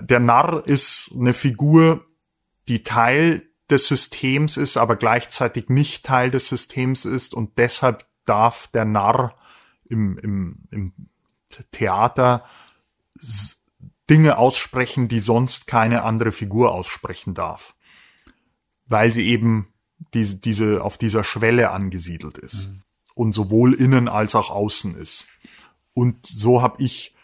der 0.00 0.20
Narr 0.20 0.66
ist 0.66 1.12
eine 1.18 1.32
Figur, 1.32 2.04
die 2.68 2.82
Teil 2.82 3.48
des 3.70 3.88
Systems 3.88 4.56
ist, 4.56 4.76
aber 4.76 4.96
gleichzeitig 4.96 5.68
nicht 5.68 6.04
Teil 6.04 6.30
des 6.30 6.48
Systems 6.48 7.04
ist 7.04 7.34
und 7.34 7.58
deshalb 7.58 8.06
darf 8.24 8.68
der 8.68 8.84
Narr 8.84 9.34
im, 9.84 10.18
im, 10.18 10.58
im 10.70 10.92
Theater 11.72 12.44
Dinge 14.08 14.38
aussprechen, 14.38 15.08
die 15.08 15.20
sonst 15.20 15.66
keine 15.66 16.02
andere 16.02 16.32
Figur 16.32 16.72
aussprechen 16.72 17.34
darf, 17.34 17.74
weil 18.88 19.12
sie 19.12 19.26
eben 19.28 19.68
diese, 20.14 20.36
diese 20.36 20.82
auf 20.82 20.98
dieser 20.98 21.24
Schwelle 21.24 21.70
angesiedelt 21.70 22.38
ist 22.38 22.68
mhm. 22.68 22.82
und 23.14 23.32
sowohl 23.32 23.74
innen 23.74 24.08
als 24.08 24.34
auch 24.34 24.50
außen 24.50 24.96
ist. 24.96 25.26
Und 25.94 26.26
so 26.26 26.62
habe 26.62 26.82
ich 26.82 27.14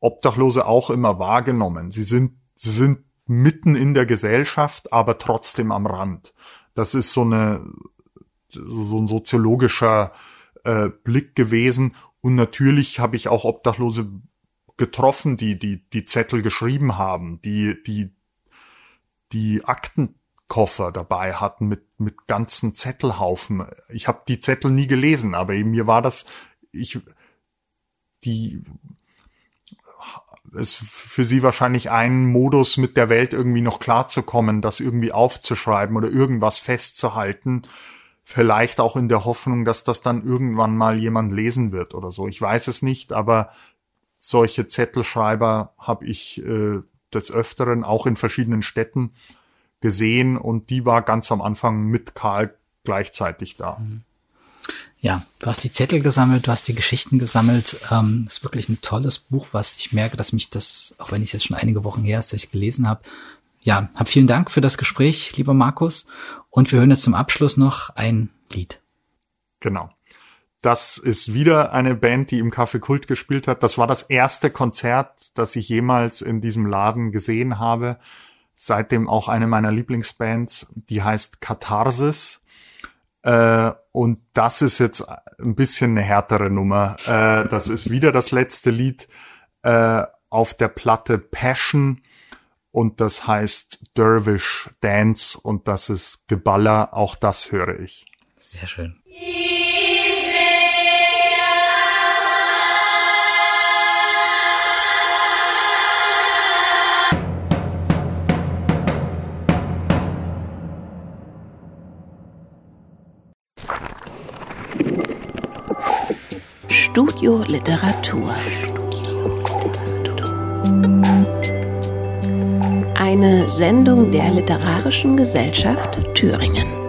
Obdachlose 0.00 0.66
auch 0.66 0.90
immer 0.90 1.18
wahrgenommen. 1.18 1.90
Sie 1.90 2.04
sind, 2.04 2.32
sie 2.54 2.72
sind 2.72 3.00
mitten 3.26 3.74
in 3.74 3.94
der 3.94 4.06
Gesellschaft, 4.06 4.92
aber 4.92 5.18
trotzdem 5.18 5.72
am 5.72 5.86
Rand. 5.86 6.34
Das 6.74 6.94
ist 6.94 7.12
so 7.12 7.22
eine 7.22 7.64
so 8.54 9.00
ein 9.00 9.06
soziologischer 9.06 10.12
äh, 10.64 10.88
Blick 10.88 11.34
gewesen. 11.34 11.94
Und 12.20 12.34
natürlich 12.34 13.00
habe 13.00 13.16
ich 13.16 13.28
auch 13.28 13.44
Obdachlose 13.44 14.10
getroffen, 14.76 15.36
die 15.36 15.58
die 15.58 15.88
die 15.90 16.04
Zettel 16.04 16.42
geschrieben 16.42 16.98
haben, 16.98 17.40
die 17.42 17.82
die 17.86 18.14
die 19.32 19.64
Aktenkoffer 20.52 20.92
dabei 20.92 21.32
hatten 21.34 21.66
mit 21.66 21.82
mit 21.98 22.26
ganzen 22.26 22.74
Zettelhaufen. 22.74 23.66
Ich 23.88 24.06
habe 24.06 24.22
die 24.28 24.40
Zettel 24.40 24.70
nie 24.70 24.86
gelesen, 24.86 25.34
aber 25.34 25.54
mir 25.54 25.86
war 25.86 26.02
das 26.02 26.26
ich 26.72 27.00
die 28.24 28.62
ist 30.54 30.76
für 30.76 31.24
sie 31.24 31.42
wahrscheinlich 31.42 31.90
ein 31.90 32.26
Modus, 32.26 32.76
mit 32.76 32.98
der 32.98 33.08
Welt 33.08 33.32
irgendwie 33.32 33.62
noch 33.62 33.80
klarzukommen, 33.80 34.60
das 34.60 34.80
irgendwie 34.80 35.10
aufzuschreiben 35.10 35.96
oder 35.96 36.10
irgendwas 36.10 36.58
festzuhalten. 36.58 37.62
Vielleicht 38.22 38.78
auch 38.78 38.96
in 38.96 39.08
der 39.08 39.24
Hoffnung, 39.24 39.64
dass 39.64 39.84
das 39.84 40.02
dann 40.02 40.22
irgendwann 40.22 40.76
mal 40.76 40.98
jemand 40.98 41.32
lesen 41.32 41.72
wird 41.72 41.94
oder 41.94 42.10
so. 42.10 42.28
Ich 42.28 42.40
weiß 42.40 42.68
es 42.68 42.82
nicht, 42.82 43.14
aber 43.14 43.52
solche 44.18 44.68
Zettelschreiber 44.68 45.72
habe 45.78 46.04
ich 46.04 46.44
äh, 46.44 46.82
des 47.14 47.32
Öfteren 47.32 47.82
auch 47.82 48.06
in 48.06 48.16
verschiedenen 48.16 48.62
Städten 48.62 49.12
gesehen 49.82 50.38
und 50.38 50.70
die 50.70 50.86
war 50.86 51.02
ganz 51.02 51.30
am 51.30 51.42
Anfang 51.42 51.84
mit 51.84 52.14
Karl 52.14 52.54
gleichzeitig 52.84 53.56
da. 53.56 53.78
Mhm. 53.78 54.02
Ja, 55.00 55.22
du 55.40 55.46
hast 55.46 55.64
die 55.64 55.72
Zettel 55.72 56.00
gesammelt, 56.00 56.46
du 56.46 56.52
hast 56.52 56.68
die 56.68 56.76
Geschichten 56.76 57.18
gesammelt. 57.18 57.76
Ähm, 57.90 58.24
ist 58.28 58.44
wirklich 58.44 58.68
ein 58.68 58.80
tolles 58.82 59.18
Buch, 59.18 59.48
was 59.50 59.76
ich 59.76 59.92
merke, 59.92 60.16
dass 60.16 60.32
mich 60.32 60.48
das, 60.48 60.94
auch 60.98 61.10
wenn 61.10 61.22
ich 61.22 61.30
es 61.30 61.32
jetzt 61.32 61.46
schon 61.46 61.56
einige 61.56 61.82
Wochen 61.82 62.04
her 62.04 62.20
ist, 62.20 62.32
dass 62.32 62.44
ich 62.44 62.52
gelesen 62.52 62.88
habe. 62.88 63.02
Ja, 63.62 63.88
hab 63.96 64.08
vielen 64.08 64.28
Dank 64.28 64.50
für 64.50 64.60
das 64.60 64.78
Gespräch, 64.78 65.36
lieber 65.36 65.54
Markus. 65.54 66.06
Und 66.50 66.70
wir 66.70 66.78
hören 66.78 66.90
jetzt 66.90 67.02
zum 67.02 67.14
Abschluss 67.14 67.56
noch 67.56 67.90
ein 67.90 68.30
Lied. 68.52 68.80
Genau. 69.58 69.90
Das 70.60 70.98
ist 70.98 71.34
wieder 71.34 71.72
eine 71.72 71.96
Band, 71.96 72.30
die 72.30 72.38
im 72.38 72.52
Café 72.52 72.78
Kult 72.78 73.08
gespielt 73.08 73.48
hat. 73.48 73.64
Das 73.64 73.78
war 73.78 73.88
das 73.88 74.02
erste 74.02 74.50
Konzert, 74.50 75.36
das 75.36 75.56
ich 75.56 75.68
jemals 75.68 76.22
in 76.22 76.40
diesem 76.40 76.66
Laden 76.66 77.10
gesehen 77.10 77.58
habe. 77.58 77.98
Seitdem 78.64 79.08
auch 79.08 79.26
eine 79.26 79.48
meiner 79.48 79.72
Lieblingsbands, 79.72 80.68
die 80.76 81.02
heißt 81.02 81.40
Katharsis. 81.40 82.44
Äh, 83.22 83.72
und 83.90 84.20
das 84.34 84.62
ist 84.62 84.78
jetzt 84.78 85.04
ein 85.40 85.56
bisschen 85.56 85.90
eine 85.90 86.02
härtere 86.02 86.48
Nummer. 86.48 86.94
Äh, 87.08 87.48
das 87.48 87.66
ist 87.66 87.90
wieder 87.90 88.12
das 88.12 88.30
letzte 88.30 88.70
Lied 88.70 89.08
äh, 89.64 90.04
auf 90.30 90.54
der 90.54 90.68
Platte 90.68 91.18
Passion 91.18 92.02
und 92.70 93.00
das 93.00 93.26
heißt 93.26 93.96
Dervish 93.96 94.70
Dance 94.80 95.36
und 95.40 95.66
das 95.66 95.88
ist 95.88 96.28
Geballer. 96.28 96.94
Auch 96.94 97.16
das 97.16 97.50
höre 97.50 97.80
ich. 97.80 98.06
Sehr 98.36 98.68
schön. 98.68 99.02
Studio 116.92 117.42
Literatur. 117.46 118.34
Eine 122.94 123.48
Sendung 123.48 124.10
der 124.10 124.28
Literarischen 124.28 125.16
Gesellschaft 125.16 125.98
Thüringen. 126.12 126.81